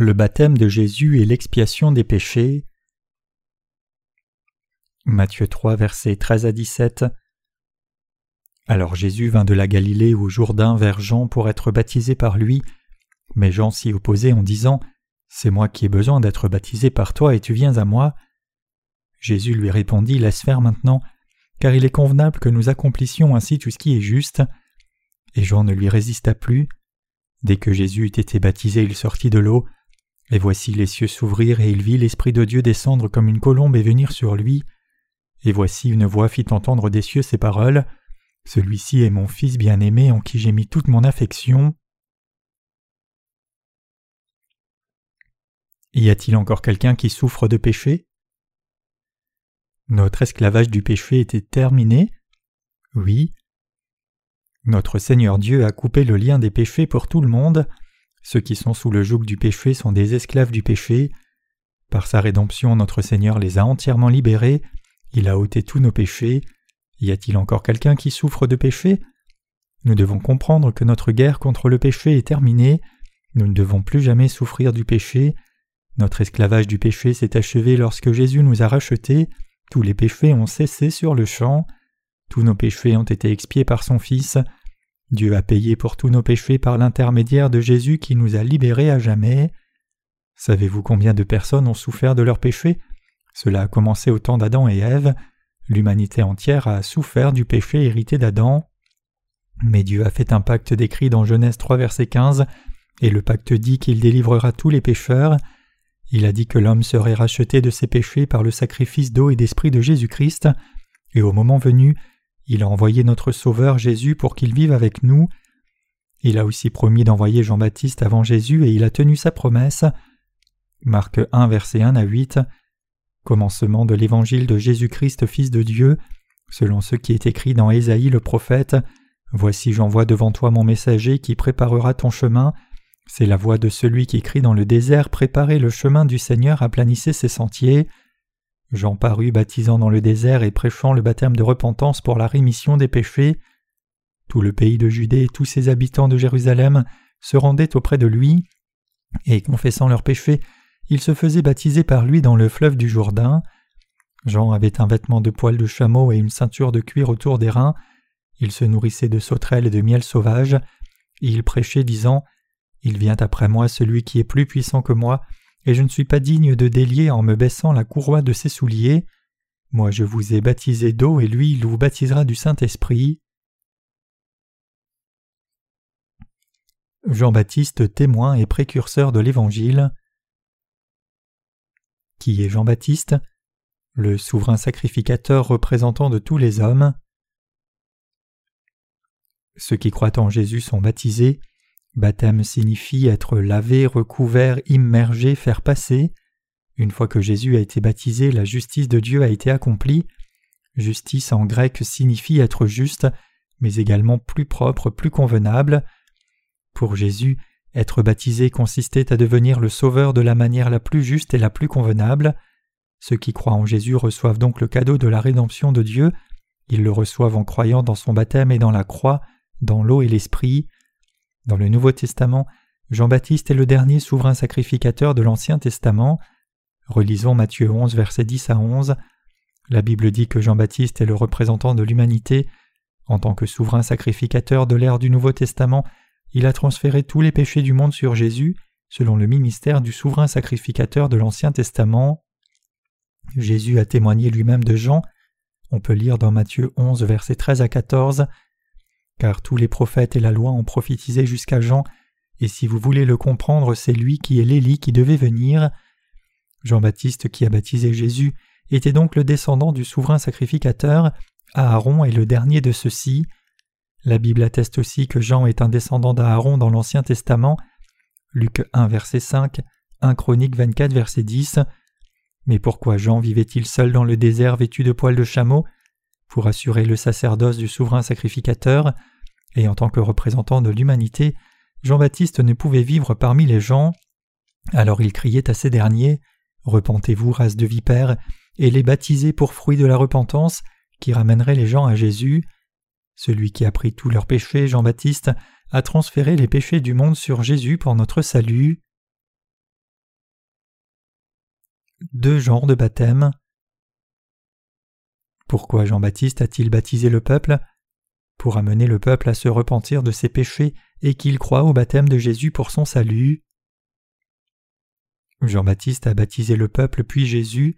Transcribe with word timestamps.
Le 0.00 0.12
baptême 0.12 0.56
de 0.56 0.68
Jésus 0.68 1.20
et 1.20 1.24
l'expiation 1.24 1.90
des 1.90 2.04
péchés. 2.04 2.64
Matthieu 5.04 5.48
3, 5.48 5.74
versets 5.74 6.14
13 6.14 6.46
à 6.46 6.52
17. 6.52 7.04
Alors 8.68 8.94
Jésus 8.94 9.28
vint 9.28 9.44
de 9.44 9.54
la 9.54 9.66
Galilée 9.66 10.14
au 10.14 10.28
Jourdain 10.28 10.76
vers 10.76 11.00
Jean 11.00 11.26
pour 11.26 11.48
être 11.48 11.72
baptisé 11.72 12.14
par 12.14 12.38
lui, 12.38 12.62
mais 13.34 13.50
Jean 13.50 13.72
s'y 13.72 13.92
opposait 13.92 14.30
en 14.30 14.44
disant 14.44 14.78
C'est 15.28 15.50
moi 15.50 15.68
qui 15.68 15.86
ai 15.86 15.88
besoin 15.88 16.20
d'être 16.20 16.48
baptisé 16.48 16.90
par 16.90 17.12
toi 17.12 17.34
et 17.34 17.40
tu 17.40 17.52
viens 17.52 17.76
à 17.76 17.84
moi. 17.84 18.14
Jésus 19.18 19.54
lui 19.54 19.72
répondit 19.72 20.20
Laisse 20.20 20.42
faire 20.42 20.60
maintenant, 20.60 21.00
car 21.58 21.74
il 21.74 21.84
est 21.84 21.90
convenable 21.90 22.38
que 22.38 22.48
nous 22.48 22.68
accomplissions 22.68 23.34
ainsi 23.34 23.58
tout 23.58 23.72
ce 23.72 23.78
qui 23.78 23.96
est 23.96 24.00
juste. 24.00 24.44
Et 25.34 25.42
Jean 25.42 25.64
ne 25.64 25.72
lui 25.72 25.88
résista 25.88 26.36
plus. 26.36 26.68
Dès 27.42 27.56
que 27.56 27.72
Jésus 27.72 28.04
eut 28.04 28.20
été 28.20 28.38
baptisé, 28.38 28.84
il 28.84 28.94
sortit 28.94 29.30
de 29.30 29.40
l'eau. 29.40 29.66
Et 30.30 30.38
voici 30.38 30.72
les 30.72 30.86
cieux 30.86 31.06
s'ouvrir, 31.06 31.60
et 31.60 31.70
il 31.70 31.82
vit 31.82 31.96
l'Esprit 31.96 32.32
de 32.32 32.44
Dieu 32.44 32.60
descendre 32.60 33.08
comme 33.08 33.28
une 33.28 33.40
colombe 33.40 33.76
et 33.76 33.82
venir 33.82 34.12
sur 34.12 34.36
lui. 34.36 34.62
Et 35.42 35.52
voici 35.52 35.88
une 35.88 36.04
voix 36.04 36.28
fit 36.28 36.46
entendre 36.50 36.90
des 36.90 37.02
cieux 37.02 37.22
ces 37.22 37.38
paroles. 37.38 37.86
Celui-ci 38.44 39.02
est 39.02 39.10
mon 39.10 39.26
Fils 39.26 39.56
bien-aimé 39.56 40.10
en 40.10 40.20
qui 40.20 40.38
j'ai 40.38 40.52
mis 40.52 40.66
toute 40.66 40.88
mon 40.88 41.04
affection. 41.04 41.74
Y 45.94 46.10
a-t-il 46.10 46.36
encore 46.36 46.60
quelqu'un 46.60 46.94
qui 46.94 47.08
souffre 47.08 47.48
de 47.48 47.56
péché? 47.56 48.06
Notre 49.88 50.22
esclavage 50.22 50.68
du 50.68 50.82
péché 50.82 51.20
était 51.20 51.40
terminé? 51.40 52.10
Oui. 52.94 53.34
Notre 54.64 54.98
Seigneur 54.98 55.38
Dieu 55.38 55.64
a 55.64 55.72
coupé 55.72 56.04
le 56.04 56.18
lien 56.18 56.38
des 56.38 56.50
péchés 56.50 56.86
pour 56.86 57.08
tout 57.08 57.22
le 57.22 57.28
monde. 57.28 57.66
Ceux 58.22 58.40
qui 58.40 58.56
sont 58.56 58.74
sous 58.74 58.90
le 58.90 59.02
joug 59.02 59.24
du 59.24 59.36
péché 59.36 59.74
sont 59.74 59.92
des 59.92 60.14
esclaves 60.14 60.50
du 60.50 60.62
péché. 60.62 61.10
Par 61.90 62.06
sa 62.06 62.20
rédemption, 62.20 62.76
notre 62.76 63.02
Seigneur 63.02 63.38
les 63.38 63.58
a 63.58 63.64
entièrement 63.64 64.08
libérés, 64.08 64.62
il 65.12 65.28
a 65.28 65.38
ôté 65.38 65.62
tous 65.62 65.80
nos 65.80 65.92
péchés. 65.92 66.42
Y 67.00 67.12
a-t-il 67.12 67.36
encore 67.36 67.62
quelqu'un 67.62 67.96
qui 67.96 68.10
souffre 68.10 68.46
de 68.46 68.56
péché? 68.56 69.00
Nous 69.84 69.94
devons 69.94 70.18
comprendre 70.18 70.72
que 70.72 70.84
notre 70.84 71.12
guerre 71.12 71.38
contre 71.38 71.68
le 71.68 71.78
péché 71.78 72.18
est 72.18 72.26
terminée, 72.26 72.80
nous 73.34 73.46
ne 73.46 73.52
devons 73.52 73.82
plus 73.82 74.00
jamais 74.00 74.28
souffrir 74.28 74.72
du 74.72 74.84
péché, 74.84 75.34
notre 75.98 76.20
esclavage 76.20 76.66
du 76.66 76.78
péché 76.78 77.12
s'est 77.12 77.36
achevé 77.36 77.76
lorsque 77.76 78.12
Jésus 78.12 78.42
nous 78.42 78.62
a 78.62 78.68
rachetés, 78.68 79.28
tous 79.70 79.82
les 79.82 79.94
péchés 79.94 80.32
ont 80.32 80.46
cessé 80.46 80.90
sur 80.90 81.14
le 81.14 81.24
champ, 81.24 81.66
tous 82.30 82.42
nos 82.42 82.54
péchés 82.54 82.96
ont 82.96 83.04
été 83.04 83.30
expiés 83.30 83.64
par 83.64 83.82
son 83.82 83.98
Fils, 83.98 84.38
Dieu 85.10 85.34
a 85.34 85.42
payé 85.42 85.74
pour 85.74 85.96
tous 85.96 86.10
nos 86.10 86.22
péchés 86.22 86.58
par 86.58 86.76
l'intermédiaire 86.76 87.48
de 87.48 87.60
Jésus 87.60 87.98
qui 87.98 88.14
nous 88.14 88.36
a 88.36 88.44
libérés 88.44 88.90
à 88.90 88.98
jamais. 88.98 89.52
Savez-vous 90.36 90.82
combien 90.82 91.14
de 91.14 91.22
personnes 91.22 91.66
ont 91.66 91.74
souffert 91.74 92.14
de 92.14 92.22
leurs 92.22 92.38
péchés? 92.38 92.78
Cela 93.32 93.62
a 93.62 93.68
commencé 93.68 94.10
au 94.10 94.18
temps 94.18 94.38
d'Adam 94.38 94.68
et 94.68 94.78
Ève. 94.78 95.14
L'humanité 95.68 96.22
entière 96.22 96.66
a 96.66 96.82
souffert 96.82 97.32
du 97.32 97.44
péché 97.44 97.84
hérité 97.84 98.18
d'Adam. 98.18 98.68
Mais 99.64 99.82
Dieu 99.82 100.04
a 100.04 100.10
fait 100.10 100.32
un 100.32 100.40
pacte 100.40 100.74
décrit 100.74 101.10
dans 101.10 101.24
Genèse 101.24 101.56
3 101.56 101.76
verset 101.76 102.06
15, 102.06 102.46
et 103.00 103.10
le 103.10 103.22
pacte 103.22 103.52
dit 103.52 103.78
qu'il 103.78 104.00
délivrera 104.00 104.52
tous 104.52 104.70
les 104.70 104.80
pécheurs. 104.80 105.36
Il 106.10 106.24
a 106.24 106.32
dit 106.32 106.46
que 106.46 106.58
l'homme 106.58 106.82
serait 106.82 107.14
racheté 107.14 107.60
de 107.60 107.70
ses 107.70 107.86
péchés 107.86 108.26
par 108.26 108.42
le 108.42 108.50
sacrifice 108.50 109.12
d'eau 109.12 109.30
et 109.30 109.36
d'esprit 109.36 109.70
de 109.70 109.80
Jésus-Christ, 109.80 110.48
et 111.14 111.22
au 111.22 111.32
moment 111.32 111.58
venu, 111.58 111.96
il 112.48 112.62
a 112.62 112.68
envoyé 112.68 113.04
notre 113.04 113.30
Sauveur 113.30 113.78
Jésus 113.78 114.16
pour 114.16 114.34
qu'il 114.34 114.54
vive 114.54 114.72
avec 114.72 115.02
nous. 115.02 115.28
Il 116.22 116.38
a 116.38 116.46
aussi 116.46 116.70
promis 116.70 117.04
d'envoyer 117.04 117.42
Jean-Baptiste 117.42 118.02
avant 118.02 118.24
Jésus 118.24 118.64
et 118.64 118.70
il 118.70 118.82
a 118.84 118.90
tenu 118.90 119.16
sa 119.16 119.30
promesse. 119.30 119.84
Marc 120.82 121.20
1, 121.32 121.46
verset 121.48 121.82
1 121.82 121.94
à 121.94 122.02
8. 122.02 122.40
Commencement 123.22 123.84
de 123.84 123.94
l'évangile 123.94 124.46
de 124.46 124.56
Jésus-Christ, 124.56 125.26
Fils 125.26 125.50
de 125.50 125.62
Dieu, 125.62 125.98
selon 126.50 126.80
ce 126.80 126.96
qui 126.96 127.12
est 127.12 127.26
écrit 127.26 127.52
dans 127.52 127.70
Ésaïe 127.70 128.08
le 128.08 128.20
prophète. 128.20 128.76
Voici 129.32 129.74
j'envoie 129.74 130.06
devant 130.06 130.32
toi 130.32 130.50
mon 130.50 130.64
messager 130.64 131.18
qui 131.18 131.36
préparera 131.36 131.92
ton 131.92 132.10
chemin. 132.10 132.54
C'est 133.06 133.26
la 133.26 133.36
voix 133.36 133.58
de 133.58 133.68
celui 133.68 134.06
qui 134.06 134.22
crie 134.22 134.40
dans 134.40 134.54
le 134.54 134.64
désert 134.64 135.10
Préparez 135.10 135.58
le 135.58 135.70
chemin 135.70 136.06
du 136.06 136.18
Seigneur, 136.18 136.62
aplanissez 136.62 137.12
ses 137.12 137.28
sentiers. 137.28 137.88
Jean 138.72 138.96
parut 138.96 139.32
baptisant 139.32 139.78
dans 139.78 139.88
le 139.88 140.00
désert 140.00 140.42
et 140.42 140.50
prêchant 140.50 140.92
le 140.92 141.02
baptême 141.02 141.36
de 141.36 141.42
repentance 141.42 142.00
pour 142.00 142.18
la 142.18 142.26
rémission 142.26 142.76
des 142.76 142.88
péchés. 142.88 143.38
Tout 144.28 144.42
le 144.42 144.52
pays 144.52 144.76
de 144.76 144.88
Judée 144.88 145.24
et 145.24 145.28
tous 145.28 145.46
ses 145.46 145.68
habitants 145.68 146.08
de 146.08 146.18
Jérusalem 146.18 146.84
se 147.20 147.36
rendaient 147.36 147.76
auprès 147.76 147.98
de 147.98 148.06
lui, 148.06 148.44
et 149.24 149.40
confessant 149.40 149.88
leurs 149.88 150.02
péchés, 150.02 150.40
ils 150.90 151.00
se 151.00 151.14
faisaient 151.14 151.42
baptiser 151.42 151.82
par 151.82 152.04
lui 152.04 152.22
dans 152.22 152.36
le 152.36 152.48
fleuve 152.48 152.76
du 152.76 152.88
Jourdain. 152.88 153.42
Jean 154.26 154.52
avait 154.52 154.80
un 154.80 154.86
vêtement 154.86 155.20
de 155.20 155.30
poil 155.30 155.56
de 155.56 155.66
chameau 155.66 156.12
et 156.12 156.16
une 156.16 156.30
ceinture 156.30 156.72
de 156.72 156.80
cuir 156.80 157.08
autour 157.08 157.38
des 157.38 157.50
reins. 157.50 157.74
Il 158.40 158.52
se 158.52 158.64
nourrissait 158.64 159.08
de 159.08 159.18
sauterelles 159.18 159.66
et 159.66 159.70
de 159.70 159.80
miel 159.80 160.02
sauvage. 160.02 160.54
Et 160.54 161.28
il 161.28 161.42
prêchait, 161.42 161.84
disant 161.84 162.24
Il 162.82 162.98
vient 162.98 163.16
après 163.18 163.48
moi 163.48 163.68
celui 163.68 164.02
qui 164.02 164.18
est 164.18 164.24
plus 164.24 164.46
puissant 164.46 164.82
que 164.82 164.92
moi, 164.92 165.22
et 165.64 165.74
je 165.74 165.82
ne 165.82 165.88
suis 165.88 166.04
pas 166.04 166.20
digne 166.20 166.54
de 166.54 166.68
délier 166.68 167.10
en 167.10 167.22
me 167.22 167.36
baissant 167.36 167.72
la 167.72 167.84
courroie 167.84 168.22
de 168.22 168.32
ses 168.32 168.48
souliers. 168.48 169.06
Moi 169.70 169.90
je 169.90 170.04
vous 170.04 170.34
ai 170.34 170.40
baptisé 170.40 170.92
d'eau, 170.92 171.20
et 171.20 171.28
lui 171.28 171.52
il 171.52 171.66
vous 171.66 171.78
baptisera 171.78 172.24
du 172.24 172.34
Saint-Esprit. 172.34 173.20
Jean-Baptiste 177.06 177.94
témoin 177.94 178.34
et 178.34 178.46
précurseur 178.46 179.12
de 179.12 179.20
l'Évangile. 179.20 179.92
Qui 182.18 182.42
est 182.42 182.48
Jean-Baptiste 182.48 183.16
Le 183.92 184.18
souverain 184.18 184.56
sacrificateur 184.56 185.46
représentant 185.46 186.10
de 186.10 186.18
tous 186.18 186.38
les 186.38 186.60
hommes. 186.60 186.94
Ceux 189.56 189.76
qui 189.76 189.90
croient 189.90 190.18
en 190.18 190.30
Jésus 190.30 190.60
sont 190.60 190.80
baptisés, 190.80 191.40
Baptême 191.94 192.44
signifie 192.44 193.08
être 193.08 193.38
lavé, 193.38 193.86
recouvert, 193.86 194.60
immergé, 194.66 195.34
faire 195.34 195.62
passer. 195.62 196.12
Une 196.76 196.90
fois 196.90 197.08
que 197.08 197.20
Jésus 197.20 197.56
a 197.56 197.60
été 197.60 197.80
baptisé, 197.80 198.30
la 198.30 198.44
justice 198.44 198.88
de 198.88 199.00
Dieu 199.00 199.22
a 199.22 199.28
été 199.28 199.50
accomplie. 199.50 200.06
Justice 200.76 201.32
en 201.32 201.44
grec 201.44 201.78
signifie 201.82 202.38
être 202.38 202.66
juste, 202.66 203.08
mais 203.60 203.74
également 203.76 204.18
plus 204.18 204.44
propre, 204.44 204.90
plus 204.90 205.10
convenable. 205.10 205.84
Pour 206.72 206.94
Jésus, 206.94 207.38
être 207.74 208.02
baptisé 208.02 208.50
consistait 208.50 209.12
à 209.12 209.16
devenir 209.16 209.58
le 209.58 209.68
Sauveur 209.68 210.14
de 210.14 210.20
la 210.20 210.34
manière 210.34 210.70
la 210.70 210.80
plus 210.80 211.02
juste 211.02 211.34
et 211.34 211.38
la 211.38 211.50
plus 211.50 211.68
convenable. 211.68 212.36
Ceux 213.00 213.16
qui 213.16 213.32
croient 213.32 213.52
en 213.52 213.66
Jésus 213.66 213.96
reçoivent 213.96 214.38
donc 214.38 214.60
le 214.60 214.68
cadeau 214.68 214.98
de 214.98 215.08
la 215.08 215.20
rédemption 215.20 215.72
de 215.72 215.82
Dieu. 215.82 216.12
Ils 216.68 216.82
le 216.82 216.92
reçoivent 216.92 217.36
en 217.36 217.44
croyant 217.44 217.82
dans 217.82 217.94
son 217.94 218.12
baptême 218.12 218.52
et 218.52 218.58
dans 218.58 218.70
la 218.70 218.84
croix, 218.84 219.20
dans 219.60 219.82
l'eau 219.82 220.02
et 220.02 220.08
l'esprit. 220.08 220.68
Dans 221.46 221.56
le 221.56 221.68
Nouveau 221.68 221.92
Testament, 221.92 222.46
Jean-Baptiste 222.90 223.50
est 223.50 223.54
le 223.54 223.66
dernier 223.66 224.00
souverain 224.00 224.34
sacrificateur 224.34 225.14
de 225.14 225.22
l'Ancien 225.22 225.58
Testament. 225.58 226.18
Relisons 226.86 227.34
Matthieu 227.34 227.70
11, 227.70 227.94
versets 227.94 228.24
10 228.24 228.50
à 228.50 228.58
11. 228.58 228.96
La 229.68 229.82
Bible 229.82 230.10
dit 230.10 230.26
que 230.26 230.40
Jean-Baptiste 230.40 231.00
est 231.02 231.06
le 231.06 231.14
représentant 231.14 231.74
de 231.74 231.82
l'humanité. 231.82 232.48
En 233.06 233.18
tant 233.18 233.34
que 233.34 233.46
souverain 233.46 233.82
sacrificateur 233.82 234.66
de 234.66 234.76
l'ère 234.76 234.98
du 234.98 235.10
Nouveau 235.10 235.32
Testament, 235.32 235.84
il 236.32 236.46
a 236.46 236.52
transféré 236.52 237.02
tous 237.02 237.20
les 237.20 237.32
péchés 237.32 237.62
du 237.62 237.72
monde 237.74 237.92
sur 237.92 238.14
Jésus, 238.14 238.56
selon 238.88 239.16
le 239.16 239.26
ministère 239.26 239.80
du 239.80 239.92
souverain 239.92 240.26
sacrificateur 240.26 241.08
de 241.08 241.16
l'Ancien 241.16 241.52
Testament. 241.52 242.24
Jésus 243.36 243.78
a 243.78 243.84
témoigné 243.84 244.30
lui-même 244.30 244.64
de 244.64 244.76
Jean. 244.76 245.02
On 245.70 245.80
peut 245.80 245.92
lire 245.92 246.16
dans 246.16 246.30
Matthieu 246.30 246.72
11, 246.76 247.02
versets 247.04 247.34
13 247.34 247.60
à 247.60 247.68
14 247.68 248.26
car 249.18 249.42
tous 249.42 249.56
les 249.56 249.68
prophètes 249.68 250.16
et 250.16 250.20
la 250.20 250.32
loi 250.32 250.50
ont 250.52 250.64
prophétisé 250.64 251.26
jusqu'à 251.26 251.60
Jean, 251.60 251.84
et 252.40 252.48
si 252.48 252.66
vous 252.66 252.78
voulez 252.78 253.04
le 253.04 253.16
comprendre, 253.16 253.74
c'est 253.74 253.92
lui 253.92 254.18
qui 254.18 254.40
est 254.40 254.44
l'Élie 254.44 254.78
qui 254.78 254.92
devait 254.92 255.16
venir. 255.16 255.70
Jean-Baptiste 256.62 257.28
qui 257.28 257.44
a 257.44 257.50
baptisé 257.50 257.92
Jésus 257.92 258.34
était 258.70 258.92
donc 258.92 259.16
le 259.16 259.24
descendant 259.24 259.72
du 259.72 259.84
souverain 259.84 260.18
sacrificateur, 260.18 261.12
Aaron 261.54 262.04
est 262.04 262.12
le 262.12 262.26
dernier 262.26 262.60
de 262.60 262.72
ceux-ci. 262.72 263.24
La 264.04 264.18
Bible 264.18 264.42
atteste 264.42 264.78
aussi 264.78 265.08
que 265.08 265.20
Jean 265.20 265.46
est 265.46 265.62
un 265.62 265.68
descendant 265.68 266.14
d'Aaron 266.14 266.58
dans 266.58 266.70
l'Ancien 266.70 267.02
Testament, 267.02 267.56
Luc 268.32 268.62
1 268.72 268.86
verset 268.88 269.20
5, 269.20 269.60
1 270.02 270.14
Chronique 270.14 270.54
24 270.54 270.92
verset 270.92 271.22
10. 271.22 271.60
Mais 272.46 272.58
pourquoi 272.58 272.98
Jean 272.98 273.20
vivait-il 273.20 273.66
seul 273.66 273.92
dans 273.92 274.04
le 274.04 274.16
désert 274.16 274.56
vêtu 274.56 274.84
de 274.84 274.92
poils 274.92 275.16
de 275.16 275.24
chameau? 275.24 275.64
Pour 276.28 276.46
assurer 276.46 276.84
le 276.84 276.96
sacerdoce 276.96 277.56
du 277.56 277.68
souverain 277.68 278.02
sacrificateur, 278.02 278.92
et 279.56 279.68
en 279.68 279.74
tant 279.74 279.88
que 279.88 280.00
représentant 280.00 280.60
de 280.60 280.70
l'humanité, 280.70 281.34
Jean-Baptiste 281.82 282.40
ne 282.40 282.52
pouvait 282.52 282.82
vivre 282.82 283.14
parmi 283.14 283.46
les 283.46 283.60
gens. 283.60 283.92
Alors 284.72 285.00
il 285.00 285.12
criait 285.12 285.48
à 285.48 285.54
ces 285.54 285.70
derniers 285.70 286.20
Repentez-vous, 286.64 287.32
race 287.32 287.56
de 287.56 287.66
vipères, 287.66 288.16
et 288.58 288.70
les 288.70 288.82
baptisez 288.82 289.32
pour 289.32 289.54
fruit 289.54 289.76
de 289.76 289.86
la 289.86 289.96
repentance 289.96 290.62
qui 291.00 291.12
ramènerait 291.12 291.54
les 291.54 291.66
gens 291.66 291.86
à 291.86 291.94
Jésus. 291.94 292.44
Celui 293.16 293.52
qui 293.52 293.64
a 293.64 293.72
pris 293.72 293.94
tous 293.94 294.10
leurs 294.10 294.26
péchés, 294.26 294.68
Jean-Baptiste, 294.68 295.30
a 295.70 295.82
transféré 295.82 296.36
les 296.36 296.48
péchés 296.48 296.80
du 296.80 296.92
monde 296.92 297.16
sur 297.16 297.42
Jésus 297.42 297.78
pour 297.78 297.94
notre 297.94 298.20
salut. 298.20 298.82
deux 302.12 302.38
genres 302.38 302.66
de 302.66 302.74
baptême. 302.74 303.30
Pourquoi 305.48 305.86
Jean-Baptiste 305.86 306.42
a-t-il 306.42 306.68
baptisé 306.68 307.08
le 307.08 307.22
peuple? 307.22 307.58
Pour 308.36 308.58
amener 308.58 308.86
le 308.86 308.98
peuple 308.98 309.30
à 309.30 309.34
se 309.34 309.48
repentir 309.48 310.02
de 310.02 310.10
ses 310.10 310.28
péchés 310.28 310.74
et 311.00 311.14
qu'il 311.14 311.38
croit 311.38 311.64
au 311.64 311.72
baptême 311.72 312.08
de 312.08 312.18
Jésus 312.18 312.50
pour 312.50 312.70
son 312.70 312.84
salut. 312.84 313.42
Jean-Baptiste 315.40 316.06
a 316.06 316.12
baptisé 316.12 316.54
le 316.54 316.68
peuple 316.68 317.02
puis 317.02 317.26
Jésus. 317.26 317.76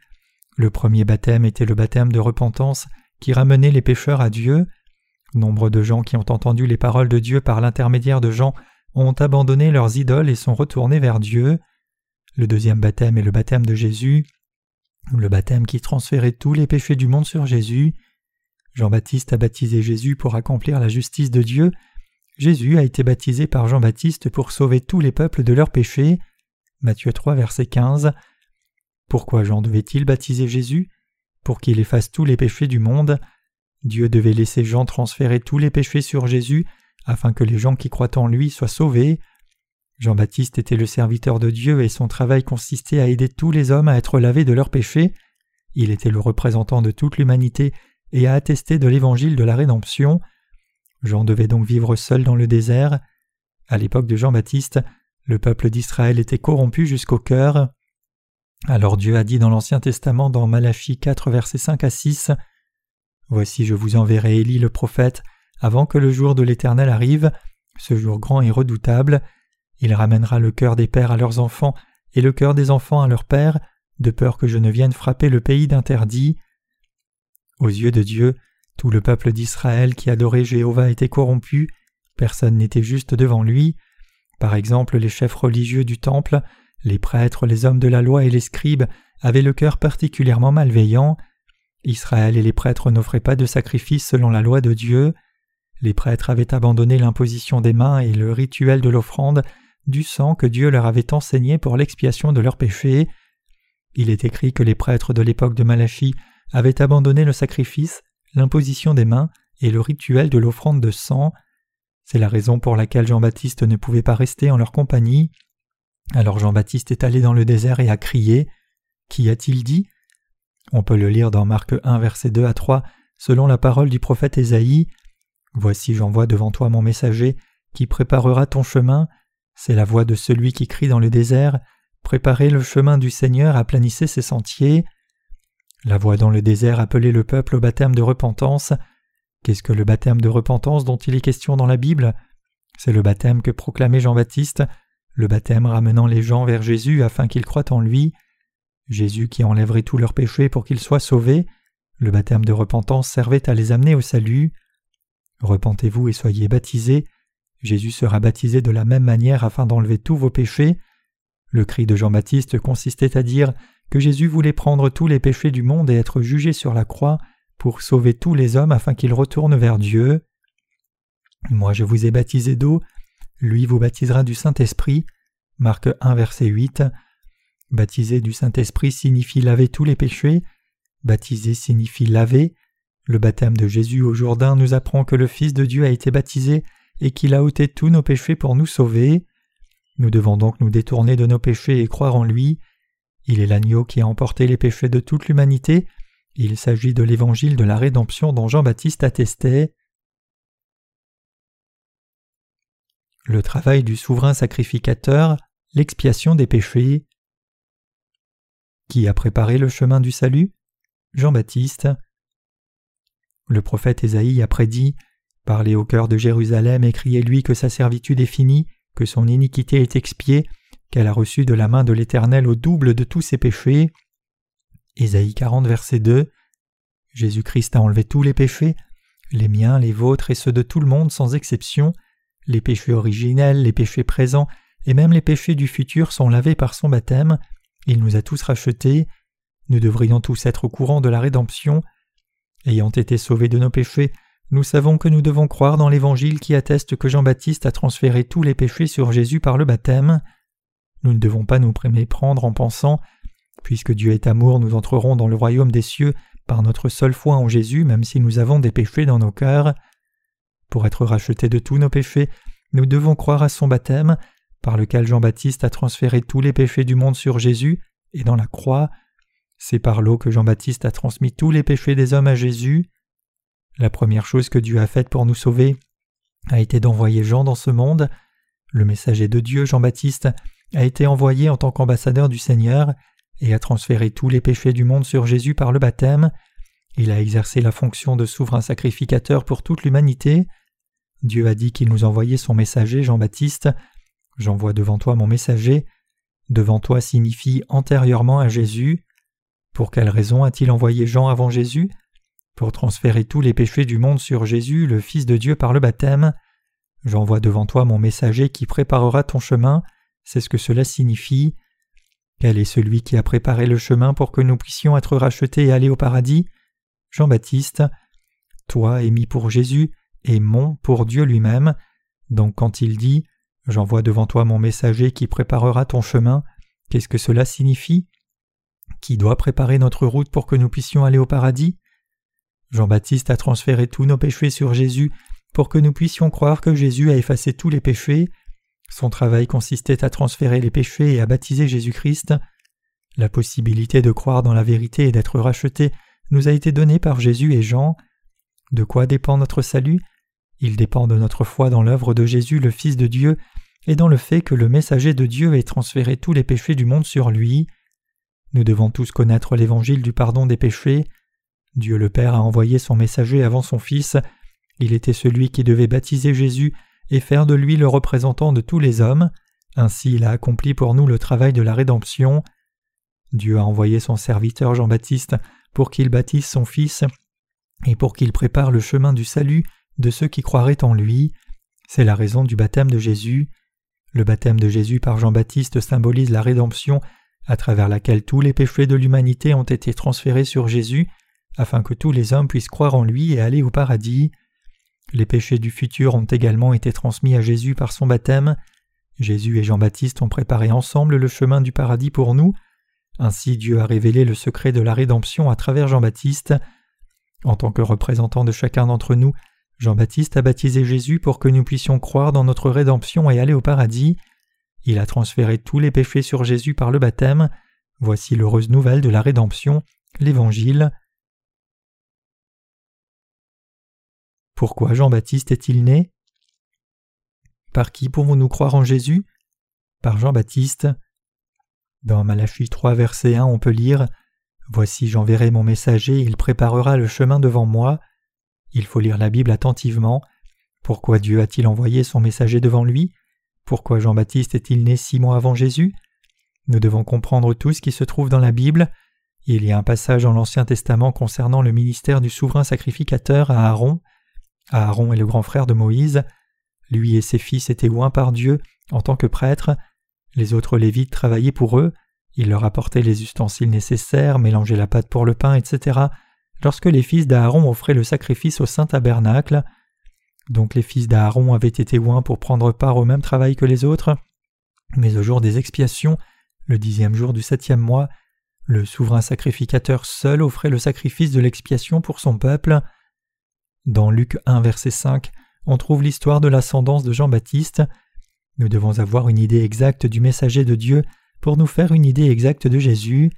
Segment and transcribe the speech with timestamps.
[0.57, 2.89] Le premier baptême était le baptême de repentance
[3.21, 4.67] qui ramenait les pécheurs à Dieu.
[5.35, 8.53] Nombre de gens qui ont entendu les paroles de Dieu par l'intermédiaire de Jean
[8.95, 11.61] ont abandonné leurs idoles et sont retournés vers Dieu.
[12.37, 14.27] Le deuxième baptême est le baptême de Jésus,
[15.17, 17.95] le baptême qui transférait tous les péchés du monde sur Jésus.
[18.75, 21.73] Jean-Baptiste a baptisé Jésus pour accomplir la justice de Dieu.
[22.37, 26.19] Jésus a été baptisé par Jean-Baptiste pour sauver tous les peuples de leurs péchés.
[26.81, 28.13] Matthieu 3, verset 15.
[29.09, 30.89] Pourquoi Jean devait-il baptiser Jésus?
[31.45, 33.19] Pour qu'il efface tous les péchés du monde.
[33.83, 36.67] Dieu devait laisser Jean transférer tous les péchés sur Jésus
[37.07, 39.21] afin que les gens qui croient en lui soient sauvés.
[40.01, 43.87] Jean-Baptiste était le serviteur de Dieu et son travail consistait à aider tous les hommes
[43.87, 45.13] à être lavés de leurs péchés.
[45.75, 47.75] Il était le représentant de toute l'humanité
[48.11, 50.21] et à attester de l'évangile de la rédemption.
[51.03, 53.01] Jean devait donc vivre seul dans le désert.
[53.69, 54.81] À l'époque de Jean-Baptiste,
[55.25, 57.69] le peuple d'Israël était corrompu jusqu'au cœur.
[58.67, 62.31] Alors Dieu a dit dans l'Ancien Testament dans Malachie 4 versets 5 à 6
[63.29, 65.23] Voici je vous enverrai Élie le prophète
[65.61, 67.31] avant que le jour de l'Éternel arrive,
[67.79, 69.23] ce jour grand et redoutable.
[69.81, 71.75] Il ramènera le cœur des pères à leurs enfants
[72.13, 73.59] et le cœur des enfants à leurs pères,
[73.99, 76.37] de peur que je ne vienne frapper le pays d'interdit.
[77.59, 78.35] Aux yeux de Dieu,
[78.77, 81.69] tout le peuple d'Israël qui adorait Jéhovah était corrompu,
[82.17, 83.77] personne n'était juste devant lui.
[84.39, 86.41] Par exemple, les chefs religieux du temple,
[86.83, 88.85] les prêtres, les hommes de la loi et les scribes
[89.21, 91.17] avaient le cœur particulièrement malveillant.
[91.85, 95.15] Israël et les prêtres n'offraient pas de sacrifices selon la loi de Dieu.
[95.83, 99.43] Les prêtres avaient abandonné l'imposition des mains et le rituel de l'offrande
[99.87, 103.09] du sang que Dieu leur avait enseigné pour l'expiation de leurs péchés.
[103.95, 106.15] Il est écrit que les prêtres de l'époque de Malachie
[106.53, 108.03] avaient abandonné le sacrifice,
[108.35, 109.31] l'imposition des mains
[109.61, 111.33] et le rituel de l'offrande de sang.
[112.05, 115.31] C'est la raison pour laquelle Jean-Baptiste ne pouvait pas rester en leur compagnie.
[116.13, 118.49] Alors Jean-Baptiste est allé dans le désert et a crié.
[119.09, 119.89] Qu'y a-t-il dit?
[120.73, 122.83] On peut le lire dans Marc 1, verset 2 à 3,
[123.19, 124.87] selon la parole du prophète Ésaïe.
[125.55, 127.37] Voici j'envoie devant toi mon messager,
[127.75, 129.09] qui préparera ton chemin.
[129.63, 131.61] C'est la voix de celui qui crie dans le désert.
[132.03, 134.87] Préparez le chemin du Seigneur, aplanissez ses sentiers.
[135.85, 138.73] La voix dans le désert appelait le peuple au baptême de repentance.
[139.45, 142.15] Qu'est-ce que le baptême de repentance dont il est question dans la Bible?
[142.79, 144.63] C'est le baptême que proclamait Jean-Baptiste,
[145.13, 148.15] le baptême ramenant les gens vers Jésus afin qu'ils croient en lui.
[148.89, 151.47] Jésus qui enlèverait tous leurs péchés pour qu'ils soient sauvés.
[151.99, 154.55] Le baptême de repentance servait à les amener au salut.
[155.43, 157.05] Repentez-vous et soyez baptisés.
[157.61, 160.79] Jésus sera baptisé de la même manière afin d'enlever tous vos péchés.
[161.51, 163.53] Le cri de Jean-Baptiste consistait à dire
[163.91, 167.19] que Jésus voulait prendre tous les péchés du monde et être jugé sur la croix
[167.59, 170.25] pour sauver tous les hommes afin qu'ils retournent vers Dieu.
[171.51, 172.81] Moi je vous ai baptisé d'eau,
[173.41, 175.05] lui vous baptisera du Saint-Esprit.
[175.59, 176.85] Marc 1 verset 8.
[177.71, 180.43] Baptiser du Saint-Esprit signifie laver tous les péchés.
[181.05, 182.55] Baptiser signifie laver.
[183.05, 186.11] Le baptême de Jésus au Jourdain nous apprend que le Fils de Dieu a été
[186.11, 186.65] baptisé
[187.01, 189.27] et qu'il a ôté tous nos péchés pour nous sauver.
[189.99, 192.59] Nous devons donc nous détourner de nos péchés et croire en lui.
[193.27, 195.87] Il est l'agneau qui a emporté les péchés de toute l'humanité
[196.35, 199.75] il s'agit de l'évangile de la rédemption dont Jean-Baptiste attestait.
[203.25, 205.37] Le travail du souverain sacrificateur,
[205.75, 207.07] l'expiation des péchés.
[208.89, 210.55] Qui a préparé le chemin du salut?
[211.13, 211.89] Jean-Baptiste.
[213.49, 214.97] Le prophète Ésaïe a prédit
[215.51, 219.83] Parlez au cœur de Jérusalem et criez-lui que sa servitude est finie, que son iniquité
[219.83, 220.49] est expiée,
[220.93, 223.91] qu'elle a reçu de la main de l'Éternel au double de tous ses péchés.
[224.97, 226.31] Ésaïe 40, verset 2.
[227.15, 228.77] Jésus-Christ a enlevé tous les péchés,
[229.33, 231.95] les miens, les vôtres et ceux de tout le monde sans exception.
[232.47, 234.47] Les péchés originels, les péchés présents
[234.87, 237.39] et même les péchés du futur sont lavés par son baptême.
[237.89, 239.09] Il nous a tous rachetés.
[239.69, 241.83] Nous devrions tous être au courant de la rédemption.
[242.67, 244.13] Ayant été sauvés de nos péchés,
[244.51, 248.43] nous savons que nous devons croire dans l'Évangile qui atteste que Jean-Baptiste a transféré tous
[248.43, 250.21] les péchés sur Jésus par le baptême.
[251.05, 253.01] Nous ne devons pas nous méprendre en pensant
[253.63, 256.15] Puisque Dieu est amour, nous entrerons dans le royaume des cieux
[256.47, 259.75] par notre seule foi en Jésus, même si nous avons des péchés dans nos cœurs.
[260.69, 262.29] Pour être rachetés de tous nos péchés,
[262.73, 264.17] nous devons croire à son baptême,
[264.63, 267.81] par lequel Jean-Baptiste a transféré tous les péchés du monde sur Jésus,
[268.13, 268.91] et dans la croix.
[269.59, 272.91] C'est par l'eau que Jean-Baptiste a transmis tous les péchés des hommes à Jésus.
[273.81, 275.75] La première chose que Dieu a faite pour nous sauver
[276.51, 278.11] a été d'envoyer Jean dans ce monde.
[278.73, 280.29] Le messager de Dieu, Jean-Baptiste,
[280.75, 282.93] a été envoyé en tant qu'ambassadeur du Seigneur,
[283.41, 286.31] et a transféré tous les péchés du monde sur Jésus par le baptême.
[286.99, 290.47] Il a exercé la fonction de souverain sacrificateur pour toute l'humanité.
[291.23, 293.71] Dieu a dit qu'il nous envoyait son messager Jean-Baptiste.
[294.37, 295.87] J'envoie devant toi mon messager.
[296.51, 299.07] Devant toi signifie antérieurement à Jésus.
[299.73, 301.91] Pour quelle raison a-t-il envoyé Jean avant Jésus?
[302.61, 305.81] Pour transférer tous les péchés du monde sur Jésus, le Fils de Dieu par le
[305.81, 306.35] baptême.
[307.07, 309.83] J'envoie devant toi mon messager qui préparera ton chemin,
[310.25, 311.57] c'est ce que cela signifie.
[312.39, 315.73] Quel est celui qui a préparé le chemin pour que nous puissions être rachetés et
[315.73, 316.45] aller au paradis?
[317.09, 317.83] Jean-Baptiste.
[318.69, 319.93] Toi est mis pour Jésus
[320.25, 321.75] et mon pour Dieu lui-même.
[322.29, 323.25] Donc quand il dit
[323.69, 326.43] J'envoie devant toi mon messager qui préparera ton chemin,
[326.91, 328.07] qu'est-ce que cela signifie?
[329.01, 331.80] Qui doit préparer notre route pour que nous puissions aller au paradis?
[332.71, 335.13] Jean-Baptiste a transféré tous nos péchés sur Jésus
[335.53, 338.29] pour que nous puissions croire que Jésus a effacé tous les péchés.
[338.91, 342.35] Son travail consistait à transférer les péchés et à baptiser Jésus-Christ.
[343.17, 345.93] La possibilité de croire dans la vérité et d'être racheté
[346.31, 347.97] nous a été donnée par Jésus et Jean.
[348.73, 350.01] De quoi dépend notre salut?
[350.61, 353.37] Il dépend de notre foi dans l'œuvre de Jésus le Fils de Dieu
[353.87, 356.85] et dans le fait que le messager de Dieu ait transféré tous les péchés du
[356.85, 357.67] monde sur lui.
[358.53, 361.05] Nous devons tous connaître l'évangile du pardon des péchés.
[361.77, 364.17] Dieu le Père a envoyé son messager avant son Fils
[364.81, 366.73] il était celui qui devait baptiser Jésus
[367.11, 369.31] et faire de lui le représentant de tous les hommes,
[369.77, 372.43] ainsi il a accompli pour nous le travail de la rédemption.
[373.33, 375.37] Dieu a envoyé son serviteur Jean-Baptiste
[375.75, 377.05] pour qu'il baptise son Fils
[377.87, 379.65] et pour qu'il prépare le chemin du salut
[379.99, 381.33] de ceux qui croiraient en lui.
[381.87, 383.51] C'est la raison du baptême de Jésus.
[384.13, 387.01] Le baptême de Jésus par Jean-Baptiste symbolise la rédemption
[387.47, 391.09] à travers laquelle tous les péchés de l'humanité ont été transférés sur Jésus
[391.61, 394.33] afin que tous les hommes puissent croire en lui et aller au paradis.
[395.13, 398.57] Les péchés du futur ont également été transmis à Jésus par son baptême.
[399.19, 402.55] Jésus et Jean-Baptiste ont préparé ensemble le chemin du paradis pour nous.
[403.19, 406.55] Ainsi Dieu a révélé le secret de la rédemption à travers Jean-Baptiste.
[407.45, 409.35] En tant que représentant de chacun d'entre nous,
[409.77, 413.61] Jean-Baptiste a baptisé Jésus pour que nous puissions croire dans notre rédemption et aller au
[413.61, 414.17] paradis.
[414.85, 417.51] Il a transféré tous les péchés sur Jésus par le baptême.
[417.99, 419.83] Voici l'heureuse nouvelle de la rédemption,
[420.21, 420.91] l'Évangile.
[424.61, 426.13] Pourquoi Jean-Baptiste est-il né?
[427.73, 429.25] Par qui pouvons-nous croire en Jésus?
[430.03, 430.87] Par Jean-Baptiste.
[432.03, 434.07] Dans Malachie 3, verset 1, on peut lire
[434.71, 438.01] Voici j'enverrai mon messager, il préparera le chemin devant moi.
[438.73, 440.21] Il faut lire la Bible attentivement.
[440.83, 443.15] Pourquoi Dieu a-t-il envoyé son messager devant lui?
[443.65, 445.95] Pourquoi Jean-Baptiste est-il né six mois avant Jésus?
[446.69, 448.93] Nous devons comprendre tout ce qui se trouve dans la Bible.
[449.47, 453.67] Il y a un passage dans l'Ancien Testament concernant le ministère du souverain sacrificateur à
[453.67, 454.03] Aaron.
[454.71, 456.23] Aaron est le grand frère de Moïse.
[456.91, 458.61] Lui et ses fils étaient oints par Dieu
[458.91, 459.77] en tant que prêtres.
[460.35, 461.93] Les autres Lévites travaillaient pour eux.
[462.37, 465.99] Ils leur apportaient les ustensiles nécessaires, mélangeaient la pâte pour le pain, etc.
[466.63, 469.63] lorsque les fils d'Aaron offraient le sacrifice au saint tabernacle.
[470.49, 473.85] Donc les fils d'Aaron avaient été oints pour prendre part au même travail que les
[473.85, 474.17] autres.
[474.97, 476.19] Mais au jour des expiations,
[476.67, 478.09] le dixième jour du septième mois,
[478.65, 482.81] le souverain sacrificateur seul offrait le sacrifice de l'expiation pour son peuple.
[483.87, 485.31] Dans Luc 1 verset 5,
[485.67, 487.83] on trouve l'histoire de l'ascendance de Jean-Baptiste.
[488.59, 491.03] Nous devons avoir une idée exacte du messager de Dieu
[491.41, 493.31] pour nous faire une idée exacte de Jésus.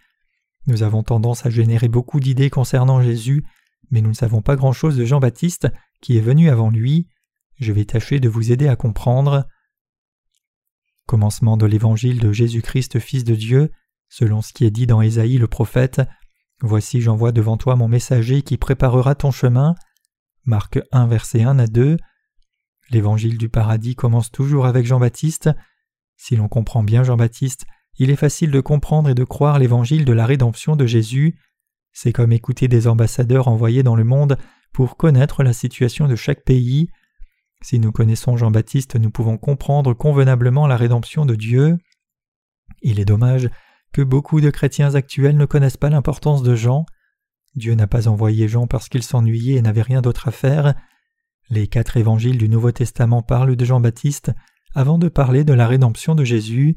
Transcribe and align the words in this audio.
Nous 0.67 0.83
avons 0.83 1.05
tendance 1.05 1.47
à 1.47 1.51
générer 1.51 1.89
beaucoup 1.89 2.19
d'idées 2.19 2.51
concernant 2.51 3.01
Jésus, 3.03 3.45
mais 3.91 4.01
nous 4.01 4.11
ne 4.11 4.15
savons 4.15 4.43
pas 4.43 4.57
grand-chose 4.57 4.97
de 4.97 5.05
Jean-Baptiste 5.05 5.69
qui 6.01 6.17
est 6.17 6.23
venu 6.23 6.51
avant 6.51 6.71
lui. 6.71 7.07
Je 7.61 7.73
vais 7.73 7.85
tâcher 7.85 8.19
de 8.19 8.29
vous 8.29 8.51
aider 8.51 8.67
à 8.67 8.75
comprendre. 8.75 9.47
Commencement 11.07 11.57
de 11.57 11.67
l'évangile 11.67 12.19
de 12.19 12.33
Jésus-Christ, 12.33 12.99
Fils 12.99 13.23
de 13.23 13.37
Dieu, 13.37 13.71
selon 14.09 14.43
ce 14.43 14.53
qui 14.53 14.65
est 14.65 14.71
dit 14.71 14.87
dans 14.87 15.03
Ésaïe 15.03 15.39
le 15.39 15.47
prophète. 15.47 16.03
Voici 16.61 17.01
j'envoie 17.01 17.31
devant 17.31 17.57
toi 17.57 17.77
mon 17.77 17.87
messager 17.89 18.43
qui 18.43 18.57
préparera 18.57 19.15
ton 19.15 19.31
chemin. 19.31 19.77
Marc 20.45 20.81
1, 20.91 21.07
verset 21.07 21.45
1 21.45 21.59
à 21.61 21.67
2. 21.69 21.97
L'évangile 22.91 23.39
du 23.39 23.49
paradis 23.49 23.95
commence 23.95 24.33
toujours 24.33 24.67
avec 24.67 24.85
Jean-Baptiste. 24.85 25.51
Si 26.17 26.35
l'on 26.35 26.49
comprend 26.49 26.83
bien 26.83 27.05
Jean-Baptiste, 27.05 27.65
il 27.99 28.11
est 28.11 28.17
facile 28.17 28.51
de 28.51 28.61
comprendre 28.61 29.09
et 29.09 29.15
de 29.15 29.23
croire 29.23 29.61
l'évangile 29.61 30.05
de 30.05 30.13
la 30.13 30.27
rédemption 30.27 30.75
de 30.75 30.85
Jésus. 30.85 31.39
C'est 31.93 32.13
comme 32.13 32.33
écouter 32.33 32.67
des 32.67 32.89
ambassadeurs 32.89 33.47
envoyés 33.47 33.85
dans 33.85 33.95
le 33.95 34.03
monde 34.03 34.37
pour 34.73 34.97
connaître 34.97 35.45
la 35.45 35.53
situation 35.53 36.09
de 36.09 36.17
chaque 36.17 36.43
pays. 36.43 36.89
Si 37.61 37.79
nous 37.79 37.93
connaissons 37.93 38.37
Jean-Baptiste, 38.37 38.97
nous 38.97 39.11
pouvons 39.11 39.39
comprendre 39.39 39.95
convenablement 39.95 40.67
la 40.67 40.77
rédemption 40.77 41.25
de 41.25 41.37
Dieu. 41.37 41.79
Il 42.81 42.99
est 42.99 43.05
dommage 43.05 43.49
que 43.93 44.03
beaucoup 44.03 44.41
de 44.41 44.51
chrétiens 44.51 44.97
actuels 44.97 45.37
ne 45.37 45.45
connaissent 45.45 45.77
pas 45.77 45.91
l'importance 45.91 46.43
de 46.43 46.57
Jean. 46.57 46.85
Dieu 47.55 47.75
n'a 47.75 47.87
pas 47.87 48.09
envoyé 48.09 48.49
Jean 48.49 48.67
parce 48.67 48.89
qu'il 48.89 49.03
s'ennuyait 49.03 49.57
et 49.57 49.63
n'avait 49.63 49.83
rien 49.83 50.01
d'autre 50.01 50.29
à 50.29 50.31
faire. 50.31 50.75
Les 51.51 51.67
quatre 51.67 51.97
évangiles 51.97 52.39
du 52.39 52.49
Nouveau 52.49 52.73
Testament 52.73 53.23
parlent 53.23 53.57
de 53.57 53.65
Jean-Baptiste 53.65 54.33
avant 54.75 54.99
de 54.99 55.09
parler 55.09 55.45
de 55.45 55.53
la 55.53 55.67
rédemption 55.67 56.15
de 56.15 56.25
Jésus. 56.25 56.77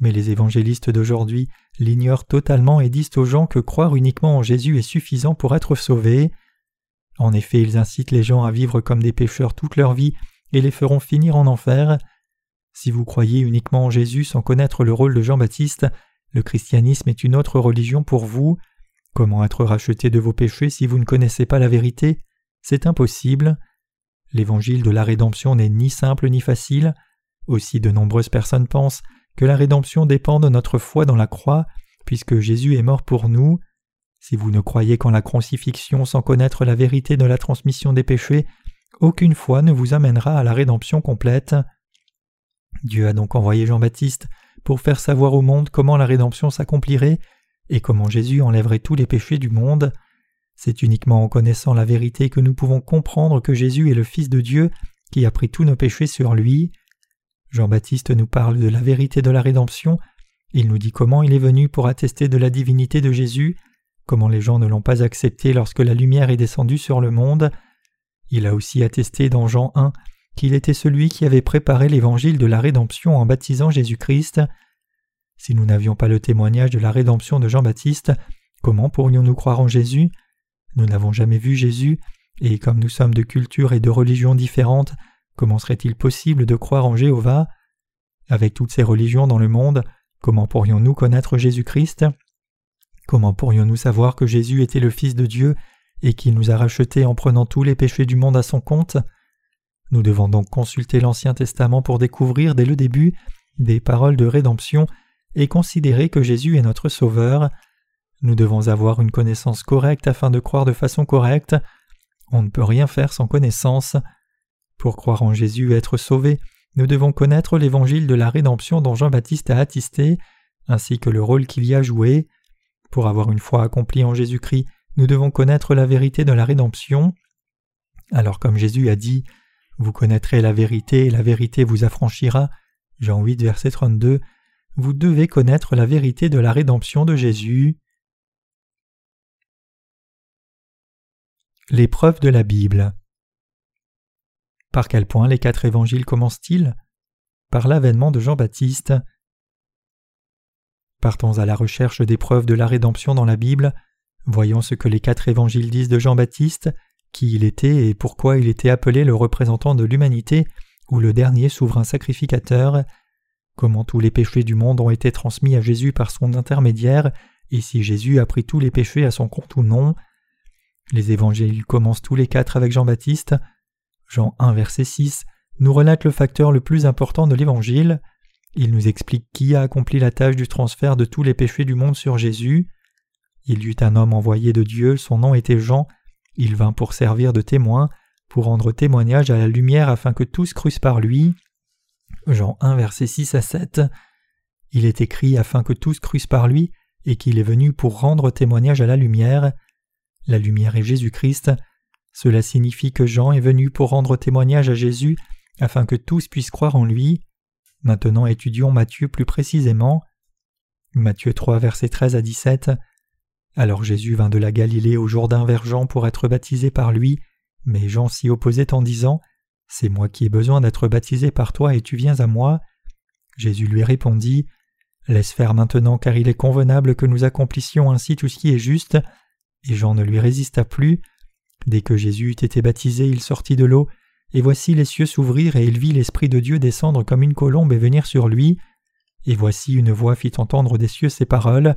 Mais 0.00 0.10
les 0.10 0.30
évangélistes 0.30 0.90
d'aujourd'hui 0.90 1.48
l'ignorent 1.78 2.26
totalement 2.26 2.80
et 2.80 2.88
disent 2.88 3.10
aux 3.16 3.24
gens 3.24 3.46
que 3.46 3.60
croire 3.60 3.94
uniquement 3.94 4.36
en 4.38 4.42
Jésus 4.42 4.78
est 4.78 4.82
suffisant 4.82 5.34
pour 5.34 5.54
être 5.54 5.76
sauvés. 5.76 6.32
En 7.18 7.32
effet, 7.32 7.60
ils 7.60 7.76
incitent 7.76 8.10
les 8.10 8.24
gens 8.24 8.42
à 8.42 8.50
vivre 8.50 8.80
comme 8.80 9.02
des 9.02 9.12
pécheurs 9.12 9.54
toute 9.54 9.76
leur 9.76 9.94
vie 9.94 10.14
et 10.52 10.60
les 10.60 10.72
feront 10.72 11.00
finir 11.00 11.36
en 11.36 11.46
enfer. 11.46 11.98
Si 12.72 12.90
vous 12.90 13.04
croyez 13.04 13.40
uniquement 13.40 13.84
en 13.84 13.90
Jésus 13.90 14.24
sans 14.24 14.42
connaître 14.42 14.82
le 14.82 14.92
rôle 14.92 15.14
de 15.14 15.22
Jean-Baptiste, 15.22 15.86
le 16.32 16.42
christianisme 16.42 17.08
est 17.08 17.22
une 17.22 17.36
autre 17.36 17.60
religion 17.60 18.02
pour 18.02 18.26
vous. 18.26 18.58
Comment 19.14 19.44
être 19.44 19.64
racheté 19.64 20.10
de 20.10 20.18
vos 20.18 20.32
péchés 20.32 20.70
si 20.70 20.88
vous 20.88 20.98
ne 20.98 21.04
connaissez 21.04 21.46
pas 21.46 21.60
la 21.60 21.68
vérité? 21.68 22.24
C'est 22.62 22.84
impossible. 22.84 23.58
L'évangile 24.32 24.82
de 24.82 24.90
la 24.90 25.04
rédemption 25.04 25.54
n'est 25.54 25.68
ni 25.68 25.88
simple 25.88 26.28
ni 26.28 26.40
facile. 26.40 26.94
Aussi 27.46 27.78
de 27.78 27.92
nombreuses 27.92 28.28
personnes 28.28 28.66
pensent 28.66 29.02
que 29.36 29.44
la 29.44 29.54
rédemption 29.54 30.04
dépend 30.04 30.40
de 30.40 30.48
notre 30.48 30.78
foi 30.78 31.04
dans 31.04 31.14
la 31.14 31.28
croix 31.28 31.66
puisque 32.04 32.40
Jésus 32.40 32.76
est 32.76 32.82
mort 32.82 33.04
pour 33.04 33.28
nous. 33.28 33.60
Si 34.18 34.34
vous 34.34 34.50
ne 34.50 34.60
croyez 34.60 34.98
qu'en 34.98 35.10
la 35.10 35.22
crucifixion 35.22 36.04
sans 36.04 36.20
connaître 36.20 36.64
la 36.64 36.74
vérité 36.74 37.16
de 37.16 37.24
la 37.24 37.38
transmission 37.38 37.92
des 37.92 38.02
péchés, 38.02 38.46
aucune 39.00 39.34
foi 39.34 39.62
ne 39.62 39.70
vous 39.70 39.94
amènera 39.94 40.36
à 40.36 40.42
la 40.42 40.54
rédemption 40.54 41.00
complète. 41.00 41.54
Dieu 42.82 43.06
a 43.06 43.12
donc 43.12 43.36
envoyé 43.36 43.64
Jean-Baptiste 43.64 44.26
pour 44.64 44.80
faire 44.80 44.98
savoir 44.98 45.34
au 45.34 45.42
monde 45.42 45.70
comment 45.70 45.96
la 45.96 46.06
rédemption 46.06 46.50
s'accomplirait 46.50 47.20
et 47.70 47.80
comment 47.80 48.08
Jésus 48.08 48.42
enlèverait 48.42 48.78
tous 48.78 48.94
les 48.94 49.06
péchés 49.06 49.38
du 49.38 49.50
monde? 49.50 49.92
C'est 50.56 50.82
uniquement 50.82 51.24
en 51.24 51.28
connaissant 51.28 51.74
la 51.74 51.84
vérité 51.84 52.30
que 52.30 52.40
nous 52.40 52.54
pouvons 52.54 52.80
comprendre 52.80 53.40
que 53.40 53.54
Jésus 53.54 53.90
est 53.90 53.94
le 53.94 54.04
Fils 54.04 54.28
de 54.28 54.40
Dieu 54.40 54.70
qui 55.10 55.26
a 55.26 55.30
pris 55.30 55.48
tous 55.48 55.64
nos 55.64 55.76
péchés 55.76 56.06
sur 56.06 56.34
lui. 56.34 56.72
Jean-Baptiste 57.50 58.10
nous 58.10 58.26
parle 58.26 58.58
de 58.58 58.68
la 58.68 58.80
vérité 58.80 59.22
de 59.22 59.30
la 59.30 59.42
rédemption, 59.42 59.98
il 60.52 60.68
nous 60.68 60.78
dit 60.78 60.92
comment 60.92 61.24
il 61.24 61.32
est 61.32 61.38
venu 61.38 61.68
pour 61.68 61.88
attester 61.88 62.28
de 62.28 62.38
la 62.38 62.48
divinité 62.48 63.00
de 63.00 63.10
Jésus, 63.10 63.56
comment 64.06 64.28
les 64.28 64.40
gens 64.40 64.60
ne 64.60 64.68
l'ont 64.68 64.82
pas 64.82 65.02
accepté 65.02 65.52
lorsque 65.52 65.80
la 65.80 65.94
lumière 65.94 66.30
est 66.30 66.36
descendue 66.36 66.78
sur 66.78 67.00
le 67.00 67.10
monde. 67.10 67.50
Il 68.30 68.46
a 68.46 68.54
aussi 68.54 68.84
attesté 68.84 69.28
dans 69.28 69.48
Jean 69.48 69.72
1 69.74 69.92
qu'il 70.36 70.54
était 70.54 70.74
celui 70.74 71.08
qui 71.08 71.24
avait 71.24 71.42
préparé 71.42 71.88
l'évangile 71.88 72.38
de 72.38 72.46
la 72.46 72.60
rédemption 72.60 73.16
en 73.16 73.26
baptisant 73.26 73.70
Jésus-Christ. 73.70 74.40
Si 75.36 75.54
nous 75.54 75.66
n'avions 75.66 75.96
pas 75.96 76.08
le 76.08 76.20
témoignage 76.20 76.70
de 76.70 76.78
la 76.78 76.90
rédemption 76.90 77.40
de 77.40 77.48
Jean-Baptiste, 77.48 78.12
comment 78.62 78.88
pourrions-nous 78.88 79.34
croire 79.34 79.60
en 79.60 79.68
Jésus? 79.68 80.10
Nous 80.76 80.86
n'avons 80.86 81.12
jamais 81.12 81.38
vu 81.38 81.54
Jésus, 81.54 82.00
et 82.40 82.58
comme 82.58 82.78
nous 82.78 82.88
sommes 82.88 83.14
de 83.14 83.22
cultures 83.22 83.72
et 83.72 83.80
de 83.80 83.90
religions 83.90 84.34
différentes, 84.34 84.94
comment 85.36 85.58
serait-il 85.58 85.94
possible 85.94 86.46
de 86.46 86.56
croire 86.56 86.86
en 86.86 86.96
Jéhovah? 86.96 87.46
Avec 88.28 88.54
toutes 88.54 88.72
ces 88.72 88.82
religions 88.82 89.26
dans 89.26 89.38
le 89.38 89.48
monde, 89.48 89.84
comment 90.20 90.46
pourrions-nous 90.46 90.94
connaître 90.94 91.36
Jésus-Christ? 91.36 92.06
Comment 93.06 93.34
pourrions-nous 93.34 93.76
savoir 93.76 94.16
que 94.16 94.26
Jésus 94.26 94.62
était 94.62 94.80
le 94.80 94.90
Fils 94.90 95.14
de 95.14 95.26
Dieu 95.26 95.54
et 96.02 96.14
qu'il 96.14 96.34
nous 96.34 96.50
a 96.50 96.56
rachetés 96.56 97.04
en 97.04 97.14
prenant 97.14 97.44
tous 97.44 97.62
les 97.62 97.74
péchés 97.74 98.06
du 98.06 98.16
monde 98.16 98.36
à 98.36 98.42
son 98.42 98.60
compte? 98.60 98.96
Nous 99.90 100.02
devons 100.02 100.28
donc 100.28 100.48
consulter 100.48 101.00
l'Ancien 101.00 101.34
Testament 101.34 101.82
pour 101.82 101.98
découvrir 101.98 102.54
dès 102.54 102.64
le 102.64 102.76
début 102.76 103.12
des 103.58 103.80
paroles 103.80 104.16
de 104.16 104.26
rédemption 104.26 104.86
et 105.34 105.48
considérer 105.48 106.08
que 106.08 106.22
Jésus 106.22 106.56
est 106.56 106.62
notre 106.62 106.88
Sauveur. 106.88 107.50
Nous 108.22 108.34
devons 108.34 108.68
avoir 108.68 109.00
une 109.00 109.10
connaissance 109.10 109.62
correcte 109.62 110.06
afin 110.06 110.30
de 110.30 110.40
croire 110.40 110.64
de 110.64 110.72
façon 110.72 111.04
correcte. 111.04 111.56
On 112.32 112.42
ne 112.42 112.48
peut 112.48 112.64
rien 112.64 112.86
faire 112.86 113.12
sans 113.12 113.26
connaissance. 113.26 113.96
Pour 114.78 114.96
croire 114.96 115.22
en 115.22 115.34
Jésus 115.34 115.72
et 115.72 115.76
être 115.76 115.96
sauvé, 115.96 116.40
nous 116.76 116.86
devons 116.86 117.12
connaître 117.12 117.58
l'évangile 117.58 118.06
de 118.06 118.14
la 118.14 118.30
rédemption 118.30 118.80
dont 118.80 118.94
Jean-Baptiste 118.94 119.50
a 119.50 119.58
attesté, 119.58 120.18
ainsi 120.66 120.98
que 120.98 121.10
le 121.10 121.22
rôle 121.22 121.46
qu'il 121.46 121.64
y 121.64 121.74
a 121.74 121.82
joué. 121.82 122.26
Pour 122.90 123.06
avoir 123.06 123.30
une 123.30 123.38
foi 123.38 123.62
accomplie 123.62 124.04
en 124.04 124.14
Jésus-Christ, 124.14 124.66
nous 124.96 125.06
devons 125.06 125.30
connaître 125.30 125.74
la 125.74 125.86
vérité 125.86 126.24
de 126.24 126.32
la 126.32 126.44
rédemption. 126.44 127.12
Alors 128.12 128.38
comme 128.38 128.56
Jésus 128.56 128.88
a 128.88 128.96
dit, 128.96 129.24
Vous 129.78 129.92
connaîtrez 129.92 130.40
la 130.40 130.52
vérité 130.52 131.06
et 131.06 131.10
la 131.10 131.22
vérité 131.22 131.64
vous 131.64 131.84
affranchira, 131.84 132.50
Jean 133.00 133.22
8, 133.22 133.42
verset 133.42 133.70
32, 133.70 134.20
vous 134.76 134.92
devez 134.92 135.28
connaître 135.28 135.76
la 135.76 135.86
vérité 135.86 136.28
de 136.28 136.38
la 136.38 136.52
rédemption 136.52 137.04
de 137.04 137.16
Jésus. 137.16 137.78
L'épreuve 141.70 142.20
de 142.20 142.28
la 142.28 142.42
Bible. 142.42 142.94
Par 144.72 144.88
quel 144.88 145.06
point 145.06 145.28
les 145.28 145.38
quatre 145.38 145.64
évangiles 145.64 146.04
commencent-ils? 146.04 146.74
Par 147.50 147.68
l'avènement 147.68 148.10
de 148.10 148.18
Jean-Baptiste. 148.18 148.92
Partons 151.00 151.38
à 151.38 151.46
la 151.46 151.54
recherche 151.54 152.02
des 152.02 152.16
preuves 152.16 152.46
de 152.46 152.54
la 152.54 152.66
rédemption 152.66 153.14
dans 153.14 153.24
la 153.24 153.36
Bible. 153.36 153.72
Voyons 154.26 154.62
ce 154.62 154.74
que 154.74 154.88
les 154.88 155.00
quatre 155.00 155.28
évangiles 155.28 155.70
disent 155.70 155.88
de 155.88 155.98
Jean-Baptiste, 155.98 156.70
qui 157.12 157.32
il 157.32 157.44
était 157.44 157.88
et 157.88 157.94
pourquoi 157.94 158.38
il 158.38 158.48
était 158.48 158.70
appelé 158.70 159.04
le 159.04 159.14
représentant 159.14 159.74
de 159.74 159.84
l'humanité 159.84 160.46
ou 160.88 160.98
le 160.98 161.12
dernier 161.12 161.48
souverain 161.48 161.84
sacrificateur 161.84 162.84
comment 163.56 163.84
tous 163.84 164.00
les 164.00 164.10
péchés 164.10 164.42
du 164.42 164.54
monde 164.54 164.80
ont 164.80 164.90
été 164.90 165.12
transmis 165.12 165.56
à 165.56 165.60
Jésus 165.60 165.92
par 165.92 166.10
son 166.10 166.34
intermédiaire, 166.34 167.12
et 167.50 167.60
si 167.60 167.82
Jésus 167.82 168.18
a 168.18 168.26
pris 168.26 168.44
tous 168.44 168.60
les 168.60 168.70
péchés 168.70 169.04
à 169.04 169.10
son 169.10 169.28
compte 169.28 169.56
ou 169.56 169.62
non? 169.62 169.94
Les 170.92 171.12
évangiles 171.12 171.64
commencent 171.64 172.02
tous 172.02 172.14
les 172.14 172.26
quatre 172.26 172.56
avec 172.56 172.72
Jean-Baptiste. 172.72 173.34
Jean 174.08 174.34
1 174.38 174.52
verset 174.52 174.84
6 174.84 175.24
nous 175.60 175.72
relate 175.72 176.04
le 176.04 176.10
facteur 176.10 176.52
le 176.52 176.60
plus 176.60 176.86
important 176.86 177.26
de 177.26 177.34
l'évangile. 177.34 178.00
Il 178.54 178.72
nous 178.72 178.88
explique 178.88 179.26
qui 179.32 179.54
a 179.54 179.62
accompli 179.62 179.98
la 179.98 180.10
tâche 180.10 180.36
du 180.36 180.46
transfert 180.46 180.96
de 180.96 181.04
tous 181.04 181.22
les 181.22 181.34
péchés 181.34 181.64
du 181.64 181.74
monde 181.74 181.96
sur 181.96 182.18
Jésus. 182.18 182.68
Il 183.46 183.62
y 183.62 183.68
eut 183.68 183.76
un 183.80 183.96
homme 183.96 184.14
envoyé 184.14 184.52
de 184.52 184.62
Dieu, 184.62 184.96
son 184.96 185.18
nom 185.18 185.34
était 185.34 185.58
Jean. 185.58 185.86
Il 186.36 186.56
vint 186.56 186.72
pour 186.72 186.92
servir 186.92 187.32
de 187.32 187.40
témoin, 187.40 187.88
pour 188.28 188.44
rendre 188.44 188.72
témoignage 188.72 189.30
à 189.30 189.38
la 189.38 189.48
lumière 189.48 189.88
afin 189.88 190.12
que 190.12 190.24
tous 190.24 190.52
crussent 190.54 190.78
par 190.78 191.00
lui. 191.00 191.34
Jean 192.26 192.56
1 192.60 192.76
versets 192.76 193.06
6 193.06 193.34
à 193.34 193.42
7. 193.42 193.80
Il 194.72 194.84
est 194.84 195.00
écrit 195.00 195.36
afin 195.36 195.62
que 195.62 195.72
tous 195.72 196.00
crussent 196.00 196.26
par 196.26 196.48
lui 196.48 196.72
et 197.04 197.16
qu'il 197.16 197.38
est 197.38 197.44
venu 197.44 197.72
pour 197.72 198.00
rendre 198.00 198.30
témoignage 198.30 198.80
à 198.80 198.86
la 198.86 198.96
lumière. 198.96 199.52
La 200.26 200.38
lumière 200.38 200.76
est 200.76 200.82
Jésus-Christ. 200.82 201.52
Cela 202.12 202.42
signifie 202.42 202.92
que 202.92 203.06
Jean 203.06 203.32
est 203.32 203.40
venu 203.40 203.70
pour 203.70 203.90
rendre 203.90 204.16
témoignage 204.16 204.70
à 204.70 204.74
Jésus 204.74 205.16
afin 205.60 205.84
que 205.86 205.96
tous 205.96 206.28
puissent 206.28 206.50
croire 206.50 206.76
en 206.76 206.84
lui. 206.84 207.20
Maintenant 207.82 208.26
étudions 208.26 208.70
Matthieu 208.70 209.08
plus 209.08 209.26
précisément. 209.26 210.02
Matthieu 210.94 211.34
3 211.34 211.58
versets 211.58 211.88
13 211.88 212.16
à 212.16 212.22
17. 212.22 212.70
Alors 213.56 213.84
Jésus 213.84 214.14
vint 214.14 214.30
de 214.30 214.38
la 214.38 214.52
Galilée 214.52 214.96
au 214.96 215.06
Jourdain 215.06 215.44
vers 215.44 215.64
Jean 215.64 215.86
pour 215.86 216.06
être 216.06 216.26
baptisé 216.28 216.70
par 216.70 216.92
lui, 216.92 217.20
mais 217.64 217.88
Jean 217.88 218.08
s'y 218.08 218.30
opposait 218.30 218.72
en 218.72 218.82
disant 218.82 219.20
c'est 219.76 219.88
moi 219.88 220.08
qui 220.08 220.24
ai 220.24 220.28
besoin 220.28 220.60
d'être 220.60 220.86
baptisé 220.86 221.32
par 221.32 221.52
toi 221.52 221.74
et 221.74 221.80
tu 221.80 221.96
viens 221.96 222.20
à 222.20 222.28
moi. 222.28 222.60
Jésus 223.36 223.66
lui 223.66 223.82
répondit 223.82 224.46
Laisse 225.08 225.32
faire 225.32 225.52
maintenant, 225.52 225.98
car 225.98 226.16
il 226.16 226.28
est 226.28 226.34
convenable 226.34 226.94
que 226.94 227.06
nous 227.06 227.24
accomplissions 227.24 227.90
ainsi 227.90 228.14
tout 228.14 228.28
ce 228.28 228.38
qui 228.38 228.54
est 228.54 228.58
juste. 228.58 228.96
Et 229.68 229.74
Jean 229.74 229.96
ne 229.96 230.04
lui 230.04 230.20
résista 230.20 230.64
plus. 230.64 231.00
Dès 231.66 231.82
que 231.82 231.96
Jésus 231.96 232.30
eut 232.30 232.44
été 232.44 232.62
baptisé, 232.62 233.08
il 233.08 233.20
sortit 233.20 233.56
de 233.56 233.64
l'eau, 233.64 233.88
et 234.32 234.42
voici 234.42 234.76
les 234.76 234.84
cieux 234.84 235.06
s'ouvrir, 235.06 235.56
et 235.56 235.64
il 235.64 235.80
vit 235.80 235.92
l'Esprit 235.92 236.28
de 236.28 236.38
Dieu 236.38 236.60
descendre 236.60 237.02
comme 237.02 237.24
une 237.24 237.34
colombe 237.34 237.72
et 237.72 237.78
venir 237.78 238.06
sur 238.06 238.28
lui. 238.28 238.58
Et 239.26 239.34
voici 239.34 239.74
une 239.74 239.90
voix 239.90 240.14
fit 240.14 240.32
entendre 240.36 240.78
des 240.78 240.88
cieux 240.88 241.08
ces 241.08 241.26
paroles. 241.26 241.74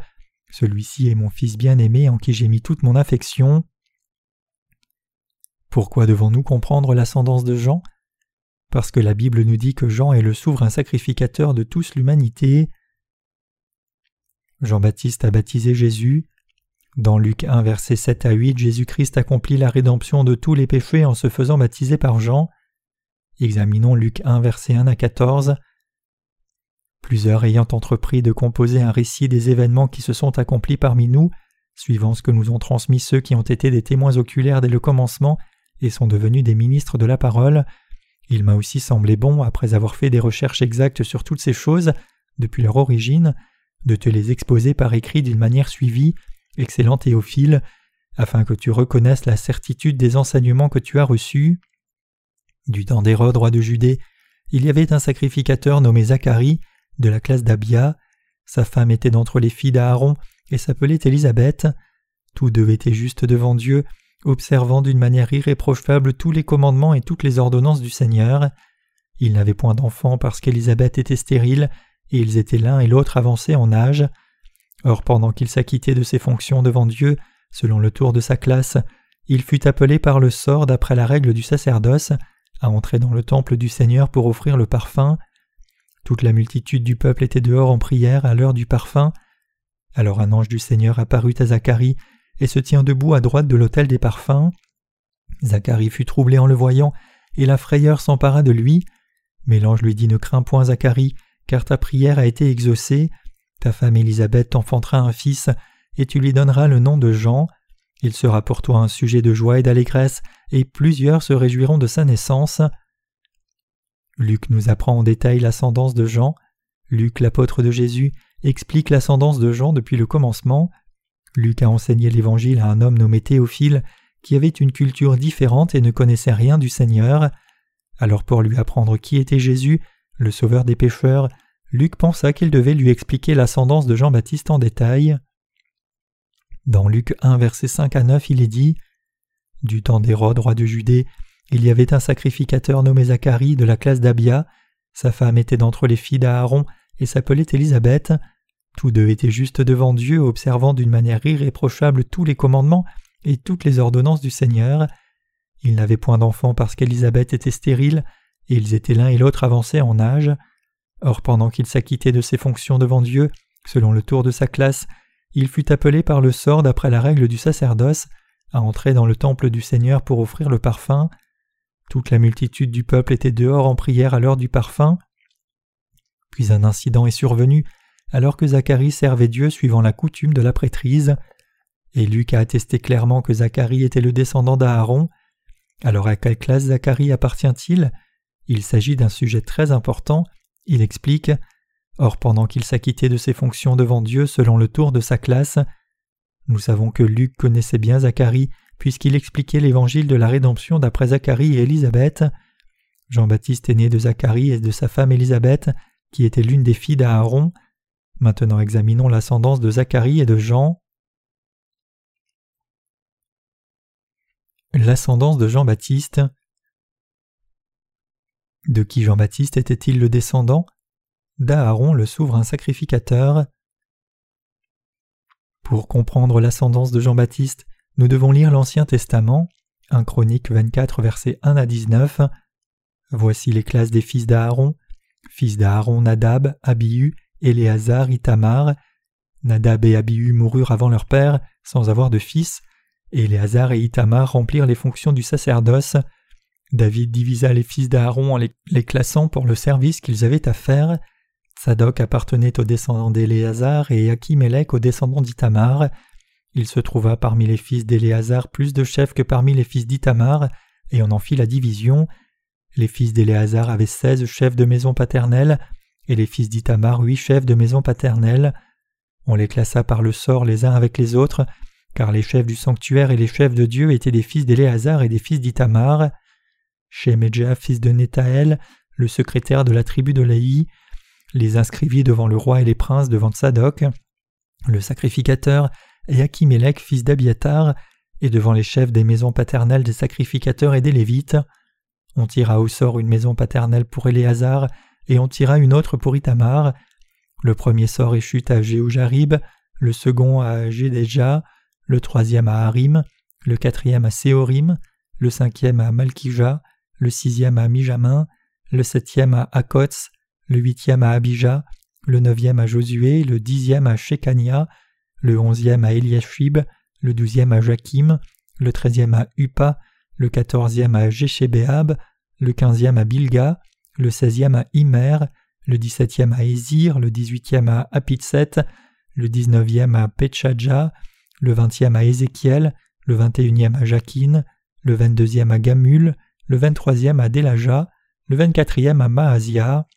Celui-ci 0.52 1.10
est 1.10 1.16
mon 1.16 1.32
Fils 1.32 1.58
bien-aimé 1.58 2.10
en 2.10 2.18
qui 2.18 2.32
j'ai 2.32 2.48
mis 2.48 2.62
toute 2.62 2.84
mon 2.84 2.96
affection. 2.96 3.64
Pourquoi 5.78 6.08
devons-nous 6.08 6.42
comprendre 6.42 6.96
l'ascendance 6.96 7.44
de 7.44 7.56
Jean? 7.56 7.84
Parce 8.72 8.90
que 8.90 9.00
la 9.00 9.14
Bible 9.14 9.44
nous 9.44 9.58
dit 9.58 9.76
que 9.76 9.88
Jean 9.88 10.12
est 10.12 10.24
le 10.24 10.34
souverain 10.34 10.72
sacrificateur 10.72 11.54
de 11.54 11.62
toute 11.62 11.94
l'humanité. 11.94 12.72
Jean-Baptiste 14.60 15.24
a 15.24 15.30
baptisé 15.30 15.76
Jésus. 15.76 16.26
Dans 16.96 17.20
Luc 17.20 17.44
1, 17.44 17.62
versets 17.62 17.96
7 17.96 18.26
à 18.26 18.32
8, 18.32 18.58
Jésus-Christ 18.58 19.18
accomplit 19.18 19.56
la 19.56 19.70
rédemption 19.70 20.24
de 20.24 20.34
tous 20.34 20.56
les 20.56 20.66
péchés 20.66 21.06
en 21.06 21.14
se 21.14 21.30
faisant 21.30 21.60
baptiser 21.60 22.00
par 22.00 22.20
Jean. 22.20 22.50
Examinons 23.40 23.94
Luc 23.94 24.22
1, 24.26 24.40
versets 24.40 24.74
1 24.74 24.88
à 24.88 24.96
14. 24.96 25.58
Plusieurs 27.04 27.46
ayant 27.46 27.68
entrepris 27.72 28.24
de 28.24 28.32
composer 28.32 28.82
un 28.82 28.90
récit 28.90 29.30
des 29.30 29.52
événements 29.52 29.88
qui 29.88 30.02
se 30.02 30.14
sont 30.14 30.40
accomplis 30.40 30.78
parmi 30.78 31.08
nous, 31.08 31.30
suivant 31.76 32.16
ce 32.16 32.24
que 32.24 32.32
nous 32.32 32.50
ont 32.50 32.58
transmis 32.58 33.00
ceux 33.00 33.20
qui 33.20 33.36
ont 33.36 33.44
été 33.44 33.70
des 33.70 33.84
témoins 33.84 34.18
oculaires 34.18 34.62
dès 34.62 34.70
le 34.70 34.80
commencement, 34.80 35.38
et 35.82 35.90
sont 35.90 36.08
devenus 36.08 36.44
des 36.44 36.56
ministres 36.56 36.98
de 36.98 37.06
la 37.06 37.18
parole. 37.18 37.66
Il 38.30 38.44
m'a 38.44 38.56
aussi 38.56 38.80
semblé 38.80 39.16
bon, 39.16 39.42
après 39.42 39.74
avoir 39.74 39.96
fait 39.96 40.10
des 40.10 40.20
recherches 40.20 40.62
exactes 40.62 41.04
sur 41.04 41.24
toutes 41.24 41.42
ces 41.42 41.54
choses, 41.54 41.94
depuis 42.38 42.64
leur 42.64 42.76
origine, 42.76 43.36
de 43.86 43.96
te 43.96 44.10
les 44.10 44.32
exposer 44.32 44.74
par 44.74 44.94
écrit 44.94 45.22
d'une 45.22 45.38
manière 45.38 45.70
suivie, 45.70 46.16
excellent 46.58 46.98
Théophile, 46.98 47.62
afin 48.18 48.44
que 48.44 48.54
tu 48.54 48.72
reconnaisses 48.72 49.26
la 49.26 49.38
certitude 49.38 49.98
des 49.98 50.18
enseignements 50.18 50.70
que 50.70 50.80
tu 50.80 51.00
as 51.00 51.04
reçus. 51.04 51.60
Du 52.68 52.84
temps 52.86 53.02
d'Hérode, 53.02 53.38
roi 53.38 53.52
de 53.52 53.62
Judée, 53.62 54.00
il 54.52 54.66
y 54.66 54.70
avait 54.70 54.92
un 54.92 55.00
sacrificateur 55.00 55.82
nommé 55.82 56.06
Zacharie, 56.06 56.60
de 57.00 57.10
la 57.10 57.20
classe 57.20 57.44
d'Abia. 57.44 57.98
Sa 58.46 58.66
femme 58.66 58.92
était 58.92 59.12
d'entre 59.12 59.40
les 59.40 59.50
filles 59.50 59.72
d'Aaron 59.72 60.16
et 60.50 60.58
s'appelait 60.58 61.00
Élisabeth. 61.04 61.68
Tous 62.34 62.50
deux 62.50 62.70
étaient 62.70 62.94
justes 62.94 63.26
devant 63.26 63.56
Dieu, 63.56 63.84
observant 64.26 64.82
d'une 64.82 64.98
manière 64.98 65.32
irréprochable 65.32 66.14
tous 66.14 66.32
les 66.32 66.44
commandements 66.44 66.94
et 66.94 67.02
toutes 67.02 67.24
les 67.24 67.40
ordonnances 67.40 67.82
du 67.82 67.90
Seigneur. 67.90 68.50
Ils 69.20 69.34
n'avaient 69.34 69.54
point 69.54 69.76
d'enfants 69.76 70.18
parce 70.18 70.40
qu'Élisabeth 70.40 70.98
était 70.98 71.16
stérile, 71.16 71.70
et 72.12 72.20
ils 72.20 72.38
étaient 72.38 72.58
l'un 72.58 72.80
et 72.80 72.88
l'autre 72.88 73.18
avancés 73.18 73.56
en 73.56 73.72
âge. 73.72 74.08
Or 74.84 75.04
pendant 75.04 75.32
qu'il 75.32 75.50
s'acquittait 75.50 75.96
de 75.96 76.04
ses 76.04 76.20
fonctions 76.20 76.64
devant 76.64 76.86
Dieu, 76.86 77.18
selon 77.52 77.80
le 77.80 77.92
tour 77.92 78.14
de 78.14 78.20
sa 78.20 78.38
classe, 78.38 78.78
il 79.28 79.42
fut 79.42 79.68
appelé 79.68 80.00
par 80.00 80.20
le 80.20 80.30
sort 80.30 80.66
d'après 80.66 80.96
la 80.96 81.06
règle 81.06 81.34
du 81.34 81.44
sacerdoce 81.44 82.14
à 82.62 82.70
entrer 82.70 83.00
dans 83.00 83.14
le 83.14 83.24
temple 83.24 83.58
du 83.58 83.70
Seigneur 83.70 84.10
pour 84.10 84.26
offrir 84.26 84.58
le 84.58 84.66
parfum. 84.66 85.18
Toute 86.06 86.22
la 86.22 86.32
multitude 86.32 86.84
du 86.84 86.96
peuple 86.96 87.24
était 87.24 87.42
dehors 87.42 87.70
en 87.70 87.78
prière 87.78 88.26
à 88.26 88.34
l'heure 88.34 88.54
du 88.54 88.66
parfum. 88.66 89.12
Alors 89.94 90.22
un 90.22 90.32
ange 90.32 90.48
du 90.48 90.60
Seigneur 90.60 91.00
apparut 91.00 91.36
à 91.40 91.48
Zacharie 91.48 91.98
et 92.40 92.48
se 92.48 92.60
tient 92.60 92.84
debout 92.84 93.14
à 93.14 93.22
droite 93.22 93.48
de 93.48 93.56
l'autel 93.56 93.88
des 93.88 94.00
parfums. 94.00 94.52
Zacharie 95.44 95.90
fut 95.90 96.06
troublé 96.06 96.38
en 96.38 96.48
le 96.48 96.56
voyant, 96.56 96.94
et 97.36 97.46
la 97.46 97.58
frayeur 97.58 98.02
s'empara 98.02 98.44
de 98.44 98.52
lui. 98.52 98.86
Mais 99.46 99.60
l'ange 99.60 99.82
lui 99.82 99.96
dit 99.96 100.08
Ne 100.08 100.18
crains 100.18 100.44
point, 100.44 100.66
Zacharie, 100.66 101.16
car 101.48 101.66
ta 101.66 101.78
prière 101.78 102.20
a 102.20 102.26
été 102.26 102.50
exaucée. 102.50 103.10
Ta 103.60 103.72
femme 103.72 103.98
Élisabeth 103.98 104.52
t'enfantera 104.52 105.00
un 105.00 105.12
fils, 105.12 105.50
et 105.98 106.06
tu 106.06 106.20
lui 106.20 106.34
donneras 106.34 106.68
le 106.68 106.80
nom 106.80 106.98
de 106.98 107.12
Jean. 107.12 107.48
Il 108.04 108.14
sera 108.14 108.44
pour 108.44 108.62
toi 108.62 108.80
un 108.80 108.88
sujet 108.88 109.22
de 109.22 109.34
joie 109.34 109.60
et 109.60 109.64
d'allégresse, 109.64 110.22
et 110.52 110.66
plusieurs 110.66 111.24
se 111.24 111.34
réjouiront 111.34 111.78
de 111.78 111.88
sa 111.88 112.06
naissance. 112.06 112.62
Luc 114.18 114.50
nous 114.50 114.70
apprend 114.70 114.98
en 114.98 115.04
détail 115.04 115.40
l'ascendance 115.40 115.94
de 115.94 116.06
Jean. 116.06 116.36
Luc, 116.90 117.20
l'apôtre 117.20 117.64
de 117.64 117.72
Jésus, 117.72 118.14
explique 118.44 118.90
l'ascendance 118.90 119.40
de 119.40 119.52
Jean 119.52 119.74
depuis 119.74 119.98
le 119.98 120.06
commencement. 120.06 120.70
Luc 121.36 121.62
a 121.62 121.70
enseigné 121.70 122.10
l'Évangile 122.10 122.60
à 122.60 122.68
un 122.68 122.82
homme 122.82 122.98
nommé 122.98 123.22
Théophile, 123.22 123.84
qui 124.22 124.36
avait 124.36 124.48
une 124.48 124.72
culture 124.72 125.18
différente 125.18 125.76
et 125.76 125.82
ne 125.82 125.92
connaissait 125.92 126.34
rien 126.34 126.58
du 126.58 126.70
Seigneur. 126.70 127.30
Alors 128.00 128.24
pour 128.24 128.42
lui 128.42 128.58
apprendre 128.58 128.98
qui 128.98 129.18
était 129.18 129.40
Jésus, 129.40 129.82
le 130.18 130.32
sauveur 130.32 130.66
des 130.66 130.76
pécheurs, 130.76 131.30
Luc 131.72 131.96
pensa 131.96 132.34
qu'il 132.34 132.50
devait 132.50 132.74
lui 132.74 132.90
expliquer 132.90 133.36
l'ascendance 133.36 133.86
de 133.86 133.96
Jean-Baptiste 133.96 134.52
en 134.52 134.60
détail. 134.60 135.18
Dans 136.66 136.88
Luc 136.88 137.14
1, 137.22 137.38
verset 137.38 137.68
5 137.68 137.96
à 137.96 138.04
9, 138.04 138.30
il 138.30 138.42
est 138.42 138.48
dit 138.48 138.76
Du 139.64 139.84
temps 139.84 140.00
d'Hérode, 140.00 140.40
roi 140.40 140.56
de 140.56 140.66
Judée, 140.66 141.06
il 141.52 141.64
y 141.64 141.70
avait 141.70 141.94
un 141.94 142.00
sacrificateur 142.00 142.84
nommé 142.84 143.06
Zacharie 143.06 143.56
de 143.56 143.66
la 143.66 143.78
classe 143.78 144.02
d'Abia. 144.02 144.48
Sa 144.94 145.12
femme 145.12 145.38
était 145.38 145.58
d'entre 145.58 145.88
les 145.88 145.96
filles 145.96 146.20
d'Aaron 146.20 146.66
et 147.00 147.06
s'appelait 147.06 147.46
Élisabeth. 147.52 148.14
Tous 148.78 148.92
deux 148.92 149.10
étaient 149.10 149.32
justes 149.32 149.60
devant 149.60 149.92
Dieu, 149.92 150.20
observant 150.20 150.76
d'une 150.76 150.92
manière 150.92 151.26
irréprochable 151.26 152.06
tous 152.06 152.24
les 152.24 152.36
commandements 152.36 152.86
et 153.26 153.36
toutes 153.36 153.64
les 153.64 153.80
ordonnances 153.80 154.22
du 154.22 154.30
Seigneur. 154.30 154.88
Ils 155.64 155.74
n'avaient 155.74 155.98
point 155.98 156.20
d'enfants 156.20 156.54
parce 156.54 156.76
qu'Élisabeth 156.76 157.34
était 157.34 157.50
stérile, 157.50 158.04
et 158.50 158.56
ils 158.56 158.76
étaient 158.76 158.94
l'un 158.94 159.08
et 159.08 159.18
l'autre 159.18 159.44
avancés 159.44 159.82
en 159.82 160.00
âge. 160.00 160.32
Or 161.02 161.24
pendant 161.24 161.50
qu'il 161.50 161.66
s'acquittait 161.66 162.12
de 162.12 162.22
ses 162.22 162.38
fonctions 162.38 162.78
devant 162.78 163.02
Dieu, 163.02 163.32
selon 163.66 163.92
le 163.92 164.04
tour 164.04 164.22
de 164.22 164.30
sa 164.30 164.46
classe, 164.46 164.86
il 165.34 165.48
fut 165.48 165.72
appelé 165.72 166.04
par 166.04 166.22
le 166.22 166.32
sort 166.32 166.62
d'après 166.62 166.92
la 166.92 167.02
règle 167.02 167.28
du 167.28 167.40
sacerdoce 167.40 168.06
à 168.54 168.62
entrer 168.62 168.94
dans 168.94 169.08
le 169.08 169.16
temple 169.16 169.50
du 169.50 169.62
Seigneur 169.62 170.04
pour 170.04 170.20
offrir 170.20 170.50
le 170.50 170.60
parfum. 170.60 171.10
Toute 171.90 172.12
la 172.12 172.20
multitude 172.20 172.70
du 172.70 172.84
peuple 172.84 173.14
était 173.14 173.32
dehors 173.32 173.66
en 173.66 173.76
prière 173.76 174.14
à 174.14 174.20
l'heure 174.20 174.38
du 174.38 174.50
parfum. 174.50 175.00
Puis 176.30 176.54
un 176.54 176.64
incident 176.64 177.08
est 177.08 177.12
survenu 177.12 177.66
alors 178.12 178.38
que 178.38 178.48
Zacharie 178.48 178.92
servait 178.92 179.28
Dieu 179.28 179.50
suivant 179.50 179.82
la 179.82 179.94
coutume 179.94 180.34
de 180.34 180.42
la 180.42 180.54
prêtrise. 180.54 181.16
Et 181.94 182.06
Luc 182.06 182.34
a 182.34 182.40
attesté 182.40 182.80
clairement 182.80 183.22
que 183.22 183.34
Zacharie 183.34 183.84
était 183.84 184.02
le 184.02 184.12
descendant 184.12 184.58
d'Aaron. 184.58 185.10
Alors 185.84 186.08
à 186.08 186.16
quelle 186.16 186.38
classe 186.38 186.64
Zacharie 186.64 187.12
appartient-il? 187.12 187.92
Il 188.48 188.64
s'agit 188.64 188.96
d'un 188.96 189.10
sujet 189.10 189.42
très 189.42 189.72
important. 189.72 190.24
Il 190.66 190.82
explique 190.82 191.32
Or 191.98 192.18
pendant 192.18 192.46
qu'il 192.46 192.64
s'acquittait 192.64 193.10
de 193.10 193.18
ses 193.18 193.34
fonctions 193.34 193.76
devant 193.76 194.02
Dieu 194.02 194.28
selon 194.28 194.58
le 194.58 194.68
tour 194.68 194.92
de 194.92 195.00
sa 195.00 195.18
classe, 195.18 195.58
nous 196.48 196.60
savons 196.60 196.92
que 196.92 197.04
Luc 197.04 197.36
connaissait 197.36 197.78
bien 197.78 198.00
Zacharie 198.00 198.50
puisqu'il 198.78 199.16
expliquait 199.16 199.60
l'évangile 199.60 200.08
de 200.08 200.16
la 200.16 200.28
rédemption 200.28 200.80
d'après 200.80 201.08
Zacharie 201.08 201.58
et 201.58 201.64
Élisabeth. 201.64 202.24
Jean-Baptiste 203.10 203.70
est 203.70 203.76
né 203.76 203.90
de 203.90 204.00
Zacharie 204.00 204.52
et 204.52 204.60
de 204.60 204.72
sa 204.72 204.88
femme 204.88 205.12
Élisabeth, 205.12 205.72
qui 206.12 206.26
était 206.26 206.44
l'une 206.44 206.64
des 206.64 206.74
filles 206.74 206.96
d'Aaron. 206.96 207.52
Maintenant 208.20 208.60
examinons 208.60 209.08
l'ascendance 209.08 209.60
de 209.60 209.70
Zacharie 209.70 210.22
et 210.22 210.26
de 210.26 210.38
Jean. 210.38 210.82
L'ascendance 214.74 215.38
de 215.38 215.48
Jean-Baptiste. 215.48 216.22
De 218.68 218.84
qui 218.84 219.04
Jean-Baptiste 219.04 219.58
était-il 219.58 220.00
le 220.00 220.10
descendant? 220.10 220.66
D'Aaron 221.38 221.94
le 221.94 222.06
souverain 222.06 222.44
sacrificateur. 222.44 223.46
Pour 225.64 225.88
comprendre 225.88 226.42
l'ascendance 226.42 226.92
de 226.92 227.00
Jean-Baptiste, 227.00 227.68
nous 227.98 228.08
devons 228.08 228.32
lire 228.32 228.52
l'Ancien 228.52 228.86
Testament, 228.86 229.48
1 229.92 230.04
Chronique 230.06 230.52
24 230.52 231.02
versets 231.02 231.40
1 231.44 231.56
à 231.56 231.66
19. 231.66 232.22
Voici 233.12 233.52
les 233.52 233.64
classes 233.64 233.92
des 233.92 234.02
fils 234.02 234.26
d'Aaron, 234.26 234.76
fils 235.30 235.58
d'Aaron 235.58 236.02
Nadab, 236.02 236.58
Abihu, 236.64 237.16
Éléazar, 237.42 238.10
Itamar. 238.10 238.76
Nadab 239.44 239.86
et 239.86 239.96
Abihu 239.96 240.34
moururent 240.34 240.72
avant 240.72 240.90
leur 240.90 241.06
père, 241.06 241.40
sans 241.64 241.90
avoir 241.90 242.10
de 242.10 242.20
fils. 242.20 242.62
Éléazar 243.12 243.72
et 243.72 243.80
Itamar 243.80 244.32
remplirent 244.32 244.66
les 244.66 244.76
fonctions 244.76 245.14
du 245.14 245.24
sacerdoce. 245.24 245.96
David 246.74 247.12
divisa 247.12 247.54
les 247.54 247.64
fils 247.64 247.88
d'Aaron 247.88 248.34
en 248.34 248.38
les, 248.38 248.84
classant 248.84 249.30
pour 249.30 249.46
le 249.46 249.56
service 249.56 250.02
qu'ils 250.02 250.26
avaient 250.26 250.48
à 250.48 250.54
faire. 250.54 250.98
Sadok 251.60 252.02
appartenait 252.02 252.60
aux 252.60 252.66
descendants 252.66 253.12
d'Éléazar 253.12 253.92
et 253.92 254.12
Achimelech 254.12 254.74
aux 254.74 254.80
descendants 254.80 255.22
d'Itamar. 255.22 255.90
Il 256.54 256.68
se 256.68 256.80
trouva 256.80 257.18
parmi 257.18 257.46
les 257.46 257.58
fils 257.58 257.86
d'Éléazar 257.86 258.50
plus 258.50 258.74
de 258.74 258.84
chefs 258.84 259.14
que 259.14 259.24
parmi 259.24 259.54
les 259.54 259.64
fils 259.64 259.88
d'Itamar, 259.88 260.50
et 260.92 261.02
on 261.02 261.12
en 261.12 261.20
fit 261.20 261.36
la 261.36 261.46
division. 261.46 262.08
Les 262.76 262.88
fils 262.88 263.14
d'Éléazar 263.14 263.70
avaient 263.70 263.86
seize 263.86 264.26
chefs 264.26 264.56
de 264.56 264.66
maison 264.66 264.94
paternelle, 264.94 265.60
et 266.08 266.16
les 266.16 266.26
fils 266.26 266.50
d'Itamar 266.50 267.02
huit 267.02 267.16
chefs 267.16 267.46
de 267.46 267.56
maison 267.56 267.82
paternelle. 267.82 268.54
On 269.26 269.36
les 269.36 269.48
classa 269.48 269.84
par 269.84 270.02
le 270.02 270.12
sort 270.12 270.46
les 270.46 270.66
uns 270.66 270.74
avec 270.74 270.98
les 270.98 271.16
autres, 271.16 271.46
car 271.94 272.12
les 272.12 272.22
chefs 272.22 272.46
du 272.46 272.56
sanctuaire 272.56 273.12
et 273.12 273.18
les 273.18 273.28
chefs 273.28 273.56
de 273.56 273.66
Dieu 273.66 273.92
étaient 273.92 274.12
des 274.12 274.22
fils 274.22 274.46
d'Éléazar 274.46 275.04
et 275.04 275.10
des 275.10 275.20
fils 275.20 275.42
d'Itamar. 275.42 276.10
Shemedja, 276.90 277.56
fils 277.56 277.82
de 277.82 277.92
Nethaël, 277.92 278.60
le 278.96 279.08
secrétaire 279.08 279.66
de 279.66 279.74
la 279.74 279.84
tribu 279.84 280.14
de 280.14 280.22
Laï, 280.22 280.68
les 281.34 281.58
inscrivit 281.58 282.04
devant 282.04 282.28
le 282.28 282.38
roi 282.38 282.62
et 282.62 282.66
les 282.66 282.76
princes 282.76 283.10
devant 283.10 283.32
Tsadok, 283.32 283.84
le 284.68 284.82
sacrificateur, 284.82 285.70
et 286.08 286.22
Achimelech, 286.22 286.80
fils 286.80 287.04
d'Abiatar, 287.04 287.76
et 288.22 288.30
devant 288.30 288.54
les 288.54 288.64
chefs 288.64 288.92
des 288.92 289.04
maisons 289.04 289.32
paternelles 289.32 289.84
des 289.84 289.94
sacrificateurs 289.94 290.74
et 290.74 290.82
des 290.82 290.92
Lévites. 290.92 291.38
On 292.16 292.26
tira 292.26 292.60
au 292.60 292.68
sort 292.68 293.00
une 293.00 293.08
maison 293.08 293.36
paternelle 293.36 293.86
pour 293.86 294.08
Éléazar, 294.08 294.68
et 295.08 295.20
on 295.20 295.28
tira 295.28 295.58
une 295.58 295.74
autre 295.74 295.98
pour 295.98 296.16
Itamar. 296.16 296.74
Le 297.44 297.56
premier 297.56 297.88
sort 297.88 298.16
échut 298.16 298.44
à 298.50 298.62
Jéhoujarib, 298.62 299.36
le 299.80 299.94
second 299.94 300.42
à 300.42 300.70
Jédéja, 300.70 301.44
le 301.86 302.02
troisième 302.02 302.48
à 302.48 302.66
Harim, 302.66 303.04
le 303.46 303.58
quatrième 303.58 304.06
à 304.06 304.12
Séorim, 304.12 304.78
le 305.20 305.30
cinquième 305.30 305.80
à 305.80 305.92
Malkija, 305.92 306.62
le 307.00 307.10
sixième 307.10 307.58
à 307.58 307.68
Mijamin, 307.68 308.28
le 308.72 308.84
septième 308.84 309.34
à 309.34 309.48
Akots, 309.52 310.10
le 310.48 310.58
huitième 310.58 311.04
à 311.04 311.12
Abijah, 311.12 311.64
le 312.06 312.20
neuvième 312.20 312.60
à 312.60 312.66
Josué, 312.66 313.24
le 313.24 313.40
dixième 313.40 313.88
à 313.88 313.96
Shekania, 313.96 314.68
le 315.22 315.40
onzième 315.40 315.86
à 315.86 315.94
Eliashib, 315.94 316.60
le 317.02 317.14
douzième 317.14 317.52
à 317.52 317.62
Jakim, 317.62 318.20
le 318.60 318.74
treizième 318.74 319.14
à 319.14 319.28
Upa, 319.38 319.80
le 320.16 320.30
quatorzième 320.30 320.96
à 320.96 321.10
Jéchébéab, 321.10 321.98
le 322.40 322.54
quinzième 322.54 322.98
à 322.98 323.04
Bilga, 323.04 323.60
le 323.98 324.10
seizième 324.10 324.56
à 324.56 324.66
Imer, 324.74 325.18
le 325.66 325.78
dix-septième 325.78 326.34
à 326.34 326.44
Ezir, 326.44 327.00
le 327.00 327.12
dix-huitième 327.12 327.68
à 327.68 327.88
Apitset, 327.92 328.52
le 329.16 329.30
dix-neuvième 329.30 329.96
à 329.96 330.08
Petchadja, 330.08 330.94
le 331.42 331.54
vingtième 331.54 331.96
à 331.96 332.04
Ézéchiel, 332.04 332.74
le 333.06 333.16
vingt-et-unième 333.16 333.76
à 333.76 333.86
Jakin, 333.86 334.44
le 334.82 334.94
vingt-deuxième 334.94 335.52
à 335.52 335.60
Gamul, 335.60 336.16
le 336.46 336.58
vingt-troisième 336.58 337.20
à 337.20 337.30
Delaja, 337.30 337.90
le 338.28 338.36
vingt-quatrième 338.36 339.02
à 339.02 339.10
Maazia. 339.10 339.88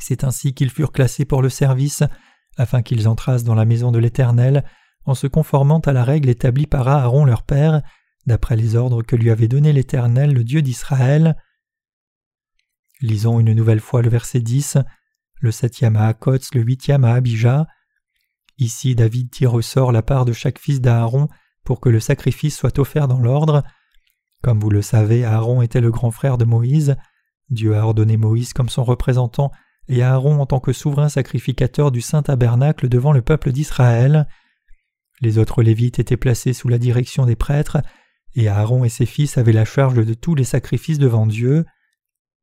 C'est 0.00 0.24
ainsi 0.24 0.54
qu'ils 0.54 0.70
furent 0.70 0.92
classés 0.92 1.24
pour 1.24 1.42
le 1.42 1.48
service, 1.48 2.02
afin 2.56 2.82
qu'ils 2.82 3.08
entrassent 3.08 3.44
dans 3.44 3.54
la 3.54 3.64
maison 3.64 3.92
de 3.92 3.98
l'Éternel, 3.98 4.64
en 5.04 5.14
se 5.14 5.26
conformant 5.26 5.80
à 5.80 5.92
la 5.92 6.04
règle 6.04 6.28
établie 6.28 6.66
par 6.66 6.88
Aaron 6.88 7.24
leur 7.24 7.42
père, 7.42 7.82
d'après 8.26 8.56
les 8.56 8.76
ordres 8.76 9.02
que 9.02 9.16
lui 9.16 9.30
avait 9.30 9.48
donnés 9.48 9.72
l'Éternel, 9.72 10.34
le 10.34 10.44
Dieu 10.44 10.60
d'Israël. 10.60 11.36
Lisons 13.00 13.38
une 13.40 13.52
nouvelle 13.52 13.80
fois 13.80 14.02
le 14.02 14.08
verset 14.08 14.40
10, 14.40 14.78
le 15.40 15.52
septième 15.52 15.96
à 15.96 16.06
Akots, 16.06 16.38
le 16.54 16.62
huitième 16.62 17.04
à 17.04 17.14
Abijah. 17.14 17.66
Ici 18.58 18.94
David 18.94 19.30
tire 19.30 19.54
au 19.54 19.62
sort 19.62 19.92
la 19.92 20.02
part 20.02 20.24
de 20.24 20.32
chaque 20.32 20.58
fils 20.58 20.80
d'Aaron 20.80 21.28
pour 21.64 21.80
que 21.80 21.88
le 21.88 22.00
sacrifice 22.00 22.56
soit 22.56 22.78
offert 22.78 23.06
dans 23.06 23.20
l'ordre. 23.20 23.62
Comme 24.42 24.58
vous 24.58 24.70
le 24.70 24.82
savez, 24.82 25.24
Aaron 25.24 25.62
était 25.62 25.80
le 25.80 25.90
grand 25.90 26.10
frère 26.10 26.38
de 26.38 26.44
Moïse. 26.44 26.96
Dieu 27.50 27.76
a 27.76 27.84
ordonné 27.84 28.16
Moïse 28.16 28.52
comme 28.52 28.68
son 28.68 28.84
représentant 28.84 29.52
et 29.88 30.02
Aaron 30.02 30.40
en 30.40 30.46
tant 30.46 30.60
que 30.60 30.72
souverain 30.72 31.08
sacrificateur 31.08 31.90
du 31.90 32.00
saint 32.00 32.22
tabernacle 32.22 32.88
devant 32.88 33.12
le 33.12 33.22
peuple 33.22 33.52
d'Israël. 33.52 34.28
Les 35.20 35.38
autres 35.38 35.62
Lévites 35.62 35.98
étaient 35.98 36.16
placés 36.16 36.52
sous 36.52 36.68
la 36.68 36.78
direction 36.78 37.26
des 37.26 37.36
prêtres, 37.36 37.78
et 38.34 38.48
Aaron 38.48 38.84
et 38.84 38.88
ses 38.88 39.06
fils 39.06 39.38
avaient 39.38 39.52
la 39.52 39.64
charge 39.64 39.94
de 39.94 40.14
tous 40.14 40.34
les 40.34 40.44
sacrifices 40.44 40.98
devant 40.98 41.26
Dieu. 41.26 41.64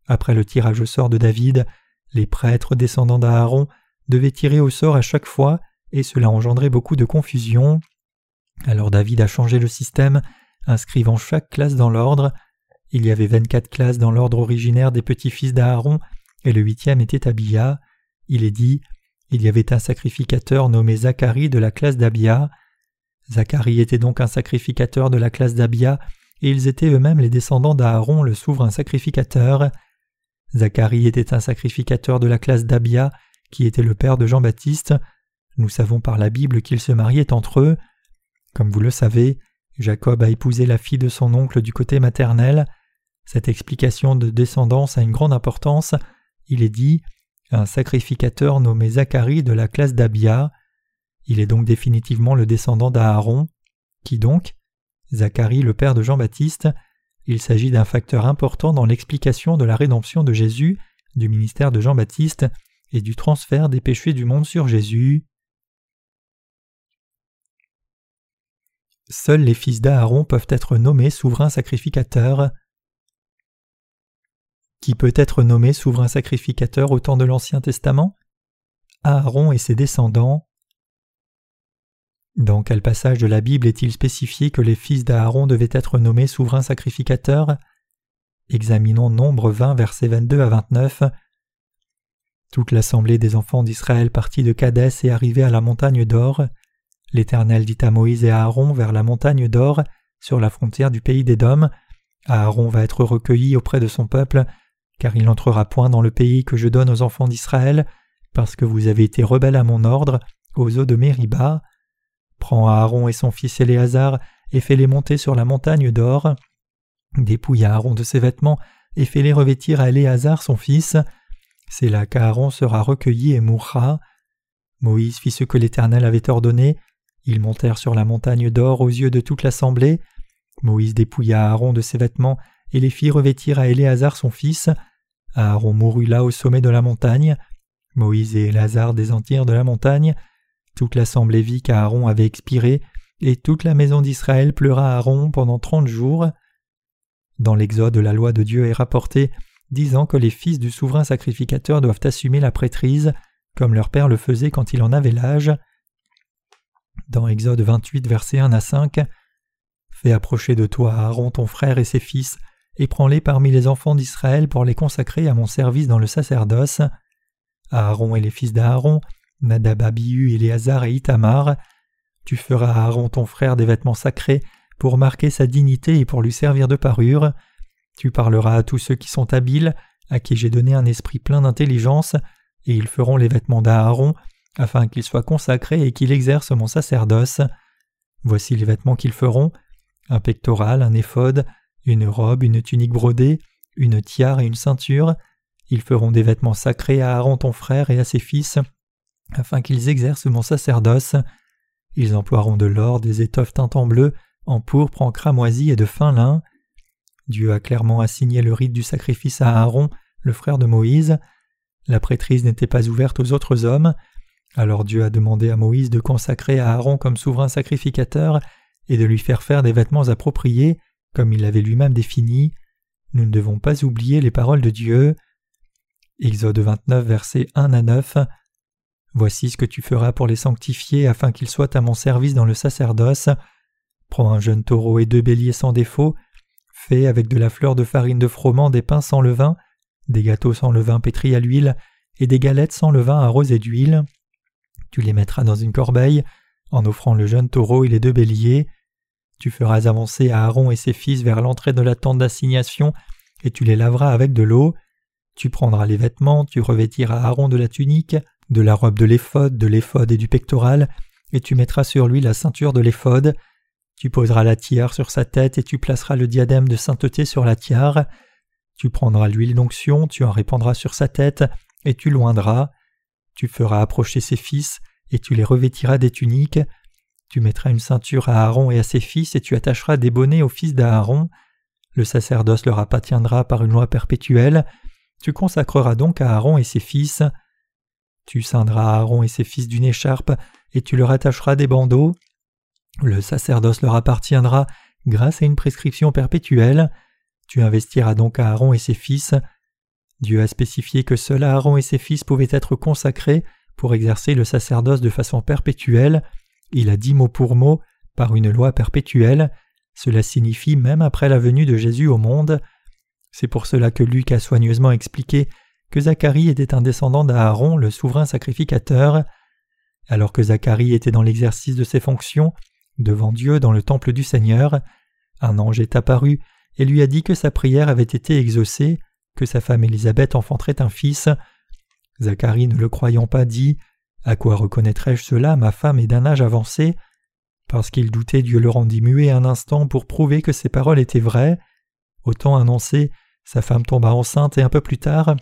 Après 0.07 0.33
le 0.33 0.45
tirage 0.45 0.81
au 0.81 0.85
sort 0.85 1.09
de 1.09 1.17
David, 1.17 1.65
les 2.13 2.25
prêtres 2.25 2.75
descendants 2.75 3.19
d'Aaron 3.19 3.67
devaient 4.07 4.31
tirer 4.31 4.59
au 4.59 4.69
sort 4.69 4.95
à 4.95 5.01
chaque 5.01 5.25
fois, 5.25 5.59
et 5.91 6.03
cela 6.03 6.29
engendrait 6.29 6.69
beaucoup 6.69 6.95
de 6.95 7.05
confusion. 7.05 7.79
Alors 8.65 8.91
David 8.91 9.21
a 9.21 9.27
changé 9.27 9.59
le 9.59 9.67
système, 9.67 10.21
inscrivant 10.67 11.17
chaque 11.17 11.49
classe 11.49 11.75
dans 11.75 11.89
l'ordre. 11.89 12.33
Il 12.91 13.05
y 13.05 13.11
avait 13.11 13.27
vingt-quatre 13.27 13.69
classes 13.69 13.97
dans 13.97 14.11
l'ordre 14.11 14.39
originaire 14.39 14.91
des 14.91 15.01
petits-fils 15.01 15.53
d'Aaron, 15.53 15.99
et 16.43 16.53
le 16.53 16.61
huitième 16.61 17.01
était 17.01 17.27
Abia. 17.27 17.79
Il 18.27 18.43
est 18.43 18.51
dit 18.51 18.81
il 19.31 19.41
y 19.41 19.49
avait 19.49 19.73
un 19.73 19.79
sacrificateur 19.79 20.69
nommé 20.69 20.97
Zacharie 20.97 21.49
de 21.49 21.57
la 21.57 21.71
classe 21.71 21.97
d'Abia. 21.97 22.49
Zacharie 23.31 23.81
était 23.81 23.97
donc 23.97 24.21
un 24.21 24.27
sacrificateur 24.27 25.09
de 25.09 25.17
la 25.17 25.31
classe 25.31 25.55
d'Abia, 25.55 25.99
et 26.41 26.51
ils 26.51 26.67
étaient 26.67 26.89
eux-mêmes 26.89 27.19
les 27.19 27.31
descendants 27.31 27.73
d'Aaron, 27.73 28.21
le 28.21 28.35
souverain 28.35 28.69
sacrificateur. 28.69 29.71
Zacharie 30.55 31.07
était 31.07 31.33
un 31.33 31.39
sacrificateur 31.39 32.19
de 32.19 32.27
la 32.27 32.39
classe 32.39 32.65
d'Abia, 32.65 33.11
qui 33.51 33.65
était 33.65 33.83
le 33.83 33.95
père 33.95 34.17
de 34.17 34.25
Jean-Baptiste. 34.25 34.93
Nous 35.57 35.69
savons 35.69 35.99
par 35.99 36.17
la 36.17 36.29
Bible 36.29 36.61
qu'ils 36.61 36.79
se 36.79 36.91
mariaient 36.91 37.33
entre 37.33 37.59
eux. 37.59 37.77
Comme 38.53 38.69
vous 38.69 38.79
le 38.79 38.91
savez, 38.91 39.39
Jacob 39.77 40.23
a 40.23 40.29
épousé 40.29 40.65
la 40.65 40.77
fille 40.77 40.97
de 40.97 41.09
son 41.09 41.33
oncle 41.33 41.61
du 41.61 41.73
côté 41.73 41.99
maternel. 41.99 42.65
Cette 43.25 43.47
explication 43.47 44.15
de 44.15 44.29
descendance 44.29 44.97
a 44.97 45.01
une 45.01 45.11
grande 45.11 45.33
importance. 45.33 45.95
Il 46.47 46.63
est 46.63 46.69
dit 46.69 47.01
un 47.51 47.65
sacrificateur 47.65 48.59
nommé 48.59 48.91
Zacharie 48.91 49.43
de 49.43 49.53
la 49.53 49.67
classe 49.67 49.93
d'Abia. 49.93 50.51
Il 51.25 51.39
est 51.39 51.47
donc 51.47 51.65
définitivement 51.65 52.35
le 52.35 52.45
descendant 52.45 52.91
d'Aaron. 52.91 53.47
Qui 54.03 54.19
donc 54.19 54.53
Zacharie, 55.11 55.61
le 55.61 55.73
père 55.73 55.93
de 55.93 56.01
Jean-Baptiste. 56.01 56.69
Il 57.27 57.41
s'agit 57.41 57.71
d'un 57.71 57.85
facteur 57.85 58.25
important 58.25 58.73
dans 58.73 58.85
l'explication 58.85 59.57
de 59.57 59.65
la 59.65 59.75
rédemption 59.75 60.23
de 60.23 60.33
Jésus, 60.33 60.79
du 61.15 61.29
ministère 61.29 61.71
de 61.71 61.81
Jean-Baptiste 61.81 62.45
et 62.91 63.01
du 63.01 63.15
transfert 63.15 63.69
des 63.69 63.81
péchés 63.81 64.13
du 64.13 64.25
monde 64.25 64.45
sur 64.45 64.67
Jésus. 64.67 65.25
Seuls 69.09 69.41
les 69.41 69.53
fils 69.53 69.81
d'Aaron 69.81 70.23
peuvent 70.23 70.47
être 70.49 70.77
nommés 70.77 71.09
souverains 71.09 71.49
sacrificateurs. 71.49 72.51
Qui 74.81 74.95
peut 74.95 75.13
être 75.15 75.43
nommé 75.43 75.73
souverain 75.73 76.07
sacrificateur 76.07 76.91
au 76.91 76.99
temps 76.99 77.17
de 77.17 77.25
l'Ancien 77.25 77.61
Testament? 77.61 78.15
Aaron 79.03 79.51
et 79.51 79.57
ses 79.57 79.75
descendants. 79.75 80.44
Dans 82.35 82.63
quel 82.63 82.81
passage 82.81 83.19
de 83.19 83.27
la 83.27 83.39
Bible 83.39 83.65
est-il 83.65 83.93
spécifié 83.93 84.51
que 84.51 84.61
les 84.61 84.75
fils 84.75 85.05
d'Aaron 85.05 85.47
devaient 85.47 85.69
être 85.71 85.99
nommés 85.99 86.27
souverains 86.27 86.61
sacrificateurs? 86.61 87.55
Examinons 88.49 89.09
Nombre 89.09 89.51
20, 89.51 89.75
versets 89.75 90.09
22 90.09 90.41
à 90.41 90.49
29. 90.49 91.03
Toute 92.51 92.71
l'assemblée 92.71 93.17
des 93.17 93.37
enfants 93.37 93.63
d'Israël 93.63 94.11
partit 94.11 94.43
de 94.43 94.51
Cadès 94.51 94.91
et 95.03 95.11
arrivait 95.11 95.43
à 95.43 95.49
la 95.49 95.61
montagne 95.61 96.03
d'Or. 96.03 96.45
L'Éternel 97.13 97.63
dit 97.63 97.77
à 97.79 97.89
Moïse 97.89 98.25
et 98.25 98.31
à 98.31 98.41
Aaron 98.41 98.73
vers 98.73 98.91
la 98.91 99.03
montagne 99.03 99.47
d'Or, 99.47 99.83
sur 100.19 100.41
la 100.41 100.49
frontière 100.49 100.91
du 100.91 100.99
pays 100.99 101.23
d'Édom. 101.23 101.69
Aaron 102.25 102.67
va 102.67 102.83
être 102.83 103.05
recueilli 103.05 103.55
auprès 103.55 103.79
de 103.79 103.87
son 103.87 104.07
peuple, 104.07 104.43
car 104.99 105.15
il 105.15 105.23
n'entrera 105.23 105.69
point 105.69 105.89
dans 105.89 106.01
le 106.01 106.11
pays 106.11 106.43
que 106.43 106.57
je 106.57 106.67
donne 106.67 106.89
aux 106.89 107.01
enfants 107.01 107.29
d'Israël, 107.29 107.87
parce 108.33 108.57
que 108.57 108.65
vous 108.65 108.87
avez 108.87 109.05
été 109.05 109.23
rebelles 109.23 109.55
à 109.55 109.63
mon 109.63 109.85
ordre, 109.85 110.19
aux 110.57 110.77
eaux 110.77 110.85
de 110.85 110.97
Mériba. 110.97 111.61
Prends 112.39 112.67
Aaron 112.67 113.07
et 113.07 113.13
son 113.13 113.31
fils 113.31 113.59
Éléazar 113.59 114.19
et 114.51 114.59
fais-les 114.59 114.87
monter 114.87 115.17
sur 115.17 115.35
la 115.35 115.45
montagne 115.45 115.91
d'Or. 115.91 116.35
Dépouille 117.17 117.65
Aaron 117.65 117.95
de 117.95 118.03
ses 118.03 118.19
vêtements 118.19 118.59
et 118.95 119.05
fais-les 119.05 119.33
revêtir 119.33 119.81
à 119.81 119.89
Éléazar 119.89 120.43
son 120.43 120.55
fils. 120.55 120.97
C'est 121.69 121.89
là 121.89 122.05
qu'Aaron 122.05 122.49
sera 122.49 122.81
recueilli 122.81 123.33
et 123.33 123.41
mourra. 123.41 123.99
Moïse 124.81 125.17
fit 125.17 125.31
ce 125.31 125.43
que 125.43 125.57
l'Éternel 125.57 126.05
avait 126.05 126.29
ordonné. 126.29 126.77
Ils 127.25 127.39
montèrent 127.39 127.77
sur 127.77 127.95
la 127.95 128.05
montagne 128.05 128.49
d'or 128.49 128.81
aux 128.81 128.89
yeux 128.89 129.09
de 129.09 129.21
toute 129.21 129.43
l'assemblée. 129.43 129.99
Moïse 130.61 130.93
dépouilla 130.93 131.49
Aaron 131.49 131.73
de 131.73 131.81
ses 131.81 131.97
vêtements 131.97 132.37
et 132.71 132.79
les 132.79 132.89
fit 132.89 133.11
revêtir 133.11 133.59
à 133.59 133.67
Éléazar 133.67 134.15
son 134.15 134.29
fils. 134.29 134.69
Aaron 135.33 135.73
mourut 135.73 136.05
là 136.05 136.23
au 136.23 136.31
sommet 136.31 136.61
de 136.61 136.69
la 136.69 136.81
montagne. 136.81 137.35
Moïse 137.95 138.35
et 138.35 138.47
Éléazar 138.47 138.93
descendirent 138.93 139.45
de 139.45 139.53
la 139.53 139.63
montagne. 139.63 140.15
Toute 140.75 140.95
l'assemblée 140.95 141.41
vit 141.41 141.61
qu'Aaron 141.61 142.07
avait 142.07 142.25
expiré, 142.25 142.81
et 143.21 143.37
toute 143.37 143.63
la 143.63 143.73
maison 143.73 144.01
d'Israël 144.01 144.53
pleura 144.53 144.95
Aaron 144.97 145.31
pendant 145.31 145.57
trente 145.57 145.87
jours. 145.87 146.27
Dans 147.39 147.55
l'Exode, 147.55 147.97
la 147.97 148.13
loi 148.13 148.33
de 148.33 148.43
Dieu 148.43 148.67
est 148.67 148.73
rapportée, 148.73 149.31
disant 149.71 150.05
que 150.05 150.17
les 150.17 150.29
fils 150.29 150.59
du 150.59 150.71
souverain 150.71 151.03
sacrificateur 151.03 151.81
doivent 151.81 151.99
assumer 152.03 152.39
la 152.39 152.51
prêtrise, 152.51 153.13
comme 153.55 153.73
leur 153.73 153.89
père 153.89 154.07
le 154.07 154.17
faisait 154.17 154.51
quand 154.51 154.73
il 154.73 154.83
en 154.83 154.91
avait 154.91 155.11
l'âge. 155.11 155.51
Dans 157.07 157.27
Exode 157.27 157.61
28, 157.61 158.07
versets 158.07 158.39
1 158.39 158.51
à 158.53 158.59
5, 158.59 158.99
Fais 159.91 160.11
approcher 160.11 160.55
de 160.55 160.65
toi 160.65 160.93
Aaron 160.93 161.31
ton 161.31 161.47
frère 161.47 161.77
et 161.77 161.85
ses 161.85 162.01
fils, 162.01 162.37
et 162.77 162.87
prends-les 162.87 163.21
parmi 163.21 163.49
les 163.49 163.67
enfants 163.67 163.95
d'Israël 163.95 164.49
pour 164.49 164.65
les 164.65 164.75
consacrer 164.75 165.29
à 165.29 165.33
mon 165.33 165.45
service 165.45 165.87
dans 165.87 165.99
le 165.99 166.07
sacerdoce. 166.07 166.81
Aaron 167.71 168.15
et 168.15 168.21
les 168.21 168.29
fils 168.29 168.51
d'Aaron, 168.51 168.99
Nadab, 169.41 169.81
Abihu, 169.81 170.33
Éléazar 170.33 170.83
et 170.85 170.93
Itamar. 170.93 171.55
Tu 172.25 172.35
feras 172.35 172.71
à 172.71 172.85
Aaron 172.85 173.09
ton 173.09 173.25
frère 173.25 173.55
des 173.55 173.65
vêtements 173.65 173.93
sacrés 173.93 174.41
pour 174.79 174.97
marquer 174.97 175.29
sa 175.29 175.47
dignité 175.47 175.99
et 175.99 176.05
pour 176.05 176.21
lui 176.21 176.31
servir 176.31 176.67
de 176.67 176.75
parure. 176.75 177.31
Tu 177.97 178.11
parleras 178.11 178.55
à 178.55 178.63
tous 178.63 178.77
ceux 178.77 178.95
qui 178.95 179.09
sont 179.09 179.33
habiles, 179.33 179.75
à 180.09 180.19
qui 180.19 180.35
j'ai 180.35 180.49
donné 180.49 180.73
un 180.73 180.85
esprit 180.85 181.19
plein 181.19 181.41
d'intelligence, 181.41 182.15
et 182.65 182.75
ils 182.75 182.87
feront 182.87 183.17
les 183.17 183.27
vêtements 183.27 183.61
d'Aaron, 183.61 184.13
afin 184.57 184.87
qu'il 184.87 185.03
soit 185.03 185.23
consacré 185.23 185.81
et 185.81 185.91
qu'il 185.91 186.11
exerce 186.11 186.51
mon 186.51 186.67
sacerdoce. 186.67 187.41
Voici 188.23 188.55
les 188.55 188.65
vêtements 188.65 188.95
qu'ils 188.95 189.13
feront 189.13 189.51
un 190.09 190.19
pectoral, 190.19 190.81
un 190.81 190.93
éphode, 190.93 191.45
une 191.85 192.07
robe, 192.07 192.43
une 192.43 192.61
tunique 192.61 192.91
brodée, 192.91 193.39
une 193.75 194.01
tiare 194.01 194.39
et 194.39 194.45
une 194.45 194.55
ceinture. 194.55 195.15
Ils 195.69 195.81
feront 195.81 196.11
des 196.11 196.23
vêtements 196.23 196.53
sacrés 196.53 197.01
à 197.01 197.15
Aaron 197.15 197.37
ton 197.37 197.51
frère 197.51 197.89
et 197.89 197.99
à 197.99 198.03
ses 198.03 198.19
fils, 198.19 198.59
afin 199.31 199.61
qu'ils 199.61 199.89
exercent 199.89 200.25
mon 200.25 200.41
sacerdoce. 200.41 201.15
Ils 201.95 202.15
emploieront 202.15 202.57
de 202.57 202.65
l'or, 202.65 202.99
des 202.99 203.21
étoffes 203.21 203.53
teintes 203.53 203.75
en 203.75 203.87
bleu, 203.87 204.13
en 204.45 204.61
pourpre, 204.61 205.01
en 205.01 205.11
cramoisi 205.11 205.71
et 205.71 205.75
de 205.75 205.85
fin 205.85 206.11
lin. 206.11 206.41
Dieu 207.27 207.51
a 207.53 207.59
clairement 207.59 208.01
assigné 208.01 208.41
le 208.41 208.53
rite 208.53 208.73
du 208.73 208.83
sacrifice 208.83 209.41
à 209.41 209.49
Aaron, 209.61 209.89
le 210.21 210.33
frère 210.33 210.57
de 210.57 210.65
Moïse. 210.65 211.17
La 211.87 211.99
prêtrise 211.99 212.43
n'était 212.43 212.67
pas 212.67 212.87
ouverte 212.87 213.19
aux 213.19 213.31
autres 213.31 213.65
hommes. 213.65 213.93
Alors 214.55 214.83
Dieu 214.85 215.03
a 215.03 215.09
demandé 215.09 215.49
à 215.49 215.57
Moïse 215.57 215.89
de 215.89 215.99
consacrer 215.99 216.59
à 216.59 216.71
Aaron 216.71 216.97
comme 216.97 217.17
souverain 217.17 217.47
sacrificateur 217.47 218.39
et 218.87 218.97
de 218.97 219.05
lui 219.05 219.17
faire 219.17 219.43
faire 219.43 219.63
des 219.63 219.73
vêtements 219.73 220.09
appropriés, 220.09 220.79
comme 221.13 221.33
il 221.33 221.41
l'avait 221.41 221.61
lui-même 221.61 221.93
défini. 221.93 222.53
Nous 223.13 223.25
ne 223.25 223.31
devons 223.31 223.59
pas 223.59 223.83
oublier 223.83 224.21
les 224.21 224.31
paroles 224.31 224.61
de 224.61 224.69
Dieu. 224.69 225.15
Exode 226.19 226.59
29, 226.59 227.05
versets 227.05 227.47
1 227.55 227.73
à 227.73 227.81
9. 227.81 228.17
Voici 229.17 229.49
ce 229.49 229.55
que 229.55 229.65
tu 229.65 229.81
feras 229.81 230.11
pour 230.11 230.27
les 230.27 230.35
sanctifier 230.35 231.07
afin 231.07 231.31
qu'ils 231.31 231.47
soient 231.47 231.75
à 231.77 231.79
mon 231.79 231.93
service 231.93 232.33
dans 232.33 232.43
le 232.43 232.53
sacerdoce. 232.53 233.29
Prends 234.09 234.33
un 234.33 234.41
jeune 234.41 234.65
taureau 234.65 234.99
et 234.99 235.05
deux 235.05 235.21
béliers 235.21 235.53
sans 235.53 235.71
défaut. 235.71 236.15
Fais 236.73 237.07
avec 237.07 237.29
de 237.29 237.37
la 237.37 237.49
fleur 237.49 237.75
de 237.75 237.85
farine 237.85 238.19
de 238.19 238.27
froment 238.27 238.69
des 238.69 238.81
pains 238.81 238.99
sans 238.99 239.21
levain, 239.21 239.55
des 240.09 240.21
gâteaux 240.21 240.53
sans 240.53 240.69
levain 240.69 240.99
pétris 240.99 241.33
à 241.33 241.39
l'huile, 241.39 241.77
et 242.19 242.27
des 242.27 242.39
galettes 242.39 242.73
sans 242.73 242.91
levain 242.91 243.17
arrosées 243.17 243.57
d'huile. 243.57 244.03
Tu 244.91 244.99
les 245.01 245.13
mettras 245.13 245.45
dans 245.45 245.55
une 245.55 245.71
corbeille, 245.71 246.25
en 246.71 246.85
offrant 246.85 247.13
le 247.13 247.25
jeune 247.25 247.49
taureau 247.49 247.85
et 247.85 247.87
les 247.87 248.01
deux 248.01 248.11
béliers. 248.11 248.67
Tu 249.39 249.49
feras 249.49 249.87
avancer 249.87 250.29
Aaron 250.29 250.71
et 250.71 250.75
ses 250.75 250.93
fils 250.93 251.23
vers 251.23 251.41
l'entrée 251.41 251.71
de 251.71 251.81
la 251.81 251.95
tente 251.95 252.17
d'assignation, 252.17 252.91
et 253.45 253.51
tu 253.51 253.63
les 253.63 253.77
laveras 253.77 254.11
avec 254.11 254.33
de 254.33 254.43
l'eau. 254.43 254.75
Tu 255.35 255.49
prendras 255.49 255.85
les 255.85 255.97
vêtements, 255.97 256.43
tu 256.43 256.59
revêtiras 256.59 257.21
Aaron 257.21 257.47
de 257.47 257.57
la 257.57 257.69
tunique, 257.69 258.17
de 258.49 258.61
la 258.61 258.75
robe 258.75 258.97
de 258.97 259.05
l'éphode, 259.05 259.57
de 259.57 259.67
l'éphode 259.67 260.11
et 260.11 260.17
du 260.17 260.27
pectoral, 260.27 260.89
et 261.33 261.39
tu 261.39 261.55
mettras 261.55 261.83
sur 261.83 262.07
lui 262.07 262.21
la 262.21 262.33
ceinture 262.33 262.73
de 262.73 262.81
l'éphode. 262.81 263.35
Tu 263.95 264.09
poseras 264.09 264.43
la 264.43 264.55
tiare 264.55 264.93
sur 264.93 265.09
sa 265.09 265.25
tête 265.25 265.57
et 265.57 265.63
tu 265.63 265.79
placeras 265.79 266.15
le 266.15 266.27
diadème 266.27 266.67
de 266.67 266.75
sainteté 266.75 267.25
sur 267.25 267.45
la 267.45 267.55
tiare. 267.55 268.05
Tu 268.77 268.89
prendras 268.89 269.29
l'huile 269.29 269.55
d'onction, 269.55 270.07
tu 270.07 270.23
en 270.23 270.31
répandras 270.31 270.73
sur 270.73 270.93
sa 270.93 271.07
tête, 271.07 271.45
et 271.85 271.93
tu 271.93 272.09
loindras. 272.09 272.71
Tu 273.35 273.47
feras 273.47 273.81
approcher 273.81 274.19
ses 274.19 274.35
fils, 274.35 274.79
et 275.11 275.19
tu 275.19 275.33
les 275.33 275.43
revêtiras 275.43 275.97
des 275.97 276.11
tuniques. 276.11 276.59
Tu 277.29 277.39
mettras 277.39 277.69
une 277.69 277.79
ceinture 277.79 278.29
à 278.29 278.43
Aaron 278.43 278.69
et 278.71 278.79
à 278.79 278.83
ses 278.83 278.99
fils, 278.99 279.35
et 279.35 279.41
tu 279.41 279.55
attacheras 279.55 279.97
des 279.97 280.11
bonnets 280.11 280.41
aux 280.41 280.49
fils 280.49 280.75
d'Aaron. 280.75 281.29
Le 281.93 282.03
sacerdoce 282.03 282.65
leur 282.65 282.79
appartiendra 282.79 283.47
par 283.47 283.63
une 283.63 283.71
loi 283.71 283.89
perpétuelle. 283.89 284.65
Tu 285.23 285.31
consacreras 285.31 285.95
donc 285.95 286.19
à 286.19 286.33
Aaron 286.35 286.57
et 286.57 286.63
ses 286.65 286.81
fils. 286.81 287.23
Tu 288.25 288.41
ceindras 288.41 288.95
Aaron 288.95 289.23
et 289.23 289.27
ses 289.27 289.43
fils 289.43 289.67
d'une 289.67 289.85
écharpe, 289.85 290.31
et 290.73 290.81
tu 290.81 290.95
leur 290.95 291.11
attacheras 291.11 291.55
des 291.55 291.67
bandeaux. 291.67 292.13
Le 293.01 293.21
sacerdoce 293.21 293.81
leur 293.81 293.95
appartiendra 293.95 294.67
grâce 295.05 295.41
à 295.41 295.45
une 295.45 295.55
prescription 295.55 296.11
perpétuelle. 296.11 296.91
Tu 297.47 297.61
investiras 297.61 298.15
donc 298.15 298.39
Aaron 298.39 298.73
et 298.73 298.77
ses 298.77 298.93
fils. 298.93 299.33
Dieu 300.21 300.41
a 300.41 300.47
spécifié 300.47 301.03
que 301.03 301.15
seul 301.15 301.43
Aaron 301.43 301.77
et 301.77 301.81
ses 301.81 301.97
fils 301.97 302.23
pouvaient 302.23 302.47
être 302.49 302.75
consacrés 302.75 303.43
pour 303.75 303.93
exercer 303.93 304.35
le 304.35 304.45
sacerdoce 304.45 305.01
de 305.01 305.09
façon 305.09 305.41
perpétuelle, 305.41 306.23
il 306.71 306.89
a 306.89 306.97
dit 306.97 307.13
mot 307.13 307.27
pour 307.27 307.55
mot, 307.55 307.81
par 308.15 308.35
une 308.35 308.49
loi 308.49 308.71
perpétuelle, 308.71 309.51
cela 309.93 310.23
signifie 310.23 310.75
même 310.75 311.01
après 311.01 311.29
la 311.29 311.39
venue 311.39 311.65
de 311.65 311.77
Jésus 311.77 312.07
au 312.07 312.17
monde. 312.17 312.61
C'est 313.31 313.47
pour 313.47 313.65
cela 313.65 313.91
que 313.91 314.03
Luc 314.03 314.31
a 314.31 314.39
soigneusement 314.39 314.91
expliqué 314.91 315.49
que 315.91 316.01
Zacharie 316.01 316.49
était 316.49 316.73
un 316.73 316.81
descendant 316.81 317.23
d'Aaron, 317.23 317.77
le 317.77 317.91
souverain 317.91 318.25
sacrificateur. 318.25 319.23
Alors 320.07 320.31
que 320.33 320.43
Zacharie 320.43 320.93
était 320.93 321.11
dans 321.11 321.21
l'exercice 321.21 321.75
de 321.75 321.83
ses 321.83 321.99
fonctions, 321.99 322.53
devant 322.97 323.31
Dieu 323.31 323.59
dans 323.59 323.71
le 323.71 323.83
temple 323.83 324.13
du 324.13 324.23
Seigneur, 324.23 324.81
un 325.41 325.59
ange 325.59 325.79
est 325.79 325.95
apparu 325.95 326.39
et 326.77 326.85
lui 326.85 327.01
a 327.01 327.07
dit 327.07 327.23
que 327.23 327.35
sa 327.35 327.51
prière 327.51 327.89
avait 327.89 328.03
été 328.03 328.37
exaucée, 328.37 328.99
que 329.35 329.45
sa 329.45 329.61
femme 329.61 329.83
Élisabeth 329.83 330.35
enfanterait 330.35 330.81
un 330.81 330.89
fils. 330.89 331.29
Zacharie 332.21 332.67
ne 332.67 332.75
le 332.75 332.89
croyant 332.89 333.27
pas 333.27 333.45
dit 333.45 333.77
À 334.23 334.35
quoi 334.35 334.55
reconnaîtrai-je 334.55 335.23
cela 335.23 335.55
Ma 335.55 335.71
femme 335.71 335.99
est 335.99 336.07
d'un 336.07 336.25
âge 336.25 336.41
avancé? 336.41 336.95
Parce 337.67 337.89
qu'il 337.89 338.11
doutait, 338.11 338.43
Dieu 338.43 338.59
le 338.59 338.69
rendit 338.69 339.01
muet 339.01 339.31
un 339.31 339.43
instant 339.43 339.87
pour 339.87 340.05
prouver 340.05 340.41
que 340.41 340.51
ses 340.51 340.69
paroles 340.69 340.99
étaient 340.99 341.19
vraies. 341.19 341.57
Autant 342.23 342.57
annoncé, 342.57 343.11
sa 343.43 343.61
femme 343.61 343.85
tomba 343.85 344.13
enceinte 344.13 344.57
et 344.57 344.61
un 344.61 344.69
peu 344.69 344.81
plus 344.81 344.97
tard, 344.97 345.35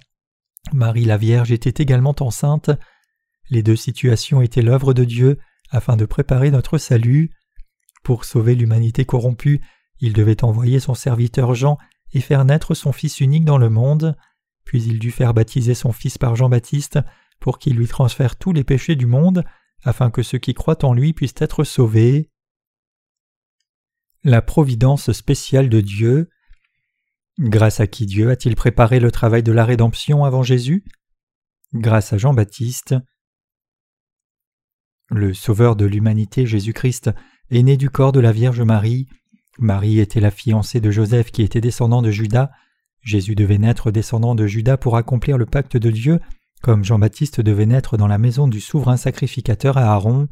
Marie 0.72 1.06
la 1.06 1.18
Vierge 1.18 1.52
était 1.52 1.84
également 1.84 2.16
enceinte. 2.20 2.72
Les 3.50 3.64
deux 3.64 3.76
situations 3.76 4.42
étaient 4.42 4.62
l'œuvre 4.62 4.94
de 4.94 5.04
Dieu 5.04 5.40
afin 5.70 5.98
de 5.98 6.06
préparer 6.06 6.52
notre 6.52 6.78
salut. 6.78 7.32
Pour 8.04 8.26
sauver 8.26 8.56
l'humanité 8.56 9.06
corrompue, 9.06 9.62
il 10.00 10.14
devait 10.14 10.44
envoyer 10.44 10.80
son 10.80 10.94
serviteur 10.94 11.54
Jean 11.56 11.78
et 12.14 12.22
faire 12.22 12.46
naître 12.46 12.74
son 12.74 12.92
Fils 12.92 13.20
unique 13.20 13.46
dans 13.46 13.58
le 13.58 13.70
monde, 13.70 14.16
puis 14.66 14.84
il 14.84 15.00
dut 15.00 15.12
faire 15.12 15.34
baptiser 15.34 15.74
son 15.74 15.92
Fils 15.92 16.18
par 16.18 16.36
Jean-Baptiste 16.36 17.00
pour 17.40 17.60
qu'il 17.60 17.76
lui 17.76 17.88
transfère 17.88 18.36
tous 18.38 18.54
les 18.54 18.64
péchés 18.64 18.96
du 18.96 19.06
monde, 19.06 19.44
afin 19.84 20.12
que 20.12 20.24
ceux 20.24 20.38
qui 20.38 20.54
croient 20.54 20.86
en 20.86 20.94
lui 20.94 21.14
puissent 21.14 21.36
être 21.38 21.64
sauvés. 21.64 22.30
La 24.24 24.42
providence 24.42 25.12
spéciale 25.12 25.68
de 25.68 25.82
Dieu. 25.82 26.30
Grâce 27.40 27.80
à 27.80 27.88
qui 27.88 28.06
Dieu 28.06 28.30
a-t-il 28.30 28.56
préparé 28.56 29.00
le 29.00 29.12
travail 29.12 29.42
de 29.42 29.52
la 29.52 29.66
rédemption 29.66 30.24
avant 30.24 30.44
Jésus? 30.44 30.84
Grâce 31.74 32.14
à 32.14 32.18
Jean-Baptiste. 32.20 32.96
Le 35.10 35.34
Sauveur 35.34 35.76
de 35.76 35.86
l'humanité 35.86 36.46
Jésus-Christ 36.46 37.10
est 37.50 37.64
né 37.64 37.76
du 37.76 37.90
corps 37.90 38.12
de 38.12 38.20
la 38.20 38.32
Vierge 38.32 38.62
Marie. 38.62 39.08
Marie 39.58 40.00
était 40.00 40.20
la 40.20 40.30
fiancée 40.30 40.80
de 40.80 40.92
Joseph 40.92 41.32
qui 41.32 41.42
était 41.42 41.62
descendant 41.62 42.04
de 42.04 42.12
Judas. 42.12 42.52
Jésus 43.02 43.34
devait 43.34 43.58
naître 43.58 43.90
descendant 43.90 44.36
de 44.36 44.46
Judas 44.46 44.78
pour 44.78 44.96
accomplir 44.96 45.40
le 45.40 45.48
pacte 45.48 45.76
de 45.76 45.90
Dieu, 45.90 46.20
comme 46.62 46.84
Jean-Baptiste 46.84 47.42
devait 47.42 47.66
naître 47.66 47.98
dans 47.98 48.08
la 48.08 48.20
maison 48.20 48.48
du 48.48 48.62
souverain 48.62 48.98
sacrificateur 48.98 49.78
à 49.78 49.92
Aaron. 49.92 50.30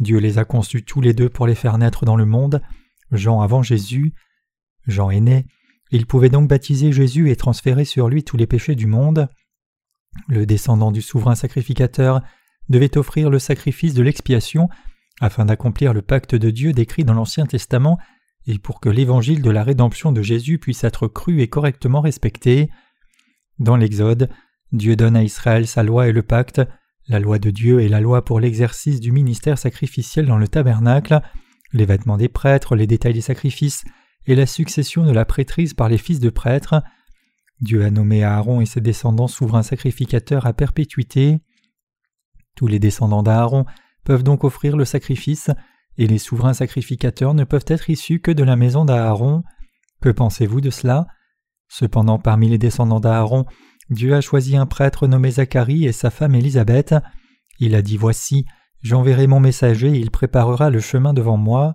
Dieu 0.00 0.18
les 0.18 0.38
a 0.38 0.44
conçus 0.44 0.84
tous 0.84 1.00
les 1.00 1.14
deux 1.14 1.28
pour 1.28 1.46
les 1.46 1.54
faire 1.54 1.78
naître 1.78 2.04
dans 2.04 2.16
le 2.16 2.26
monde, 2.26 2.60
Jean 3.12 3.40
avant 3.40 3.62
Jésus. 3.62 4.14
Jean 4.86 5.10
est 5.10 5.20
né, 5.20 5.46
il 5.90 6.06
pouvait 6.06 6.28
donc 6.28 6.48
baptiser 6.48 6.92
Jésus 6.92 7.30
et 7.30 7.36
transférer 7.36 7.84
sur 7.84 8.08
lui 8.08 8.24
tous 8.24 8.36
les 8.36 8.46
péchés 8.46 8.74
du 8.74 8.86
monde. 8.86 9.28
Le 10.28 10.46
descendant 10.46 10.90
du 10.90 11.02
souverain 11.02 11.34
sacrificateur 11.34 12.20
devait 12.68 12.98
offrir 12.98 13.30
le 13.30 13.38
sacrifice 13.38 13.94
de 13.94 14.02
l'expiation 14.02 14.68
afin 15.20 15.46
d'accomplir 15.46 15.92
le 15.92 16.02
pacte 16.02 16.34
de 16.34 16.50
Dieu 16.50 16.72
décrit 16.72 17.04
dans 17.04 17.14
l'Ancien 17.14 17.46
Testament 17.46 17.98
et 18.46 18.58
pour 18.58 18.80
que 18.80 18.88
l'évangile 18.88 19.42
de 19.42 19.50
la 19.50 19.62
rédemption 19.62 20.12
de 20.12 20.22
Jésus 20.22 20.58
puisse 20.58 20.84
être 20.84 21.08
cru 21.08 21.40
et 21.40 21.48
correctement 21.48 22.00
respecté. 22.00 22.70
Dans 23.58 23.76
l'Exode, 23.76 24.30
Dieu 24.72 24.96
donne 24.96 25.16
à 25.16 25.24
Israël 25.24 25.66
sa 25.66 25.82
loi 25.82 26.08
et 26.08 26.12
le 26.12 26.22
pacte, 26.22 26.62
la 27.08 27.18
loi 27.18 27.38
de 27.38 27.50
Dieu 27.50 27.80
et 27.80 27.88
la 27.88 28.00
loi 28.00 28.24
pour 28.24 28.38
l'exercice 28.38 29.00
du 29.00 29.12
ministère 29.12 29.58
sacrificiel 29.58 30.26
dans 30.26 30.38
le 30.38 30.48
tabernacle, 30.48 31.20
les 31.72 31.84
vêtements 31.84 32.16
des 32.16 32.28
prêtres, 32.28 32.76
les 32.76 32.86
détails 32.86 33.14
des 33.14 33.20
sacrifices 33.20 33.84
et 34.28 34.34
la 34.34 34.46
succession 34.46 35.04
de 35.04 35.10
la 35.10 35.24
prêtrise 35.24 35.74
par 35.74 35.88
les 35.88 35.98
fils 35.98 36.20
de 36.20 36.28
prêtres. 36.30 36.82
Dieu 37.60 37.82
a 37.82 37.90
nommé 37.90 38.22
Aaron 38.22 38.60
et 38.60 38.66
ses 38.66 38.82
descendants 38.82 39.26
souverains 39.26 39.62
sacrificateurs 39.62 40.46
à 40.46 40.52
perpétuité. 40.52 41.38
Tous 42.54 42.66
les 42.66 42.78
descendants 42.78 43.22
d'Aaron 43.22 43.64
peuvent 44.04 44.22
donc 44.22 44.44
offrir 44.44 44.76
le 44.76 44.84
sacrifice 44.84 45.50
et 45.96 46.06
les 46.06 46.18
souverains 46.18 46.52
sacrificateurs 46.52 47.34
ne 47.34 47.44
peuvent 47.44 47.64
être 47.66 47.88
issus 47.88 48.20
que 48.20 48.30
de 48.30 48.44
la 48.44 48.54
maison 48.54 48.84
d'Aaron. 48.84 49.42
Que 50.02 50.10
pensez-vous 50.10 50.60
de 50.60 50.70
cela? 50.70 51.06
Cependant, 51.68 52.18
parmi 52.18 52.48
les 52.48 52.58
descendants 52.58 53.00
d'Aaron, 53.00 53.46
Dieu 53.88 54.14
a 54.14 54.20
choisi 54.20 54.56
un 54.56 54.66
prêtre 54.66 55.06
nommé 55.06 55.32
Zacharie 55.32 55.86
et 55.86 55.92
sa 55.92 56.10
femme 56.10 56.34
Élisabeth. 56.34 56.94
Il 57.58 57.74
a 57.74 57.80
dit 57.80 57.96
Voici, 57.96 58.44
j'enverrai 58.82 59.26
mon 59.26 59.40
messager, 59.40 59.88
il 59.88 60.10
préparera 60.10 60.68
le 60.68 60.80
chemin 60.80 61.14
devant 61.14 61.38
moi. 61.38 61.74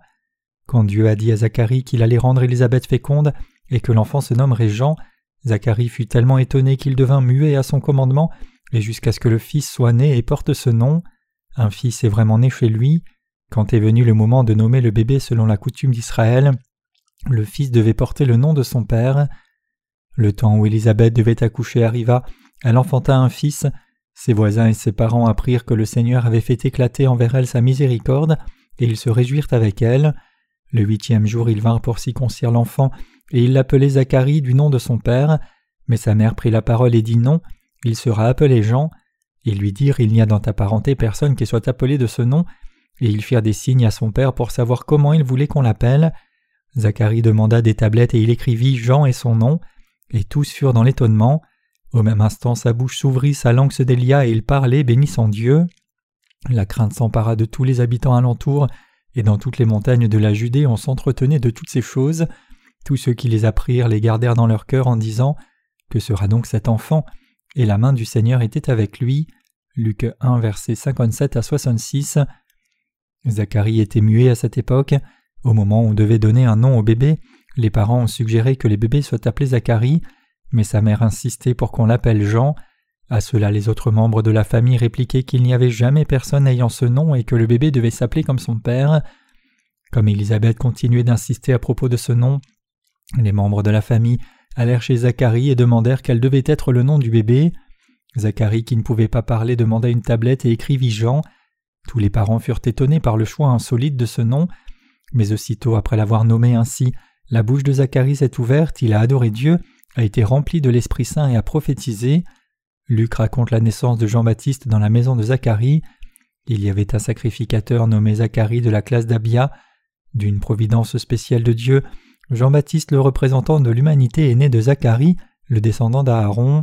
Quand 0.66 0.84
Dieu 0.84 1.08
a 1.08 1.16
dit 1.16 1.32
à 1.32 1.38
Zacharie 1.38 1.84
qu'il 1.84 2.04
allait 2.04 2.18
rendre 2.18 2.44
Élisabeth 2.44 2.88
féconde 2.88 3.34
et 3.70 3.80
que 3.80 3.92
l'enfant 3.92 4.22
se 4.22 4.34
nommerait 4.34 4.70
Jean, 4.70 4.96
Zacharie 5.46 5.90
fut 5.90 6.08
tellement 6.08 6.38
étonné 6.38 6.78
qu'il 6.78 6.96
devint 6.96 7.22
muet 7.22 7.56
à 7.56 7.64
son 7.64 7.80
commandement, 7.80 8.32
et 8.72 8.82
jusqu'à 8.82 9.12
ce 9.12 9.20
que 9.20 9.30
le 9.30 9.38
fils 9.38 9.70
soit 9.70 9.94
né 9.94 10.18
et 10.18 10.22
porte 10.22 10.54
ce 10.54 10.70
nom. 10.70 11.04
Un 11.56 11.70
fils 11.70 12.04
est 12.04 12.10
vraiment 12.10 12.40
né 12.40 12.50
chez 12.50 12.70
lui. 12.70 13.04
Quand 13.52 13.74
est 13.74 13.80
venu 13.80 14.04
le 14.04 14.14
moment 14.14 14.44
de 14.44 14.54
nommer 14.54 14.82
le 14.82 14.92
bébé 14.92 15.20
selon 15.20 15.46
la 15.46 15.58
coutume 15.58 15.92
d'Israël, 15.92 16.52
le 17.30 17.46
fils 17.46 17.72
devait 17.72 17.94
porter 17.94 18.26
le 18.26 18.38
nom 18.38 18.54
de 18.54 18.64
son 18.64 18.84
père. 18.84 19.28
Le 20.16 20.34
temps 20.34 20.58
où 20.58 20.66
Élisabeth 20.66 21.14
devait 21.14 21.44
accoucher 21.44 21.84
arriva, 21.84 22.24
elle 22.64 22.78
enfanta 22.78 23.16
un 23.16 23.30
fils, 23.30 23.68
ses 24.14 24.34
voisins 24.34 24.68
et 24.68 24.74
ses 24.74 24.92
parents 24.92 25.28
apprirent 25.28 25.66
que 25.66 25.74
le 25.74 25.86
Seigneur 25.86 26.26
avait 26.26 26.42
fait 26.42 26.66
éclater 26.66 27.08
envers 27.08 27.36
elle 27.36 27.48
sa 27.48 27.62
miséricorde, 27.62 28.38
et 28.80 28.86
ils 28.86 28.98
se 28.98 29.10
réjouirent 29.10 29.52
avec 29.52 29.82
elle. 29.82 30.16
Le 30.74 30.82
huitième 30.82 31.26
jour 31.26 31.50
ils 31.50 31.62
vinrent 31.62 31.82
pour 31.82 32.00
circoncire 32.00 32.52
l'enfant, 32.52 32.92
et 33.32 33.44
ils 33.44 33.54
l'appelaient 33.54 33.90
Zacharie 33.90 34.42
du 34.42 34.54
nom 34.54 34.70
de 34.70 34.80
son 34.80 34.98
père, 34.98 35.40
mais 35.88 35.98
sa 35.98 36.16
mère 36.16 36.36
prit 36.36 36.52
la 36.52 36.62
parole 36.62 36.96
et 36.96 37.02
dit 37.02 37.18
non, 37.18 37.40
il 37.86 37.96
sera 37.96 38.28
appelé 38.28 38.64
Jean. 38.64 38.90
Ils 39.46 39.60
lui 39.60 39.74
dirent 39.74 40.00
Il 40.00 40.12
n'y 40.12 40.22
a 40.22 40.26
dans 40.26 40.40
ta 40.40 40.54
parenté 40.54 40.96
personne 40.96 41.36
qui 41.36 41.46
soit 41.46 41.68
appelé 41.68 41.98
de 41.98 42.08
ce 42.08 42.22
nom, 42.22 42.46
et 43.00 43.10
ils 43.10 43.24
firent 43.24 43.42
des 43.42 43.54
signes 43.54 43.86
à 43.86 43.92
son 43.92 44.12
père 44.12 44.34
pour 44.34 44.52
savoir 44.52 44.86
comment 44.86 45.14
il 45.14 45.24
voulait 45.24 45.48
qu'on 45.48 45.62
l'appelle. 45.62 46.14
Zacharie 46.78 47.22
demanda 47.22 47.62
des 47.62 47.76
tablettes 47.76 48.14
et 48.14 48.22
il 48.22 48.30
écrivit 48.30 48.78
Jean 48.78 49.06
et 49.06 49.14
son 49.14 49.36
nom, 49.36 49.60
et 50.12 50.24
tous 50.24 50.50
furent 50.52 50.74
dans 50.74 50.84
l'étonnement. 50.84 51.42
Au 51.92 52.02
même 52.02 52.22
instant 52.22 52.56
sa 52.56 52.74
bouche 52.74 52.98
s'ouvrit, 52.98 53.34
sa 53.34 53.54
langue 53.54 53.74
se 53.74 53.84
délia 53.84 54.26
et 54.26 54.32
il 54.32 54.44
parlait, 54.44 54.84
bénissant 54.84 55.28
Dieu. 55.28 55.66
La 56.50 56.66
crainte 56.66 56.94
s'empara 56.94 57.36
de 57.36 57.46
tous 57.46 57.64
les 57.64 57.82
habitants 57.82 58.16
alentour, 58.16 58.68
et 59.16 59.24
dans 59.24 59.38
toutes 59.38 59.58
les 59.58 59.66
montagnes 59.66 60.08
de 60.08 60.18
la 60.18 60.34
Judée 60.34 60.66
on 60.66 60.78
s'entretenait 60.78 61.40
de 61.40 61.50
toutes 61.50 61.70
ces 61.70 61.82
choses. 61.82 62.28
Tous 62.86 62.98
ceux 62.98 63.14
qui 63.14 63.30
les 63.30 63.46
apprirent 63.46 63.88
les 63.88 64.02
gardèrent 64.02 64.36
dans 64.36 64.48
leur 64.48 64.66
cœur 64.66 64.88
en 64.88 64.98
disant 64.98 65.36
Que 65.90 66.00
sera 66.00 66.28
donc 66.28 66.46
cet 66.46 66.68
enfant? 66.68 67.06
Et 67.56 67.66
la 67.66 67.78
main 67.78 67.94
du 67.94 68.06
Seigneur 68.06 68.42
était 68.42 68.70
avec 68.70 69.00
lui. 69.00 69.28
Luc 69.76 70.06
1, 70.20 70.40
versets 70.40 70.76
57 70.76 71.38
à 71.38 71.42
66. 71.42 72.20
Zacharie 73.28 73.80
était 73.80 74.02
muet 74.02 74.30
à 74.30 74.36
cette 74.36 74.58
époque. 74.58 74.96
Au 75.44 75.54
moment 75.54 75.84
où 75.84 75.88
on 75.88 75.94
devait 75.94 76.20
donner 76.20 76.46
un 76.46 76.56
nom 76.56 76.78
au 76.78 76.84
bébé, 76.84 77.20
les 77.56 77.70
parents 77.70 78.04
ont 78.04 78.08
suggéré 78.08 78.56
que 78.56 78.68
les 78.68 78.78
bébés 78.78 79.02
soient 79.02 79.28
appelés 79.28 79.48
Zacharie, 79.48 80.02
mais 80.52 80.64
sa 80.64 80.82
mère 80.82 81.04
insistait 81.04 81.54
pour 81.54 81.72
qu'on 81.72 81.86
l'appelle 81.86 82.24
Jean. 82.24 82.56
À 83.10 83.22
cela, 83.22 83.52
les 83.52 83.70
autres 83.70 83.92
membres 83.92 84.22
de 84.22 84.32
la 84.32 84.44
famille 84.44 84.78
répliquaient 84.78 85.24
qu'il 85.24 85.44
n'y 85.44 85.54
avait 85.54 85.70
jamais 85.70 86.06
personne 86.06 86.48
ayant 86.48 86.70
ce 86.70 86.86
nom 86.86 87.16
et 87.16 87.24
que 87.24 87.36
le 87.36 87.48
bébé 87.48 87.72
devait 87.72 87.92
s'appeler 87.92 88.24
comme 88.24 88.40
son 88.40 88.58
père. 88.60 89.02
Comme 89.92 90.08
Élisabeth 90.08 90.58
continuait 90.58 91.04
d'insister 91.04 91.54
à 91.54 91.60
propos 91.60 91.90
de 91.90 91.98
ce 91.98 92.14
nom, 92.14 92.42
les 93.22 93.32
membres 93.32 93.62
de 93.62 93.70
la 93.70 93.82
famille 93.82 94.18
allèrent 94.56 94.82
chez 94.82 94.98
Zacharie 94.98 95.50
et 95.50 95.56
demandèrent 95.56 96.02
quel 96.02 96.20
devait 96.20 96.44
être 96.46 96.72
le 96.72 96.84
nom 96.84 96.98
du 96.98 97.12
bébé. 97.12 97.52
Zacharie, 98.18 98.64
qui 98.64 98.78
ne 98.78 98.84
pouvait 98.84 99.08
pas 99.08 99.22
parler, 99.22 99.56
demanda 99.56 99.90
une 99.90 100.02
tablette 100.02 100.46
et 100.46 100.52
écrivit 100.52 100.92
Jean. 100.92 101.22
Tous 101.88 102.00
les 102.00 102.10
parents 102.10 102.40
furent 102.40 102.62
étonnés 102.66 103.00
par 103.00 103.18
le 103.18 103.26
choix 103.26 103.50
insolite 103.50 103.98
de 103.98 104.06
ce 104.06 104.22
nom, 104.22 104.48
mais 105.14 105.32
aussitôt 105.32 105.76
après 105.76 105.98
l'avoir 105.98 106.24
nommé 106.24 106.56
ainsi, 106.56 106.94
la 107.30 107.44
bouche 107.44 107.64
de 107.64 107.74
Zacharie 107.74 108.16
s'est 108.16 108.40
ouverte, 108.40 108.82
il 108.82 108.94
a 108.94 109.00
adoré 109.00 109.30
Dieu, 109.30 109.60
a 109.96 110.04
été 110.04 110.24
rempli 110.24 110.62
de 110.62 110.70
l'Esprit 110.70 111.06
Saint 111.06 111.30
et 111.30 111.36
a 111.36 111.44
prophétisé. 111.44 112.24
Luc 112.88 113.14
raconte 113.14 113.52
la 113.52 113.62
naissance 113.62 113.98
de 113.98 114.08
Jean-Baptiste 114.08 114.68
dans 114.68 114.80
la 114.80 114.90
maison 114.90 115.16
de 115.16 115.24
Zacharie. 115.24 115.82
Il 116.48 116.62
y 116.62 116.70
avait 116.70 116.94
un 116.94 117.00
sacrificateur 117.00 117.88
nommé 117.88 118.16
Zacharie 118.16 118.62
de 118.62 118.70
la 118.70 118.82
classe 118.82 119.08
d'Abia. 119.08 119.52
D'une 120.14 120.40
providence 120.40 120.98
spéciale 120.98 121.44
de 121.44 121.54
Dieu, 121.54 121.84
Jean-Baptiste, 122.30 122.92
le 122.92 123.00
représentant 123.00 123.60
de 123.60 123.72
l'humanité, 123.72 124.30
est 124.30 124.36
né 124.36 124.50
de 124.50 124.62
Zacharie, 124.62 125.16
le 125.48 125.62
descendant 125.62 126.04
d'Aaron. 126.04 126.62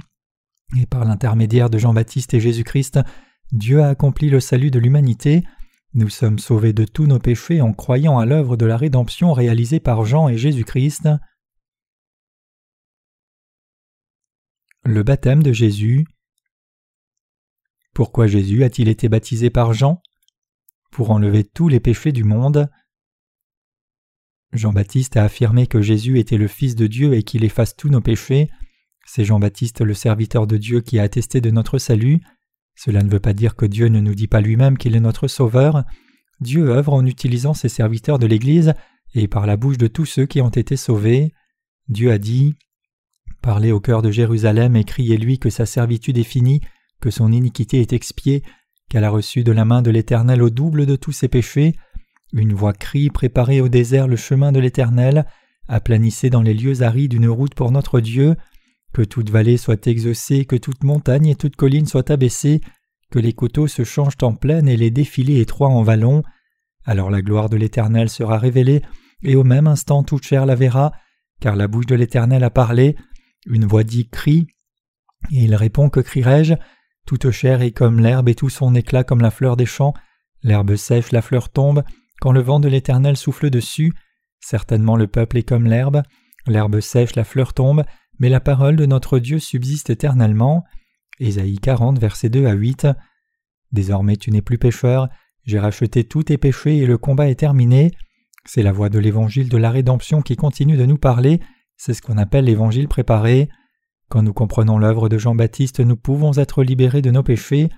Et 0.79 0.87
par 0.87 1.05
l'intermédiaire 1.05 1.71
de 1.71 1.79
Jean-Baptiste 1.79 2.35
et 2.35 2.41
Jésus-Christ, 2.41 3.01
Dieu 3.53 3.83
a 3.83 3.89
accompli 3.89 4.29
le 4.29 4.41
salut 4.41 4.71
de 4.71 4.79
l'humanité. 4.79 5.43
Nous 5.95 6.09
sommes 6.09 6.39
sauvés 6.39 6.73
de 6.73 6.85
tous 6.85 7.07
nos 7.07 7.19
péchés 7.19 7.61
en 7.61 7.73
croyant 7.73 8.19
à 8.19 8.27
l'œuvre 8.27 8.57
de 8.57 8.67
la 8.67 8.77
rédemption 8.77 9.33
réalisée 9.33 9.81
par 9.81 10.05
Jean 10.05 10.29
et 10.29 10.37
Jésus-Christ. 10.37 11.09
Le 14.85 15.03
baptême 15.03 15.43
de 15.43 15.53
Jésus. 15.53 16.07
Pourquoi 17.93 18.27
Jésus 18.27 18.65
a-t-il 18.65 18.89
été 18.89 19.11
baptisé 19.11 19.51
par 19.51 19.75
Jean? 19.75 20.01
Pour 20.91 21.11
enlever 21.11 21.45
tous 21.45 21.69
les 21.69 21.81
péchés 21.81 22.13
du 22.13 22.25
monde. 22.25 22.71
Jean-Baptiste 24.55 25.19
a 25.19 25.25
affirmé 25.25 25.67
que 25.67 25.83
Jésus 25.83 26.19
était 26.19 26.39
le 26.39 26.49
Fils 26.49 26.77
de 26.77 26.87
Dieu 26.87 27.13
et 27.13 27.23
qu'il 27.23 27.45
efface 27.45 27.77
tous 27.77 27.91
nos 27.91 28.01
péchés. 28.01 28.49
C'est 29.05 29.27
Jean-Baptiste 29.27 29.83
le 29.83 29.93
serviteur 29.93 30.47
de 30.47 30.57
Dieu 30.57 30.81
qui 30.81 30.99
a 30.99 31.03
attesté 31.03 31.43
de 31.43 31.51
notre 31.51 31.77
salut. 31.77 32.21
Cela 32.75 33.03
ne 33.03 33.11
veut 33.11 33.21
pas 33.21 33.35
dire 33.35 33.57
que 33.57 33.67
Dieu 33.67 33.89
ne 33.89 34.01
nous 34.01 34.15
dit 34.15 34.29
pas 34.29 34.41
lui-même 34.41 34.79
qu'il 34.79 34.97
est 34.97 35.01
notre 35.01 35.29
Sauveur. 35.29 35.85
Dieu 36.41 36.71
œuvre 36.71 36.95
en 36.95 37.05
utilisant 37.05 37.53
ses 37.53 37.69
serviteurs 37.69 38.19
de 38.19 38.27
l'Église 38.27 38.73
et 39.15 39.29
par 39.29 39.47
la 39.47 39.59
bouche 39.59 39.77
de 39.77 39.89
tous 39.89 40.07
ceux 40.07 40.25
qui 40.25 40.41
ont 40.41 40.49
été 40.49 40.77
sauvés. 40.77 41.35
Dieu 41.89 42.11
a 42.11 42.19
dit 42.19 42.57
Parlez 43.43 43.73
au 43.73 43.81
cœur 43.81 44.03
de 44.03 44.11
Jérusalem 44.11 44.77
et 44.77 44.85
criez-lui 44.85 45.39
que 45.39 45.51
sa 45.51 45.67
servitude 45.67 46.19
est 46.19 46.25
finie, 46.25 46.61
que 47.01 47.11
son 47.11 47.33
iniquité 47.33 47.81
est 47.81 47.93
expiée, 47.93 48.43
qu'elle 48.91 49.05
a 49.05 49.11
reçu 49.11 49.45
de 49.45 49.53
la 49.53 49.65
main 49.65 49.83
de 49.83 49.91
l'Éternel 49.91 50.43
au 50.43 50.51
double 50.51 50.85
de 50.85 50.97
tous 50.97 51.13
ses 51.13 51.29
péchés. 51.29 51.75
Une 52.33 52.53
voix 52.53 52.73
crie 52.73 53.09
Préparez 53.09 53.61
au 53.61 53.69
désert 53.69 54.09
le 54.09 54.17
chemin 54.17 54.53
de 54.53 54.61
l'Éternel, 54.61 55.27
aplanissez 55.69 56.29
dans 56.29 56.43
les 56.43 56.55
lieux 56.55 56.83
arides 56.83 57.15
une 57.15 57.29
route 57.29 57.55
pour 57.55 57.73
notre 57.73 58.01
Dieu, 58.01 58.37
que 58.93 59.03
toute 59.03 59.31
vallée 59.31 59.57
soit 59.57 59.87
exaucée, 59.87 60.45
que 60.45 60.57
toute 60.57 60.85
montagne 60.85 61.27
et 61.27 61.35
toute 61.35 61.57
colline 61.57 61.87
soient 61.87 62.11
abaissées, 62.11 62.61
que 63.11 63.19
les 63.19 63.33
coteaux 63.33 63.69
se 63.69 63.85
changent 63.85 64.23
en 64.23 64.35
plaine 64.35 64.69
et 64.69 64.77
les 64.77 64.91
défilés 64.91 65.41
étroits 65.41 65.69
en 65.69 65.83
vallons. 65.83 66.23
Alors 66.85 67.11
la 67.11 67.23
gloire 67.23 67.49
de 67.49 67.57
l'Éternel 67.57 68.09
sera 68.09 68.39
révélée, 68.39 68.83
et 69.23 69.37
au 69.37 69.45
même 69.45 69.67
instant 69.67 70.03
toute 70.03 70.25
chair 70.25 70.47
la 70.47 70.55
verra, 70.55 70.93
car 71.41 71.57
la 71.57 71.69
bouche 71.69 71.87
de 71.87 71.95
l'Éternel 71.95 72.45
a 72.45 72.51
parlé. 72.51 72.97
Une 73.47 73.67
voix 73.67 73.85
dit 73.85 74.09
Crie. 74.09 74.47
Et 75.31 75.45
il 75.45 75.55
répond 75.55 75.89
Que 75.89 76.01
crierai-je? 76.01 76.55
Toute 77.07 77.31
chair 77.31 77.63
est 77.63 77.73
comme 77.73 78.01
l'herbe 78.01 78.29
et 78.29 78.35
tout 78.35 78.51
son 78.51 78.75
éclat 78.75 79.05
comme 79.05 79.21
la 79.21 79.31
fleur 79.31 79.57
des 79.57 79.67
champs. 79.67 79.95
L'herbe 80.43 80.77
sèche, 80.77 81.13
la 81.13 81.23
fleur 81.23 81.49
tombe, 81.49 81.83
quand 82.21 82.33
le 82.33 82.41
vent 82.41 82.61
de 82.61 82.69
l'Éternel 82.69 83.17
souffle 83.17 83.51
dessus. 83.51 83.93
Certainement 84.41 84.97
le 84.97 85.07
peuple 85.07 85.39
est 85.39 85.49
comme 85.49 85.67
l'herbe. 85.67 86.03
L'herbe 86.47 86.81
sèche, 86.81 87.17
la 87.17 87.25
fleur 87.25 87.53
tombe, 87.53 87.85
mais 88.19 88.29
la 88.29 88.41
parole 88.41 88.77
de 88.77 88.87
notre 88.87 89.19
Dieu 89.19 89.39
subsiste 89.39 89.91
éternellement. 89.91 90.65
Ésaïe 91.19 91.59
40, 91.59 91.99
versets 91.99 92.31
2 92.31 92.47
à 92.47 92.53
8. 92.53 92.87
Désormais 93.73 94.17
tu 94.17 94.31
n'es 94.31 94.43
plus 94.43 94.59
pécheur, 94.59 95.09
j'ai 95.45 95.59
racheté 95.59 96.05
tous 96.05 96.25
tes 96.25 96.39
péchés 96.39 96.79
et 96.79 96.87
le 96.87 96.99
combat 96.99 97.29
est 97.29 97.39
terminé. 97.39 97.91
C'est 98.45 98.63
la 98.63 98.73
voix 98.73 98.89
de 98.89 98.99
l'évangile 98.99 99.49
de 99.49 99.57
la 99.57 99.71
rédemption 99.71 100.23
qui 100.23 100.37
continue 100.37 100.77
de 100.77 100.87
nous 100.87 100.99
parler, 100.99 101.41
c'est 101.83 101.95
ce 101.95 102.03
qu'on 102.03 102.19
appelle 102.19 102.45
l'évangile 102.45 102.89
préparé. 102.89 103.49
Quand 104.11 104.23
nous 104.23 104.35
comprenons 104.35 104.77
l'œuvre 104.77 105.09
de 105.09 105.17
Jean-Baptiste, 105.17 105.81
nous 105.81 105.97
pouvons 105.97 106.35
être 106.35 106.63
libérés 106.63 107.01
de 107.01 107.11
nos 107.11 107.23
péchés. 107.23 107.71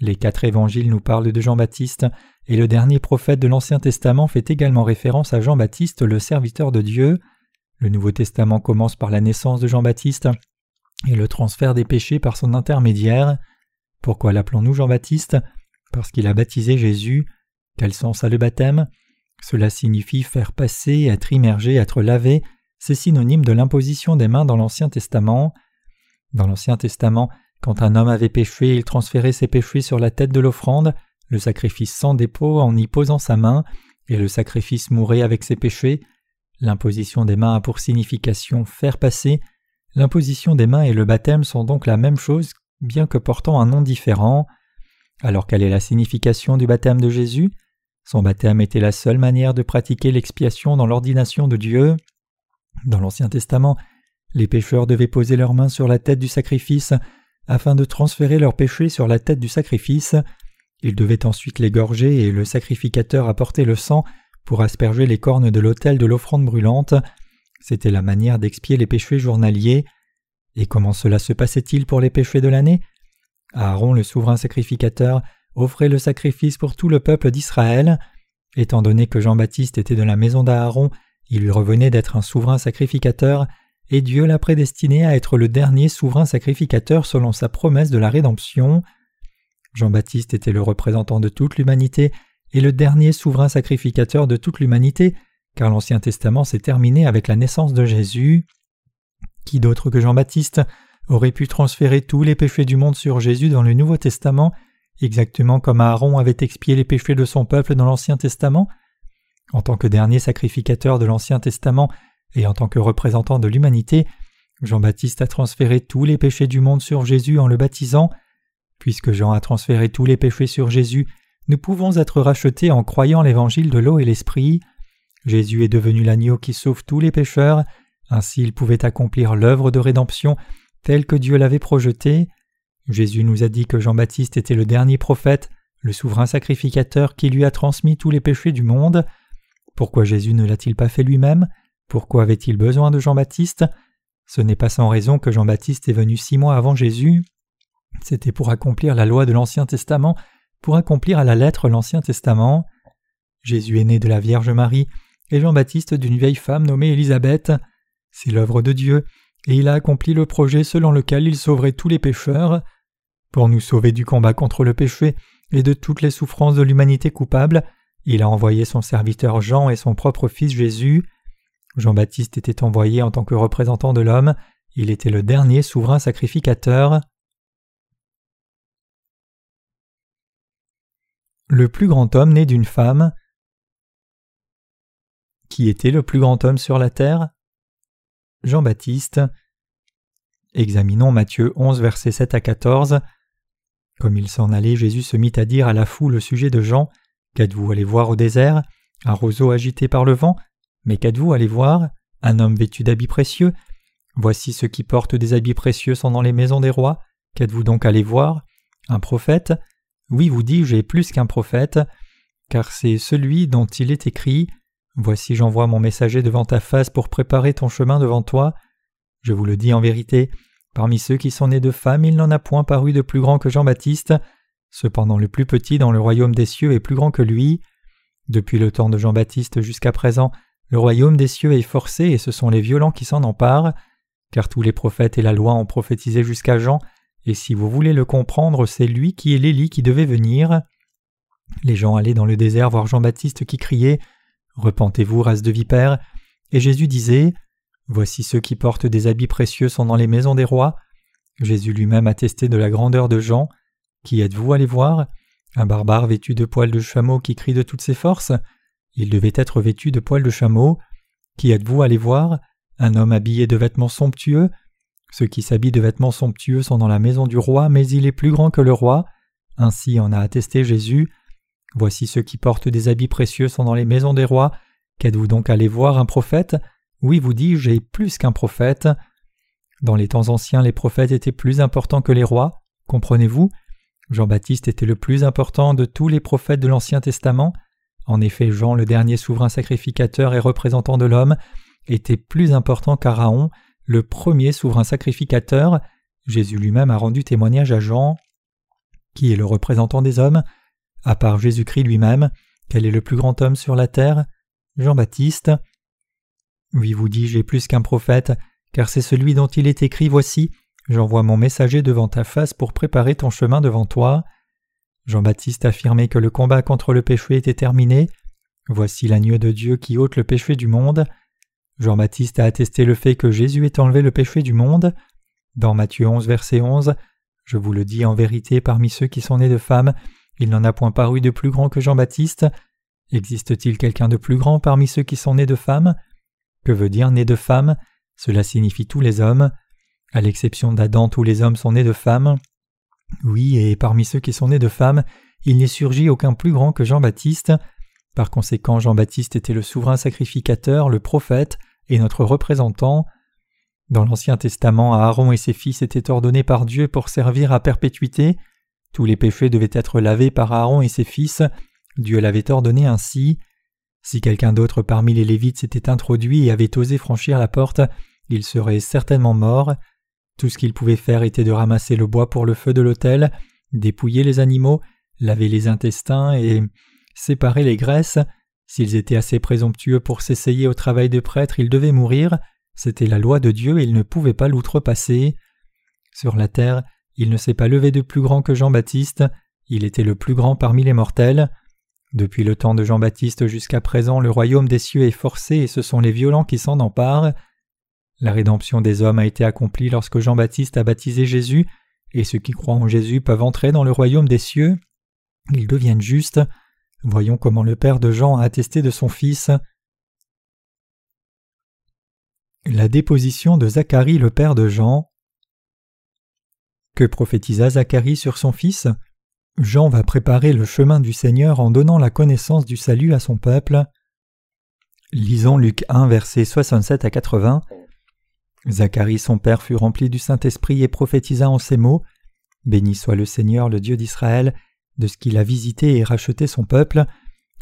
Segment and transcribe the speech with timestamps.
[0.00, 2.06] Les quatre évangiles nous parlent de Jean-Baptiste,
[2.46, 6.80] et le dernier prophète de l'Ancien Testament fait également référence à Jean-Baptiste, le serviteur de
[6.80, 7.18] Dieu.
[7.80, 10.30] Le Nouveau Testament commence par la naissance de Jean-Baptiste
[11.06, 13.36] et le transfert des péchés par son intermédiaire.
[14.00, 15.36] Pourquoi l'appelons-nous Jean-Baptiste?
[15.92, 17.26] Parce qu'il a baptisé Jésus.
[17.76, 18.88] Quel sens a le baptême?
[19.42, 22.42] Cela signifie faire passer, être immergé, être lavé.
[22.78, 25.52] C'est synonyme de l'imposition des mains dans l'Ancien Testament.
[26.32, 27.28] Dans l'Ancien Testament,
[27.60, 30.94] quand un homme avait péché, il transférait ses péchés sur la tête de l'offrande,
[31.28, 33.64] le sacrifice sans dépôt en y posant sa main,
[34.08, 36.00] et le sacrifice mourait avec ses péchés.
[36.60, 39.40] L'imposition des mains a pour signification faire passer.
[39.94, 43.66] L'imposition des mains et le baptême sont donc la même chose, bien que portant un
[43.66, 44.46] nom différent.
[45.20, 47.50] Alors quelle est la signification du baptême de Jésus?
[48.04, 51.96] Son baptême était la seule manière de pratiquer l'expiation dans l'ordination de Dieu.
[52.84, 53.76] Dans l'Ancien Testament,
[54.34, 56.92] les pécheurs devaient poser leurs mains sur la tête du sacrifice
[57.46, 60.14] afin de transférer leurs péchés sur la tête du sacrifice.
[60.82, 64.04] Ils devaient ensuite l'égorger et le sacrificateur apporter le sang
[64.44, 66.94] pour asperger les cornes de l'autel de l'offrande brûlante.
[67.60, 69.84] C'était la manière d'expier les péchés journaliers.
[70.56, 72.80] Et comment cela se passait-il pour les péchés de l'année?
[73.54, 75.22] Aaron, le souverain sacrificateur,
[75.54, 77.98] offrait le sacrifice pour tout le peuple d'Israël.
[78.56, 80.90] Étant donné que Jean-Baptiste était de la maison d'Aaron,
[81.30, 83.46] il lui revenait d'être un souverain sacrificateur,
[83.90, 88.10] et Dieu l'a prédestiné à être le dernier souverain sacrificateur selon sa promesse de la
[88.10, 88.82] rédemption.
[89.74, 92.12] Jean-Baptiste était le représentant de toute l'humanité
[92.52, 95.14] et le dernier souverain sacrificateur de toute l'humanité,
[95.54, 98.46] car l'Ancien Testament s'est terminé avec la naissance de Jésus.
[99.44, 100.60] Qui d'autre que Jean-Baptiste
[101.08, 104.52] aurait pu transférer tous les péchés du monde sur Jésus dans le Nouveau Testament,
[105.00, 108.68] exactement comme Aaron avait expié les péchés de son peuple dans l'Ancien Testament?
[109.52, 111.90] En tant que dernier sacrificateur de l'Ancien Testament,
[112.34, 114.06] et en tant que représentant de l'humanité,
[114.62, 118.10] Jean-Baptiste a transféré tous les péchés du monde sur Jésus en le baptisant.
[118.78, 121.06] Puisque Jean a transféré tous les péchés sur Jésus,
[121.48, 124.60] nous pouvons être rachetés en croyant l'évangile de l'eau et l'esprit.
[125.24, 127.64] Jésus est devenu l'agneau qui sauve tous les pécheurs,
[128.10, 130.36] ainsi il pouvait accomplir l'œuvre de rédemption
[130.82, 132.28] telle que Dieu l'avait projetée.
[132.88, 137.44] Jésus nous a dit que Jean-Baptiste était le dernier prophète, le souverain sacrificateur qui lui
[137.44, 139.04] a transmis tous les péchés du monde.
[139.78, 141.46] Pourquoi Jésus ne l'a-t-il pas fait lui-même?
[141.86, 143.64] Pourquoi avait-il besoin de Jean-Baptiste?
[144.26, 147.22] Ce n'est pas sans raison que Jean-Baptiste est venu six mois avant Jésus.
[148.02, 150.16] C'était pour accomplir la loi de l'Ancien Testament,
[150.62, 152.64] pour accomplir à la lettre l'Ancien Testament.
[153.42, 154.88] Jésus est né de la Vierge Marie
[155.30, 157.52] et Jean-Baptiste d'une vieille femme nommée Élisabeth.
[158.10, 159.04] C'est l'œuvre de Dieu,
[159.46, 162.64] et il a accompli le projet selon lequel il sauverait tous les pécheurs.
[163.30, 165.14] Pour nous sauver du combat contre le péché
[165.52, 167.62] et de toutes les souffrances de l'humanité coupable,
[168.10, 171.06] il a envoyé son serviteur Jean et son propre fils Jésus.
[171.76, 174.34] Jean-Baptiste était envoyé en tant que représentant de l'homme,
[174.76, 177.02] il était le dernier souverain sacrificateur.
[181.48, 183.12] Le plus grand homme né d'une femme.
[185.50, 187.28] Qui était le plus grand homme sur la terre?
[188.42, 189.20] Jean-Baptiste.
[190.54, 193.00] Examinons Matthieu 11, versets 7 à 14.
[194.00, 196.62] Comme il s'en allait, Jésus se mit à dire à la foule au sujet de
[196.62, 196.88] Jean
[197.38, 198.64] Qu'êtes-vous allé voir au désert?
[199.04, 200.34] Un roseau agité par le vent?
[200.84, 201.88] Mais qu'êtes-vous allez voir?
[202.20, 203.52] Un homme vêtu d'habits précieux?
[204.16, 206.98] Voici ceux qui portent des habits précieux sont dans les maisons des rois.
[207.36, 208.42] Qu'êtes-vous donc allé voir?
[208.88, 209.52] Un prophète?
[210.10, 211.78] Oui, vous dis, j'ai plus qu'un prophète,
[212.50, 214.48] car c'est celui dont il est écrit.
[214.96, 218.52] Voici j'envoie mon messager devant ta face pour préparer ton chemin devant toi.
[219.22, 220.32] Je vous le dis en vérité,
[220.74, 223.38] parmi ceux qui sont nés de femmes, il n'en a point paru de plus grand
[223.38, 224.12] que Jean-Baptiste.
[224.70, 227.60] Cependant le plus petit dans le royaume des cieux est plus grand que lui.
[228.28, 230.30] Depuis le temps de Jean-Baptiste jusqu'à présent,
[230.68, 233.72] le royaume des cieux est forcé et ce sont les violents qui s'en emparent,
[234.32, 236.78] car tous les prophètes et la loi ont prophétisé jusqu'à Jean,
[237.24, 240.62] et si vous voulez le comprendre, c'est lui qui est l'Élie qui devait venir.
[241.62, 243.98] Les gens allaient dans le désert voir Jean-Baptiste qui criait
[244.54, 245.98] Repentez-vous, race de vipères.
[246.52, 247.32] Et Jésus disait
[247.86, 250.76] Voici ceux qui portent des habits précieux sont dans les maisons des rois.
[251.40, 253.48] Jésus lui-même attestait de la grandeur de Jean.
[254.08, 254.54] Qui êtes-vous?
[254.54, 255.08] Allez voir
[255.54, 258.32] Un barbare vêtu de poils de chameau qui crie de toutes ses forces
[258.94, 260.78] Il devait être vêtu de poils de chameau.
[261.36, 261.82] Qui êtes-vous?
[261.82, 262.38] Allez voir
[262.78, 264.48] Un homme habillé de vêtements somptueux
[265.12, 268.12] Ceux qui s'habillent de vêtements somptueux sont dans la maison du roi, mais il est
[268.12, 269.04] plus grand que le roi.
[269.58, 271.12] Ainsi en a attesté Jésus.
[271.74, 274.52] Voici ceux qui portent des habits précieux sont dans les maisons des rois.
[275.00, 276.56] Qu'êtes-vous donc allé voir un prophète?
[277.02, 278.88] Oui, vous dis, j'ai plus qu'un prophète.
[279.82, 282.62] Dans les temps anciens, les prophètes étaient plus importants que les rois.
[282.86, 283.50] Comprenez-vous?
[284.10, 287.52] Jean-Baptiste était le plus important de tous les prophètes de l'Ancien Testament.
[288.06, 291.36] En effet, Jean, le dernier souverain sacrificateur et représentant de l'homme,
[291.86, 293.50] était plus important qu'Araon,
[293.84, 295.80] le premier souverain sacrificateur.
[296.26, 298.16] Jésus lui-même a rendu témoignage à Jean.
[299.14, 300.42] Qui est le représentant des hommes
[301.04, 302.30] à part Jésus-Christ lui-même,
[302.68, 304.26] quel est le plus grand homme sur la terre?
[304.76, 305.50] Jean-Baptiste.
[306.74, 308.32] Oui, vous dis, j'ai plus qu'un prophète,
[308.72, 310.50] car c'est celui dont il est écrit Voici,
[310.88, 314.24] j'envoie mon messager devant ta face pour préparer ton chemin devant toi.
[315.06, 318.08] Jean-Baptiste affirmait que le combat contre le péché était terminé.
[318.68, 321.06] Voici l'agneau de Dieu qui ôte le péché du monde.
[321.78, 324.94] Jean-Baptiste a attesté le fait que Jésus ait enlevé le péché du monde.
[325.56, 326.94] Dans Matthieu 11, verset 11,
[327.44, 329.94] Je vous le dis en vérité, parmi ceux qui sont nés de femmes,
[330.38, 332.46] il n'en a point paru de plus grand que Jean-Baptiste.
[333.10, 335.94] Existe-t-il quelqu'un de plus grand parmi ceux qui sont nés de femmes?
[336.64, 337.76] Que veut dire né de femmes?
[338.16, 339.50] Cela signifie tous les hommes.
[340.12, 342.36] À l'exception d'Adam, tous les hommes sont nés de femmes.
[343.24, 345.04] Oui, et parmi ceux qui sont nés de femmes,
[345.44, 347.52] il n'est surgit aucun plus grand que Jean-Baptiste.
[348.14, 353.06] Par conséquent, Jean-Baptiste était le souverain sacrificateur, le prophète, et notre représentant.
[353.90, 358.36] Dans l'Ancien Testament, Aaron et ses fils étaient ordonnés par Dieu pour servir à perpétuité.
[358.92, 361.42] Tous les péchés devaient être lavés par Aaron et ses fils,
[361.96, 363.38] Dieu l'avait ordonné ainsi.
[364.02, 367.80] Si quelqu'un d'autre parmi les Lévites s'était introduit et avait osé franchir la porte,
[368.28, 369.74] il serait certainement mort.
[370.38, 373.32] Tout ce qu'il pouvait faire était de ramasser le bois pour le feu de l'autel,
[373.72, 374.80] dépouiller les animaux,
[375.20, 376.62] laver les intestins et
[377.14, 378.18] séparer les graisses.
[378.66, 382.38] S'ils étaient assez présomptueux pour s'essayer au travail de prêtre, ils devaient mourir.
[382.76, 385.34] C'était la loi de Dieu et ils ne pouvaient pas l'outrepasser.
[386.14, 386.84] Sur la terre,
[387.16, 389.24] il ne s'est pas levé de plus grand que Jean-Baptiste,
[389.66, 391.50] il était le plus grand parmi les mortels.
[392.12, 395.82] Depuis le temps de Jean-Baptiste jusqu'à présent, le royaume des cieux est forcé et ce
[395.82, 397.32] sont les violents qui s'en emparent.
[398.20, 401.66] La rédemption des hommes a été accomplie lorsque Jean-Baptiste a baptisé Jésus,
[402.12, 404.78] et ceux qui croient en Jésus peuvent entrer dans le royaume des cieux.
[405.52, 406.40] Ils deviennent justes.
[407.04, 409.50] Voyons comment le père de Jean a attesté de son fils.
[412.66, 415.10] La déposition de Zacharie le père de Jean.
[416.96, 418.88] Que prophétisa Zacharie sur son fils?
[419.58, 423.36] Jean va préparer le chemin du Seigneur en donnant la connaissance du salut à son
[423.36, 423.84] peuple.
[425.12, 427.62] Lisons Luc 1, versets 67 à 80.
[428.66, 432.02] Zacharie son père fut rempli du Saint-Esprit et prophétisa en ces mots
[432.64, 434.54] Béni soit le Seigneur, le Dieu d'Israël,
[434.98, 437.06] de ce qu'il a visité et racheté son peuple,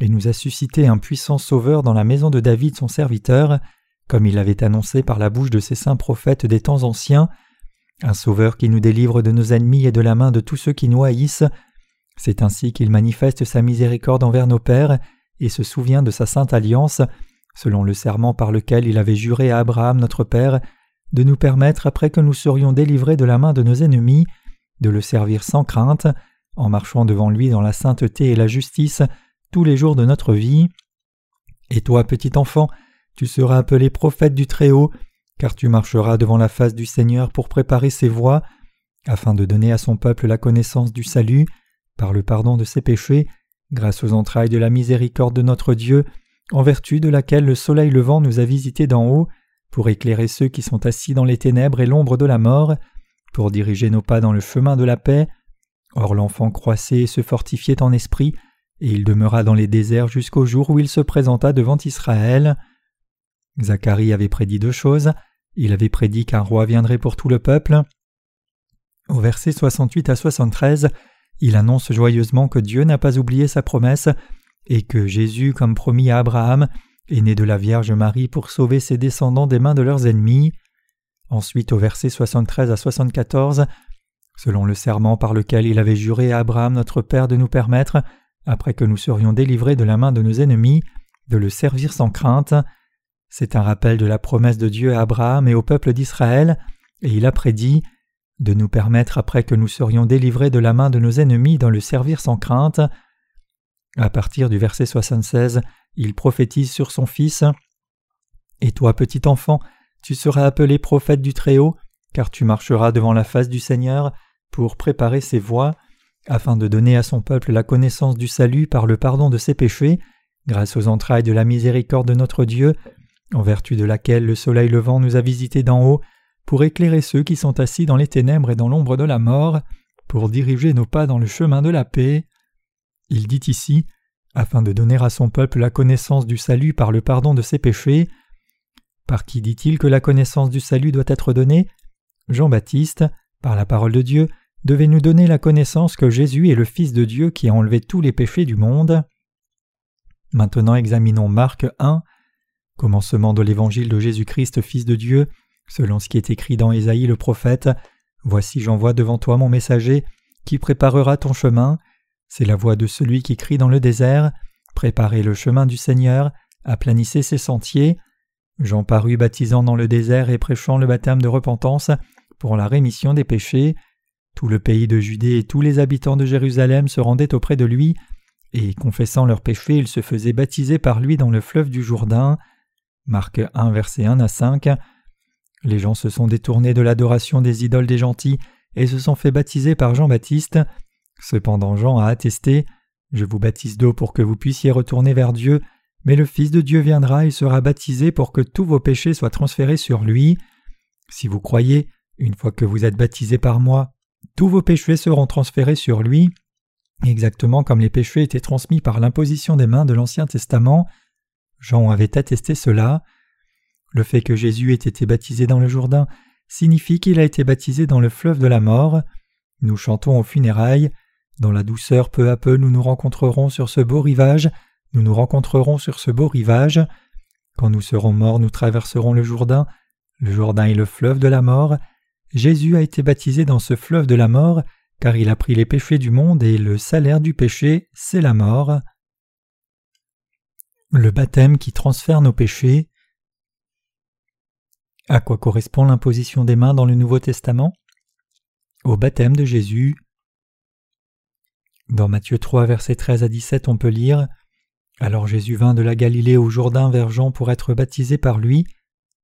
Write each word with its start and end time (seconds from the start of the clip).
et 0.00 0.08
nous 0.08 0.26
a 0.26 0.32
suscité 0.32 0.86
un 0.86 0.98
puissant 0.98 1.38
sauveur 1.38 1.82
dans 1.82 1.92
la 1.92 2.02
maison 2.02 2.30
de 2.30 2.40
David 2.40 2.76
son 2.76 2.88
serviteur, 2.88 3.60
comme 4.08 4.26
il 4.26 4.34
l'avait 4.34 4.64
annoncé 4.64 5.02
par 5.02 5.18
la 5.18 5.30
bouche 5.30 5.50
de 5.50 5.60
ses 5.60 5.74
saints 5.74 5.96
prophètes 5.96 6.46
des 6.46 6.60
temps 6.60 6.82
anciens 6.82 7.28
un 8.02 8.14
sauveur 8.14 8.56
qui 8.56 8.68
nous 8.68 8.80
délivre 8.80 9.22
de 9.22 9.30
nos 9.30 9.52
ennemis 9.52 9.86
et 9.86 9.92
de 9.92 10.00
la 10.00 10.14
main 10.14 10.30
de 10.30 10.40
tous 10.40 10.56
ceux 10.56 10.72
qui 10.72 10.88
nous 10.88 11.04
haïssent. 11.04 11.44
C'est 12.16 12.42
ainsi 12.42 12.72
qu'il 12.72 12.90
manifeste 12.90 13.44
sa 13.44 13.62
miséricorde 13.62 14.22
envers 14.22 14.46
nos 14.46 14.58
pères 14.58 14.98
et 15.40 15.48
se 15.48 15.62
souvient 15.62 16.02
de 16.02 16.10
sa 16.10 16.26
sainte 16.26 16.52
alliance, 16.52 17.00
selon 17.54 17.82
le 17.84 17.94
serment 17.94 18.34
par 18.34 18.52
lequel 18.52 18.86
il 18.86 18.98
avait 18.98 19.16
juré 19.16 19.50
à 19.50 19.58
Abraham 19.58 19.98
notre 19.98 20.24
Père, 20.24 20.60
de 21.12 21.22
nous 21.22 21.36
permettre, 21.36 21.86
après 21.86 22.10
que 22.10 22.20
nous 22.20 22.34
serions 22.34 22.72
délivrés 22.72 23.16
de 23.16 23.24
la 23.24 23.38
main 23.38 23.52
de 23.52 23.62
nos 23.62 23.74
ennemis, 23.74 24.26
de 24.80 24.90
le 24.90 25.00
servir 25.00 25.42
sans 25.42 25.64
crainte, 25.64 26.06
en 26.56 26.68
marchant 26.68 27.04
devant 27.04 27.30
lui 27.30 27.50
dans 27.50 27.60
la 27.60 27.72
sainteté 27.72 28.30
et 28.30 28.36
la 28.36 28.46
justice 28.46 29.02
tous 29.52 29.64
les 29.64 29.76
jours 29.76 29.96
de 29.96 30.04
notre 30.04 30.34
vie. 30.34 30.68
Et 31.70 31.80
toi, 31.80 32.04
petit 32.04 32.32
enfant, 32.36 32.68
tu 33.16 33.26
seras 33.26 33.58
appelé 33.58 33.90
prophète 33.90 34.34
du 34.34 34.46
Très-Haut, 34.46 34.90
car 35.38 35.54
tu 35.54 35.68
marcheras 35.68 36.16
devant 36.16 36.36
la 36.36 36.48
face 36.48 36.74
du 36.74 36.86
Seigneur 36.86 37.30
pour 37.30 37.48
préparer 37.48 37.90
ses 37.90 38.08
voies, 38.08 38.42
afin 39.06 39.34
de 39.34 39.44
donner 39.44 39.72
à 39.72 39.78
son 39.78 39.96
peuple 39.96 40.26
la 40.26 40.38
connaissance 40.38 40.92
du 40.92 41.04
salut, 41.04 41.46
par 41.96 42.12
le 42.12 42.22
pardon 42.22 42.56
de 42.56 42.64
ses 42.64 42.82
péchés, 42.82 43.26
grâce 43.72 44.04
aux 44.04 44.12
entrailles 44.12 44.48
de 44.48 44.58
la 44.58 44.70
miséricorde 44.70 45.34
de 45.34 45.42
notre 45.42 45.74
Dieu, 45.74 46.04
en 46.52 46.62
vertu 46.62 47.00
de 47.00 47.08
laquelle 47.08 47.44
le 47.44 47.54
soleil 47.54 47.90
levant 47.90 48.20
nous 48.20 48.38
a 48.38 48.44
visités 48.44 48.86
d'en 48.86 49.06
haut, 49.06 49.28
pour 49.70 49.88
éclairer 49.88 50.28
ceux 50.28 50.48
qui 50.48 50.62
sont 50.62 50.86
assis 50.86 51.14
dans 51.14 51.24
les 51.24 51.36
ténèbres 51.36 51.80
et 51.80 51.86
l'ombre 51.86 52.16
de 52.16 52.24
la 52.24 52.38
mort, 52.38 52.76
pour 53.32 53.50
diriger 53.50 53.90
nos 53.90 54.02
pas 54.02 54.20
dans 54.20 54.32
le 54.32 54.40
chemin 54.40 54.76
de 54.76 54.84
la 54.84 54.96
paix. 54.96 55.28
Or 55.94 56.14
l'enfant 56.14 56.50
croissait 56.50 57.00
et 57.00 57.06
se 57.06 57.22
fortifiait 57.22 57.82
en 57.82 57.92
esprit, 57.92 58.34
et 58.80 58.88
il 58.88 59.04
demeura 59.04 59.42
dans 59.44 59.54
les 59.54 59.66
déserts 59.66 60.08
jusqu'au 60.08 60.46
jour 60.46 60.70
où 60.70 60.78
il 60.78 60.88
se 60.88 61.00
présenta 61.00 61.52
devant 61.52 61.78
Israël. 61.84 62.56
Zacharie 63.60 64.12
avait 64.12 64.28
prédit 64.28 64.58
deux 64.58 64.72
choses. 64.72 65.12
Il 65.54 65.72
avait 65.72 65.88
prédit 65.88 66.26
qu'un 66.26 66.40
roi 66.40 66.66
viendrait 66.66 66.98
pour 66.98 67.16
tout 67.16 67.28
le 67.28 67.38
peuple. 67.38 67.82
Au 69.08 69.20
verset 69.20 69.52
68 69.52 70.10
à 70.10 70.16
73, 70.16 70.88
il 71.40 71.56
annonce 71.56 71.92
joyeusement 71.92 72.48
que 72.48 72.58
Dieu 72.58 72.84
n'a 72.84 72.98
pas 72.98 73.18
oublié 73.18 73.48
sa 73.48 73.62
promesse 73.62 74.08
et 74.66 74.82
que 74.82 75.06
Jésus, 75.06 75.54
comme 75.54 75.74
promis 75.74 76.10
à 76.10 76.18
Abraham, 76.18 76.68
est 77.08 77.20
né 77.20 77.34
de 77.34 77.44
la 77.44 77.58
Vierge 77.58 77.92
Marie 77.92 78.28
pour 78.28 78.50
sauver 78.50 78.80
ses 78.80 78.98
descendants 78.98 79.46
des 79.46 79.58
mains 79.58 79.74
de 79.74 79.82
leurs 79.82 80.06
ennemis. 80.06 80.52
Ensuite, 81.28 81.72
au 81.72 81.78
verset 81.78 82.08
73 82.08 82.70
à 82.70 82.76
74, 82.76 83.66
selon 84.36 84.64
le 84.64 84.74
serment 84.74 85.16
par 85.16 85.34
lequel 85.34 85.66
il 85.66 85.78
avait 85.78 85.96
juré 85.96 86.32
à 86.32 86.38
Abraham 86.38 86.74
notre 86.74 87.02
Père 87.02 87.28
de 87.28 87.36
nous 87.36 87.48
permettre, 87.48 88.02
après 88.44 88.74
que 88.74 88.84
nous 88.84 88.96
serions 88.96 89.32
délivrés 89.32 89.76
de 89.76 89.84
la 89.84 89.96
main 89.96 90.12
de 90.12 90.22
nos 90.22 90.32
ennemis, 90.32 90.82
de 91.28 91.36
le 91.36 91.50
servir 91.50 91.92
sans 91.92 92.10
crainte. 92.10 92.54
C'est 93.28 93.56
un 93.56 93.62
rappel 93.62 93.98
de 93.98 94.06
la 94.06 94.18
promesse 94.18 94.58
de 94.58 94.68
Dieu 94.68 94.94
à 94.94 95.00
Abraham 95.00 95.48
et 95.48 95.54
au 95.54 95.62
peuple 95.62 95.92
d'Israël, 95.92 96.58
et 97.02 97.10
il 97.10 97.26
a 97.26 97.32
prédit 97.32 97.82
de 98.38 98.54
nous 98.54 98.68
permettre, 98.68 99.18
après 99.18 99.42
que 99.42 99.54
nous 99.54 99.68
serions 99.68 100.06
délivrés 100.06 100.50
de 100.50 100.58
la 100.58 100.72
main 100.72 100.90
de 100.90 100.98
nos 100.98 101.10
ennemis, 101.10 101.58
d'en 101.58 101.70
le 101.70 101.80
servir 101.80 102.20
sans 102.20 102.36
crainte. 102.36 102.80
À 103.96 104.10
partir 104.10 104.50
du 104.50 104.58
verset 104.58 104.86
76, 104.86 105.60
il 105.96 106.14
prophétise 106.14 106.70
sur 106.70 106.90
son 106.90 107.06
Fils. 107.06 107.44
Et 108.60 108.72
toi, 108.72 108.94
petit 108.94 109.22
enfant, 109.26 109.60
tu 110.02 110.14
seras 110.14 110.44
appelé 110.44 110.78
prophète 110.78 111.22
du 111.22 111.32
Très-Haut, 111.34 111.76
car 112.12 112.30
tu 112.30 112.44
marcheras 112.44 112.92
devant 112.92 113.12
la 113.12 113.24
face 113.24 113.48
du 113.48 113.58
Seigneur 113.58 114.12
pour 114.52 114.76
préparer 114.76 115.20
ses 115.20 115.38
voies, 115.38 115.74
afin 116.26 116.56
de 116.56 116.68
donner 116.68 116.96
à 116.96 117.02
son 117.02 117.22
peuple 117.22 117.52
la 117.52 117.62
connaissance 117.62 118.16
du 118.16 118.28
salut 118.28 118.66
par 118.66 118.86
le 118.86 118.96
pardon 118.96 119.30
de 119.30 119.38
ses 119.38 119.54
péchés, 119.54 119.98
grâce 120.46 120.76
aux 120.76 120.88
entrailles 120.88 121.22
de 121.22 121.32
la 121.32 121.44
miséricorde 121.44 122.08
de 122.08 122.14
notre 122.14 122.44
Dieu, 122.44 122.74
en 123.34 123.42
vertu 123.42 123.76
de 123.76 123.84
laquelle 123.84 124.24
le 124.24 124.34
soleil 124.34 124.68
levant 124.68 125.00
nous 125.00 125.16
a 125.16 125.20
visités 125.20 125.62
d'en 125.62 125.82
haut, 125.82 126.00
pour 126.44 126.62
éclairer 126.62 127.00
ceux 127.00 127.22
qui 127.22 127.34
sont 127.34 127.58
assis 127.58 127.86
dans 127.86 127.96
les 127.96 128.06
ténèbres 128.06 128.50
et 128.50 128.56
dans 128.56 128.68
l'ombre 128.68 128.96
de 128.96 129.04
la 129.04 129.18
mort, 129.18 129.60
pour 130.06 130.28
diriger 130.28 130.72
nos 130.72 130.86
pas 130.86 131.06
dans 131.06 131.18
le 131.18 131.26
chemin 131.26 131.62
de 131.62 131.70
la 131.70 131.84
paix. 131.84 132.26
Il 133.08 133.26
dit 133.28 133.40
ici, 133.46 133.86
afin 134.34 134.62
de 134.62 134.72
donner 134.72 134.96
à 134.96 135.10
son 135.10 135.30
peuple 135.30 135.58
la 135.58 135.70
connaissance 135.70 136.26
du 136.26 136.36
salut 136.36 136.74
par 136.74 136.92
le 136.92 137.00
pardon 137.00 137.34
de 137.34 137.42
ses 137.42 137.58
péchés. 137.58 138.08
Par 139.06 139.24
qui 139.24 139.40
dit-il 139.40 139.78
que 139.78 139.86
la 139.86 140.00
connaissance 140.00 140.50
du 140.50 140.60
salut 140.60 140.92
doit 140.92 141.04
être 141.06 141.32
donnée? 141.32 141.68
Jean-Baptiste, 142.28 143.04
par 143.40 143.56
la 143.56 143.64
parole 143.64 143.92
de 143.92 144.02
Dieu, 144.02 144.28
devait 144.64 144.88
nous 144.88 145.00
donner 145.00 145.26
la 145.26 145.38
connaissance 145.38 145.96
que 145.96 146.10
Jésus 146.10 146.50
est 146.50 146.54
le 146.54 146.64
Fils 146.64 146.92
de 146.92 147.04
Dieu 147.04 147.30
qui 147.30 147.48
a 147.48 147.54
enlevé 147.54 147.80
tous 147.80 148.00
les 148.00 148.12
péchés 148.12 148.44
du 148.44 148.56
monde. 148.56 149.04
Maintenant 150.32 150.74
examinons 150.74 151.28
Marc 151.28 151.66
1, 151.78 152.02
commencement 152.76 153.32
de 153.32 153.42
l'évangile 153.42 153.88
de 153.88 154.00
Jésus-Christ, 154.00 154.60
Fils 154.60 154.84
de 154.84 154.96
Dieu, 154.96 155.28
selon 155.68 155.98
ce 155.98 156.08
qui 156.08 156.18
est 156.18 156.30
écrit 156.30 156.56
dans 156.56 156.72
Ésaïe 156.72 157.06
le 157.06 157.16
prophète. 157.16 157.70
Voici 158.24 158.60
j'envoie 158.60 158.92
devant 158.92 159.18
toi 159.18 159.36
mon 159.36 159.48
messager, 159.48 160.04
qui 160.44 160.58
préparera 160.58 161.16
ton 161.16 161.32
chemin. 161.32 161.78
C'est 162.28 162.44
la 162.44 162.56
voix 162.56 162.76
de 162.76 162.86
celui 162.86 163.22
qui 163.22 163.36
crie 163.36 163.58
dans 163.58 163.68
le 163.68 163.80
désert. 163.80 164.32
Préparez 164.74 165.22
le 165.22 165.34
chemin 165.34 165.66
du 165.66 165.76
Seigneur, 165.76 166.32
aplanissez 166.64 167.22
ses 167.22 167.38
sentiers. 167.38 167.98
Jean 168.58 168.84
parut 168.84 169.16
baptisant 169.16 169.62
dans 169.62 169.76
le 169.76 169.88
désert 169.88 170.30
et 170.30 170.38
prêchant 170.38 170.78
le 170.78 170.86
baptême 170.86 171.22
de 171.22 171.28
repentance 171.28 171.90
pour 172.38 172.56
la 172.56 172.68
rémission 172.68 173.14
des 173.14 173.24
péchés. 173.24 173.74
Tout 174.34 174.48
le 174.48 174.58
pays 174.58 174.86
de 174.86 174.98
Judée 174.98 175.38
et 175.38 175.44
tous 175.44 175.60
les 175.60 175.78
habitants 175.78 176.16
de 176.16 176.26
Jérusalem 176.26 176.88
se 176.88 177.00
rendaient 177.00 177.34
auprès 177.34 177.56
de 177.56 177.64
lui, 177.64 177.96
et 178.52 178.74
confessant 178.74 179.26
leurs 179.26 179.40
péchés, 179.40 179.76
ils 179.76 179.88
se 179.88 180.00
faisaient 180.00 180.32
baptiser 180.32 180.78
par 180.78 181.00
lui 181.00 181.16
dans 181.16 181.30
le 181.30 181.40
fleuve 181.40 181.70
du 181.70 181.82
Jourdain. 181.82 182.38
Marc 183.06 183.40
1, 183.54 183.70
verset 183.70 184.04
1 184.04 184.20
à 184.20 184.28
5. 184.28 184.68
Les 185.62 185.78
gens 185.78 185.94
se 185.94 186.10
sont 186.10 186.26
détournés 186.26 186.74
de 186.74 186.82
l'adoration 186.82 187.40
des 187.40 187.64
idoles 187.64 187.86
des 187.86 187.98
gentils 187.98 188.38
et 188.74 188.86
se 188.86 188.98
sont 188.98 189.14
fait 189.14 189.30
baptiser 189.30 189.74
par 189.74 189.94
Jean-Baptiste. 189.94 190.58
Cependant 191.20 191.76
Jean 191.76 191.98
a 191.98 192.06
attesté 192.06 192.66
Je 193.12 193.24
vous 193.24 193.38
baptise 193.38 193.76
d'eau 193.78 193.92
pour 193.92 194.12
que 194.12 194.22
vous 194.22 194.36
puissiez 194.36 194.70
retourner 194.70 195.14
vers 195.14 195.32
Dieu, 195.32 195.60
mais 196.04 196.16
le 196.16 196.24
Fils 196.24 196.50
de 196.50 196.60
Dieu 196.60 196.80
viendra 196.80 197.26
et 197.26 197.30
sera 197.30 197.60
baptisé 197.60 198.12
pour 198.12 198.32
que 198.32 198.40
tous 198.40 198.64
vos 198.64 198.80
péchés 198.80 199.14
soient 199.14 199.30
transférés 199.30 199.76
sur 199.76 200.04
lui. 200.04 200.38
Si 201.08 201.28
vous 201.28 201.40
croyez, 201.40 201.88
une 202.18 202.34
fois 202.34 202.52
que 202.52 202.64
vous 202.64 202.84
êtes 202.84 202.96
baptisé 202.96 203.38
par 203.38 203.60
moi, 203.60 203.92
tous 204.36 204.48
vos 204.48 204.62
péchés 204.62 204.96
seront 204.96 205.26
transférés 205.26 205.74
sur 205.74 206.02
lui, 206.02 206.30
exactement 207.04 207.62
comme 207.62 207.80
les 207.80 207.90
péchés 207.90 208.22
étaient 208.22 208.40
transmis 208.40 208.80
par 208.80 209.00
l'imposition 209.00 209.56
des 209.56 209.66
mains 209.66 209.84
de 209.84 209.94
l'Ancien 209.94 210.26
Testament. 210.26 210.86
Jean 211.58 211.90
avait 211.90 212.16
attesté 212.16 212.54
cela. 212.54 213.02
Le 213.92 214.02
fait 214.02 214.20
que 214.20 214.36
Jésus 214.36 214.72
ait 214.72 214.74
été 214.74 215.06
baptisé 215.06 215.46
dans 215.46 215.60
le 215.60 215.68
Jourdain 215.68 216.06
signifie 216.48 217.00
qu'il 217.00 217.18
a 217.18 217.24
été 217.24 217.44
baptisé 217.44 217.86
dans 217.86 218.00
le 218.00 218.08
fleuve 218.08 218.38
de 218.38 218.46
la 218.46 218.60
mort. 218.60 219.02
Nous 219.62 219.76
chantons 219.76 220.18
aux 220.18 220.22
funérailles. 220.22 220.90
Dans 221.38 221.52
la 221.52 221.62
douceur, 221.62 222.10
peu 222.10 222.30
à 222.30 222.36
peu, 222.36 222.56
nous 222.56 222.70
nous 222.70 222.82
rencontrerons 222.82 223.50
sur 223.50 223.68
ce 223.68 223.80
beau 223.80 224.00
rivage. 224.00 224.50
Nous 224.92 225.02
nous 225.02 225.14
rencontrerons 225.14 225.78
sur 225.78 225.98
ce 225.98 226.10
beau 226.10 226.28
rivage. 226.28 226.86
Quand 227.58 227.70
nous 227.70 227.82
serons 227.82 228.12
morts, 228.12 228.38
nous 228.38 228.50
traverserons 228.50 229.12
le 229.12 229.22
Jourdain. 229.22 229.66
Le 230.18 230.32
Jourdain 230.32 230.64
est 230.64 230.74
le 230.74 230.86
fleuve 230.86 231.18
de 231.18 231.28
la 231.28 231.42
mort. 231.42 231.76
Jésus 232.32 232.76
a 232.76 232.80
été 232.80 233.02
baptisé 233.02 233.44
dans 233.44 233.58
ce 233.58 233.76
fleuve 233.76 234.06
de 234.06 234.14
la 234.14 234.28
mort, 234.28 234.62
car 235.00 235.16
il 235.16 235.28
a 235.28 235.36
pris 235.36 235.54
les 235.54 235.66
péchés 235.66 235.98
du 235.98 236.10
monde 236.10 236.42
et 236.42 236.56
le 236.58 236.78
salaire 236.78 237.20
du 237.20 237.34
péché, 237.34 237.88
c'est 237.92 238.20
la 238.20 238.34
mort. 238.34 238.80
Le 240.90 241.10
baptême 241.10 241.58
qui 241.58 241.72
transfère 241.72 242.20
nos 242.20 242.32
péchés. 242.32 242.88
À 245.08 245.20
quoi 245.20 245.36
correspond 245.36 245.84
l'imposition 245.84 246.44
des 246.44 246.56
mains 246.56 246.74
dans 246.74 246.86
le 246.86 246.94
Nouveau 246.94 247.18
Testament? 247.18 247.72
Au 248.84 248.96
baptême 248.96 249.36
de 249.36 249.44
Jésus. 249.44 249.96
Dans 251.88 252.08
Matthieu 252.08 252.38
3, 252.38 252.66
versets 252.66 252.96
13 252.96 253.22
à 253.22 253.28
17, 253.28 253.68
on 253.68 253.76
peut 253.76 253.88
lire 253.88 254.26
Alors 254.98 255.26
Jésus 255.26 255.54
vint 255.54 255.74
de 255.74 255.82
la 255.82 255.94
Galilée 255.94 256.36
au 256.36 256.50
Jourdain 256.50 256.90
vers 256.90 257.10
Jean 257.10 257.30
pour 257.30 257.50
être 257.50 257.74
baptisé 257.74 258.18
par 258.18 258.38
lui, 258.38 258.66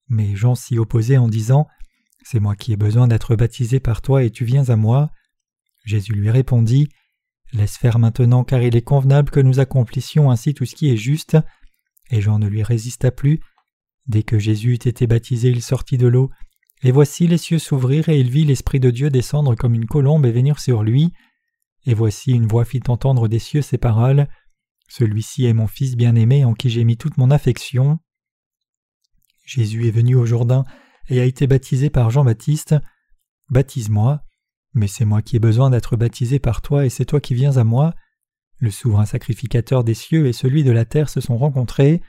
mais 0.08 0.36
Jean 0.36 0.54
s'y 0.54 0.78
opposait 0.78 1.16
en 1.16 1.28
disant 1.28 1.66
C'est 2.22 2.40
moi 2.40 2.54
qui 2.54 2.72
ai 2.72 2.76
besoin 2.76 3.08
d'être 3.08 3.34
baptisé 3.34 3.80
par 3.80 4.00
toi 4.00 4.22
et 4.22 4.30
tu 4.30 4.44
viens 4.44 4.68
à 4.68 4.76
moi. 4.76 5.10
Jésus 5.84 6.12
lui 6.12 6.30
répondit 6.30 6.88
Laisse 7.52 7.76
faire 7.76 7.98
maintenant, 7.98 8.44
car 8.44 8.62
il 8.62 8.76
est 8.76 8.82
convenable 8.82 9.30
que 9.30 9.40
nous 9.40 9.60
accomplissions 9.60 10.30
ainsi 10.30 10.54
tout 10.54 10.64
ce 10.64 10.74
qui 10.74 10.90
est 10.90 10.96
juste. 10.96 11.36
Et 12.10 12.20
Jean 12.20 12.38
ne 12.38 12.46
lui 12.46 12.62
résista 12.62 13.10
plus, 13.10 13.40
Dès 14.06 14.22
que 14.22 14.38
Jésus 14.38 14.72
eut 14.72 14.88
été 14.88 15.06
baptisé, 15.06 15.48
il 15.48 15.62
sortit 15.62 15.98
de 15.98 16.08
l'eau, 16.08 16.30
et 16.82 16.90
voici 16.90 17.26
les 17.26 17.38
cieux 17.38 17.58
s'ouvrir, 17.58 18.08
et 18.08 18.18
il 18.18 18.30
vit 18.30 18.44
l'Esprit 18.44 18.80
de 18.80 18.90
Dieu 18.90 19.10
descendre 19.10 19.54
comme 19.54 19.74
une 19.74 19.86
colombe 19.86 20.26
et 20.26 20.32
venir 20.32 20.58
sur 20.58 20.82
lui. 20.82 21.12
Et 21.87 21.95
voici 21.95 22.33
une 22.33 22.47
voix 22.47 22.64
fit 22.64 22.83
entendre 22.89 23.28
des 23.28 23.39
cieux 23.39 23.62
ces 23.62 23.78
paroles. 23.78 24.28
Celui-ci 24.89 25.47
est 25.47 25.53
mon 25.53 25.66
Fils 25.66 25.97
bien-aimé 25.97 26.45
en 26.45 26.55
qui 26.55 26.70
j'ai 26.70 26.85
mis 26.85 26.97
toute 26.97 27.16
mon 27.16 27.30
affection. 27.30 27.99
Jésus 29.45 29.89
est 29.89 29.93
venu 29.93 30.14
au 30.14 30.26
Jourdain 30.26 30.64
et 31.09 31.20
a 31.20 31.24
été 31.24 31.47
baptisé 31.47 31.91
par 31.91 32.11
Jean-Baptiste. 32.11 32.76
Baptise-moi. 33.51 34.22
Mais 34.74 34.87
c'est 34.87 35.05
moi 35.05 35.20
qui 35.22 35.37
ai 35.37 35.39
besoin 35.39 35.70
d'être 35.70 35.97
baptisé 35.97 36.39
par 36.39 36.62
toi 36.62 36.87
et 36.87 36.89
c'est 36.89 37.05
toi 37.05 37.20
qui 37.20 37.35
viens 37.35 37.57
à 37.57 37.64
moi. 37.64 37.95
Le 38.59 38.70
souverain 38.70 39.07
sacrificateur 39.07 39.85
des 39.85 39.95
cieux 39.95 40.26
et 40.26 40.33
celui 40.33 40.64
de 40.64 40.70
la 40.70 40.85
terre 40.85 41.09
se 41.09 41.20
sont 41.20 41.37
rencontrés. 41.37 42.01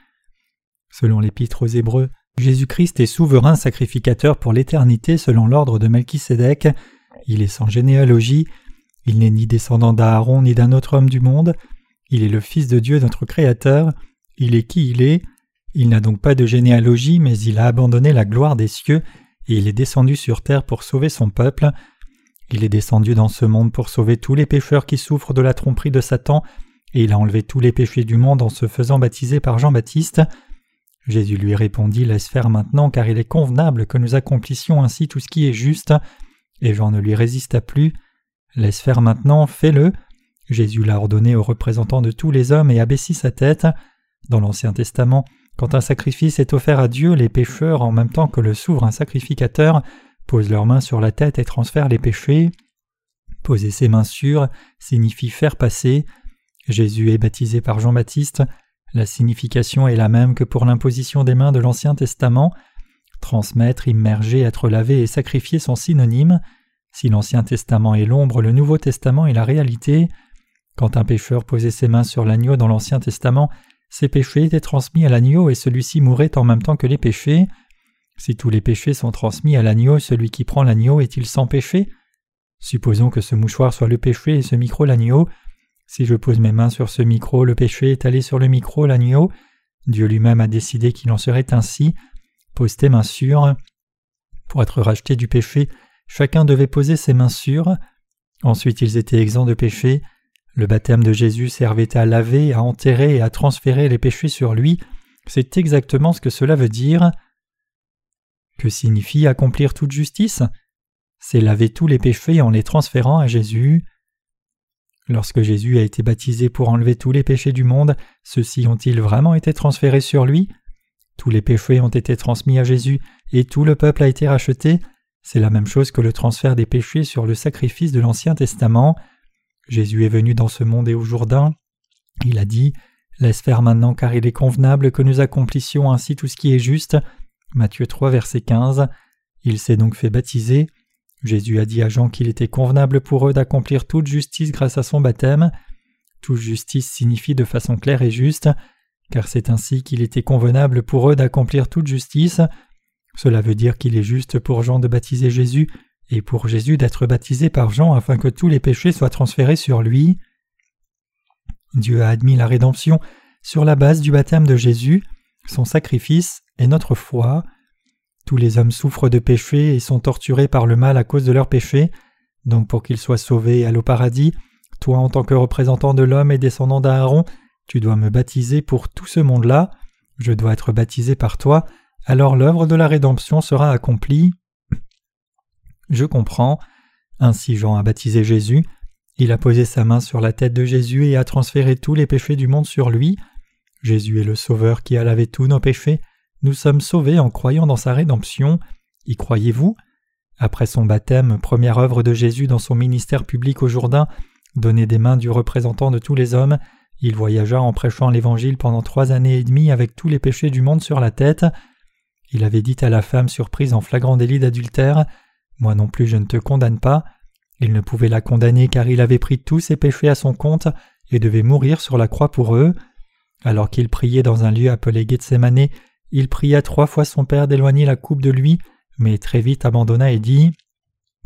Selon 0.91 1.19
l'Épître 1.19 1.63
aux 1.63 1.67
Hébreux, 1.67 2.09
Jésus-Christ 2.37 2.99
est 2.99 3.05
souverain 3.07 3.55
sacrificateur 3.55 4.37
pour 4.37 4.53
l'éternité 4.53 5.17
selon 5.17 5.47
l'ordre 5.47 5.79
de 5.79 5.87
Melchisédek. 5.87 6.67
Il 7.27 7.41
est 7.41 7.47
sans 7.47 7.67
généalogie, 7.67 8.45
il 9.05 9.19
n'est 9.19 9.29
ni 9.29 9.47
descendant 9.47 9.93
d'Aaron 9.93 10.41
ni 10.41 10.55
d'un 10.55 10.71
autre 10.71 10.97
homme 10.97 11.09
du 11.09 11.19
monde, 11.19 11.53
il 12.09 12.23
est 12.23 12.29
le 12.29 12.39
Fils 12.39 12.67
de 12.67 12.79
Dieu 12.79 12.99
notre 12.99 13.25
Créateur, 13.25 13.91
il 14.37 14.55
est 14.55 14.63
qui 14.63 14.89
il 14.89 15.01
est, 15.01 15.23
il 15.73 15.89
n'a 15.89 15.99
donc 15.99 16.19
pas 16.19 16.35
de 16.35 16.45
généalogie, 16.45 17.19
mais 17.19 17.37
il 17.39 17.57
a 17.57 17.65
abandonné 17.65 18.13
la 18.13 18.25
gloire 18.25 18.55
des 18.55 18.67
cieux, 18.67 19.01
et 19.47 19.57
il 19.57 19.67
est 19.67 19.73
descendu 19.73 20.15
sur 20.15 20.41
terre 20.41 20.63
pour 20.63 20.83
sauver 20.83 21.09
son 21.09 21.29
peuple. 21.29 21.71
Il 22.51 22.63
est 22.63 22.69
descendu 22.69 23.15
dans 23.15 23.29
ce 23.29 23.45
monde 23.45 23.71
pour 23.71 23.89
sauver 23.89 24.17
tous 24.17 24.35
les 24.35 24.45
pécheurs 24.45 24.85
qui 24.85 24.97
souffrent 24.97 25.33
de 25.33 25.41
la 25.41 25.53
tromperie 25.53 25.91
de 25.91 26.01
Satan, 26.01 26.43
et 26.93 27.03
il 27.03 27.13
a 27.13 27.17
enlevé 27.17 27.41
tous 27.41 27.59
les 27.59 27.71
péchés 27.71 28.03
du 28.03 28.17
monde 28.17 28.43
en 28.43 28.49
se 28.49 28.67
faisant 28.67 28.99
baptiser 28.99 29.39
par 29.39 29.57
Jean-Baptiste. 29.57 30.21
Jésus 31.07 31.37
lui 31.37 31.55
répondit 31.55 32.05
Laisse 32.05 32.27
faire 32.27 32.49
maintenant, 32.49 32.91
car 32.91 33.07
il 33.07 33.17
est 33.17 33.27
convenable 33.27 33.87
que 33.87 33.97
nous 33.97 34.13
accomplissions 34.13 34.83
ainsi 34.83 35.07
tout 35.07 35.19
ce 35.19 35.27
qui 35.27 35.47
est 35.47 35.53
juste. 35.53 35.93
Et 36.61 36.73
Jean 36.73 36.91
ne 36.91 36.99
lui 36.99 37.15
résista 37.15 37.59
plus. 37.59 37.93
Laisse 38.55 38.81
faire 38.81 39.01
maintenant, 39.01 39.47
fais-le. 39.47 39.91
Jésus 40.49 40.83
l'a 40.83 40.97
ordonné 40.97 41.35
aux 41.35 41.43
représentants 41.43 42.01
de 42.01 42.11
tous 42.11 42.31
les 42.31 42.51
hommes 42.51 42.69
et 42.69 42.79
abaissit 42.79 43.15
sa 43.15 43.31
tête. 43.31 43.67
Dans 44.29 44.39
l'Ancien 44.39 44.73
Testament, 44.73 45.25
quand 45.57 45.75
un 45.75 45.81
sacrifice 45.81 46.39
est 46.39 46.53
offert 46.53 46.79
à 46.79 46.87
Dieu, 46.87 47.13
les 47.13 47.29
pécheurs, 47.29 47.81
en 47.81 47.91
même 47.91 48.09
temps 48.09 48.27
que 48.27 48.41
le 48.41 48.53
souverain 48.53 48.91
sacrificateur, 48.91 49.81
posent 50.27 50.49
leurs 50.49 50.65
mains 50.65 50.81
sur 50.81 51.01
la 51.01 51.11
tête 51.11 51.39
et 51.39 51.45
transfèrent 51.45 51.89
les 51.89 51.99
péchés. 51.99 52.51
Poser 53.43 53.71
ses 53.71 53.87
mains 53.87 54.05
sur 54.05 54.47
signifie 54.79 55.29
faire 55.29 55.57
passer. 55.57 56.05
Jésus 56.67 57.11
est 57.11 57.17
baptisé 57.17 57.59
par 57.59 57.79
Jean-Baptiste. 57.79 58.43
La 58.93 59.05
signification 59.05 59.87
est 59.87 59.95
la 59.95 60.07
même 60.07 60.35
que 60.35 60.43
pour 60.43 60.65
l'imposition 60.65 61.23
des 61.23 61.35
mains 61.35 61.51
de 61.51 61.59
l'Ancien 61.59 61.95
Testament. 61.95 62.53
Transmettre, 63.19 63.87
immerger, 63.87 64.41
être 64.41 64.69
lavé 64.69 65.01
et 65.01 65.07
sacrifier 65.07 65.59
sont 65.59 65.75
synonymes. 65.75 66.39
Si 66.93 67.09
l'Ancien 67.09 67.43
Testament 67.43 67.95
est 67.95 68.05
l'ombre, 68.05 68.41
le 68.41 68.51
Nouveau 68.51 68.77
Testament 68.77 69.25
est 69.25 69.33
la 69.33 69.43
réalité. 69.43 70.09
Quand 70.75 70.95
un 70.95 71.03
pécheur 71.03 71.43
posait 71.43 71.71
ses 71.71 71.87
mains 71.87 72.03
sur 72.03 72.23
l'agneau 72.23 72.55
dans 72.55 72.67
l'Ancien 72.67 72.99
Testament, 72.99 73.49
ses 73.89 74.07
péchés 74.07 74.43
étaient 74.43 74.59
transmis 74.59 75.05
à 75.05 75.09
l'agneau 75.09 75.49
et 75.49 75.55
celui-ci 75.55 76.01
mourait 76.01 76.37
en 76.37 76.43
même 76.43 76.61
temps 76.61 76.77
que 76.77 76.87
les 76.87 76.99
péchés. 76.99 77.47
Si 78.15 78.35
tous 78.35 78.51
les 78.51 78.61
péchés 78.61 78.93
sont 78.93 79.11
transmis 79.11 79.57
à 79.57 79.63
l'agneau, 79.63 79.97
celui 79.97 80.29
qui 80.29 80.45
prend 80.45 80.63
l'agneau 80.63 81.01
est-il 81.01 81.25
sans 81.25 81.47
péché? 81.47 81.89
Supposons 82.59 83.09
que 83.09 83.21
ce 83.21 83.35
mouchoir 83.35 83.73
soit 83.73 83.87
le 83.87 83.97
péché 83.97 84.37
et 84.37 84.41
ce 84.43 84.55
micro 84.55 84.85
l'agneau. 84.85 85.27
Si 85.87 86.05
je 86.05 86.15
pose 86.15 86.39
mes 86.39 86.51
mains 86.51 86.69
sur 86.69 86.89
ce 86.89 87.01
micro, 87.01 87.43
le 87.43 87.55
péché 87.55 87.91
est 87.91 88.05
allé 88.05 88.21
sur 88.21 88.37
le 88.37 88.47
micro 88.47 88.85
l'agneau. 88.85 89.31
Dieu 89.87 90.05
lui-même 90.05 90.41
a 90.41 90.47
décidé 90.47 90.93
qu'il 90.93 91.11
en 91.11 91.17
serait 91.17 91.53
ainsi. 91.53 91.95
Pose 92.53 92.77
tes 92.77 92.89
mains 92.89 93.03
sur. 93.03 93.55
Pour 94.47 94.61
être 94.61 94.81
racheté 94.81 95.15
du 95.15 95.27
péché, 95.27 95.69
chacun 96.07 96.45
devait 96.45 96.67
poser 96.67 96.95
ses 96.95 97.13
mains 97.13 97.29
sur. 97.29 97.75
Ensuite 98.43 98.81
ils 98.81 98.97
étaient 98.97 99.21
exempts 99.21 99.45
de 99.45 99.53
péché. 99.53 100.01
Le 100.55 100.67
baptême 100.67 101.03
de 101.03 101.13
Jésus 101.13 101.49
servait 101.49 101.97
à 101.97 102.05
laver, 102.05 102.53
à 102.53 102.61
enterrer 102.61 103.15
et 103.15 103.21
à 103.21 103.29
transférer 103.29 103.89
les 103.89 103.97
péchés 103.97 104.27
sur 104.27 104.53
lui. 104.53 104.79
C'est 105.25 105.57
exactement 105.57 106.13
ce 106.13 106.21
que 106.21 106.29
cela 106.29 106.55
veut 106.55 106.69
dire. 106.69 107.11
Que 108.59 108.69
signifie 108.69 109.25
accomplir 109.25 109.73
toute 109.73 109.91
justice? 109.91 110.43
C'est 111.19 111.41
laver 111.41 111.69
tous 111.69 111.87
les 111.87 111.99
péchés 111.99 112.41
en 112.41 112.49
les 112.49 112.63
transférant 112.63 113.17
à 113.17 113.27
Jésus. 113.27 113.85
Lorsque 115.07 115.41
Jésus 115.41 115.79
a 115.79 115.81
été 115.81 116.03
baptisé 116.03 116.49
pour 116.49 116.69
enlever 116.69 116.95
tous 116.95 117.11
les 117.11 117.23
péchés 117.23 117.51
du 117.51 117.63
monde, 117.63 117.95
ceux-ci 118.23 118.67
ont-ils 118.67 119.01
vraiment 119.01 119.33
été 119.33 119.53
transférés 119.53 120.01
sur 120.01 120.25
lui? 120.25 120.49
Tous 121.17 121.29
les 121.29 121.41
péchés 121.41 121.81
ont 121.81 121.89
été 121.89 122.15
transmis 122.15 122.59
à 122.59 122.63
Jésus 122.63 122.99
et 123.31 123.45
tout 123.45 123.65
le 123.65 123.75
peuple 123.75 124.03
a 124.03 124.07
été 124.07 124.27
racheté. 124.27 124.79
C'est 125.23 125.39
la 125.39 125.49
même 125.49 125.67
chose 125.67 125.91
que 125.91 126.01
le 126.01 126.13
transfert 126.13 126.55
des 126.55 126.65
péchés 126.65 127.05
sur 127.05 127.25
le 127.25 127.33
sacrifice 127.33 127.93
de 127.93 128.01
l'Ancien 128.01 128.35
Testament. 128.35 128.95
Jésus 129.69 130.05
est 130.05 130.09
venu 130.09 130.35
dans 130.35 130.49
ce 130.49 130.65
monde 130.65 130.89
et 130.89 130.93
au 130.93 131.03
Jourdain. 131.03 131.53
Il 132.25 132.37
a 132.37 132.45
dit 132.45 132.73
Laisse 133.19 133.41
faire 133.41 133.61
maintenant 133.61 133.93
car 133.93 134.13
il 134.13 134.25
est 134.25 134.33
convenable 134.33 134.91
que 134.91 135.01
nous 135.01 135.21
accomplissions 135.21 135.91
ainsi 135.91 136.15
tout 136.15 136.27
ce 136.27 136.35
qui 136.35 136.53
est 136.53 136.59
juste. 136.59 136.97
Matthieu 137.55 137.87
3, 137.87 138.09
verset 138.09 138.41
15. 138.41 138.87
Il 139.43 139.59
s'est 139.59 139.77
donc 139.77 139.95
fait 139.95 140.09
baptiser. 140.09 140.67
Jésus 141.23 141.59
a 141.59 141.65
dit 141.65 141.81
à 141.81 141.89
Jean 141.89 142.09
qu'il 142.09 142.27
était 142.27 142.49
convenable 142.49 142.99
pour 142.99 143.29
eux 143.29 143.33
d'accomplir 143.33 143.87
toute 143.87 144.07
justice 144.07 144.51
grâce 144.51 144.77
à 144.77 144.83
son 144.83 144.99
baptême. 144.99 145.51
Toute 146.21 146.37
justice 146.37 146.89
signifie 146.89 147.35
de 147.35 147.45
façon 147.45 147.77
claire 147.77 148.01
et 148.01 148.11
juste, 148.11 148.49
car 149.11 149.27
c'est 149.27 149.49
ainsi 149.49 149.83
qu'il 149.83 150.01
était 150.01 150.23
convenable 150.23 150.83
pour 150.83 151.09
eux 151.09 151.15
d'accomplir 151.15 151.69
toute 151.69 151.87
justice. 151.87 152.41
Cela 153.17 153.41
veut 153.41 153.55
dire 153.55 153.77
qu'il 153.77 153.95
est 153.95 154.03
juste 154.03 154.39
pour 154.39 154.63
Jean 154.63 154.79
de 154.79 154.87
baptiser 154.87 155.29
Jésus 155.29 155.69
et 156.09 156.21
pour 156.21 156.47
Jésus 156.47 156.77
d'être 156.77 157.05
baptisé 157.07 157.49
par 157.49 157.69
Jean 157.69 157.93
afin 157.93 158.17
que 158.17 158.27
tous 158.27 158.47
les 158.47 158.59
péchés 158.59 158.91
soient 158.91 159.09
transférés 159.09 159.55
sur 159.55 159.81
lui. 159.81 160.17
Dieu 161.73 162.03
a 162.03 162.09
admis 162.09 162.35
la 162.35 162.47
rédemption 162.47 162.99
sur 163.41 163.65
la 163.65 163.75
base 163.75 164.01
du 164.01 164.11
baptême 164.11 164.47
de 164.47 164.55
Jésus, 164.55 165.03
son 165.47 165.65
sacrifice 165.65 166.41
et 166.57 166.67
notre 166.67 166.95
foi. 166.95 167.43
Tous 168.25 168.37
les 168.37 168.57
hommes 168.57 168.71
souffrent 168.71 169.09
de 169.09 169.19
péché 169.19 169.75
et 169.75 169.79
sont 169.79 169.99
torturés 169.99 170.47
par 170.47 170.65
le 170.65 170.75
mal 170.75 170.97
à 170.97 171.03
cause 171.03 171.25
de 171.25 171.31
leurs 171.31 171.49
péchés. 171.49 171.91
Donc 172.45 172.67
pour 172.67 172.83
qu'ils 172.83 172.97
soient 172.97 173.17
sauvés 173.17 173.59
et 173.59 173.65
allent 173.65 173.79
au 173.79 173.83
paradis, 173.83 174.33
toi 174.79 174.97
en 174.97 175.09
tant 175.09 175.23
que 175.23 175.33
représentant 175.33 175.93
de 175.93 176.03
l'homme 176.03 176.31
et 176.31 176.37
descendant 176.37 176.81
d'Aaron, 176.81 177.25
tu 177.67 177.79
dois 177.79 177.95
me 177.95 178.09
baptiser 178.09 178.61
pour 178.61 178.89
tout 178.89 179.05
ce 179.05 179.19
monde-là. 179.19 179.71
Je 180.19 180.31
dois 180.31 180.53
être 180.53 180.71
baptisé 180.71 181.15
par 181.15 181.37
toi, 181.37 181.65
alors 182.05 182.35
l'œuvre 182.35 182.67
de 182.67 182.75
la 182.75 182.87
rédemption 182.87 183.41
sera 183.41 183.71
accomplie. 183.71 184.31
Je 185.89 186.05
comprends. 186.05 186.59
Ainsi 187.19 187.55
Jean 187.55 187.75
a 187.75 187.83
baptisé 187.83 188.23
Jésus. 188.23 188.65
Il 189.17 189.31
a 189.31 189.37
posé 189.37 189.63
sa 189.63 189.85
main 189.85 189.99
sur 189.99 190.21
la 190.21 190.33
tête 190.33 190.53
de 190.53 190.65
Jésus 190.65 191.05
et 191.05 191.17
a 191.17 191.23
transféré 191.23 191.75
tous 191.75 191.93
les 191.93 192.07
péchés 192.07 192.35
du 192.35 192.47
monde 192.47 192.65
sur 192.65 192.89
lui. 192.89 193.17
Jésus 193.83 194.21
est 194.21 194.25
le 194.25 194.35
Sauveur 194.35 194.81
qui 194.81 194.97
a 194.97 195.03
lavé 195.03 195.27
tous 195.27 195.47
nos 195.47 195.59
péchés. 195.59 196.01
Nous 196.41 196.53
sommes 196.53 196.81
sauvés 196.81 197.19
en 197.19 197.29
croyant 197.29 197.67
dans 197.67 197.75
sa 197.75 197.93
rédemption. 197.93 198.59
Y 199.05 199.15
croyez-vous? 199.15 199.75
Après 200.39 200.65
son 200.65 200.85
baptême, 200.85 201.37
première 201.41 201.77
œuvre 201.77 202.01
de 202.01 202.13
Jésus 202.13 202.47
dans 202.47 202.59
son 202.59 202.75
ministère 202.75 203.23
public 203.23 203.61
au 203.61 203.67
Jourdain, 203.67 204.07
donné 204.55 204.87
des 204.87 204.97
mains 204.97 205.17
du 205.17 205.29
représentant 205.29 205.91
de 205.91 205.99
tous 205.99 206.15
les 206.15 206.33
hommes, 206.33 206.57
il 206.99 207.15
voyagea 207.15 207.61
en 207.61 207.71
prêchant 207.73 208.09
l'Évangile 208.09 208.57
pendant 208.57 208.81
trois 208.81 209.11
années 209.11 209.37
et 209.37 209.43
demie 209.43 209.71
avec 209.71 209.95
tous 209.95 210.07
les 210.07 210.19
péchés 210.19 210.49
du 210.49 210.61
monde 210.61 210.81
sur 210.81 210.99
la 210.99 211.11
tête. 211.11 211.45
Il 212.33 212.43
avait 212.43 212.63
dit 212.63 212.75
à 212.81 212.89
la 212.89 213.03
femme 213.03 213.29
surprise 213.29 213.73
en 213.73 213.81
flagrant 213.81 214.17
délit 214.17 214.39
d'adultère 214.39 215.05
Moi 215.59 215.75
non 215.75 215.87
plus 215.87 216.07
je 216.07 216.17
ne 216.17 216.25
te 216.25 216.37
condamne 216.37 216.79
pas. 216.79 217.03
Il 217.59 217.71
ne 217.71 217.79
pouvait 217.79 218.09
la 218.09 218.21
condamner 218.21 218.67
car 218.67 218.87
il 218.87 219.01
avait 219.01 219.19
pris 219.19 219.37
tous 219.37 219.59
ses 219.59 219.77
péchés 219.77 220.09
à 220.09 220.15
son 220.15 220.33
compte 220.33 220.67
et 221.11 221.19
devait 221.19 221.43
mourir 221.43 221.79
sur 221.79 221.97
la 221.97 222.07
croix 222.07 222.31
pour 222.31 222.55
eux. 222.55 222.73
Alors 223.43 223.69
qu'il 223.69 223.87
priait 223.87 224.23
dans 224.23 224.45
un 224.45 224.51
lieu 224.51 224.71
appelé 224.71 225.05
Gethsemane, 225.07 225.67
il 226.11 226.27
pria 226.27 226.61
trois 226.61 226.87
fois 226.87 227.05
son 227.05 227.23
père 227.23 227.47
d'éloigner 227.47 227.85
la 227.85 227.95
coupe 227.95 228.21
de 228.21 228.31
lui, 228.31 228.57
mais 228.97 229.17
très 229.19 229.41
vite 229.41 229.65
abandonna 229.65 230.11
et 230.11 230.19
dit 230.19 230.53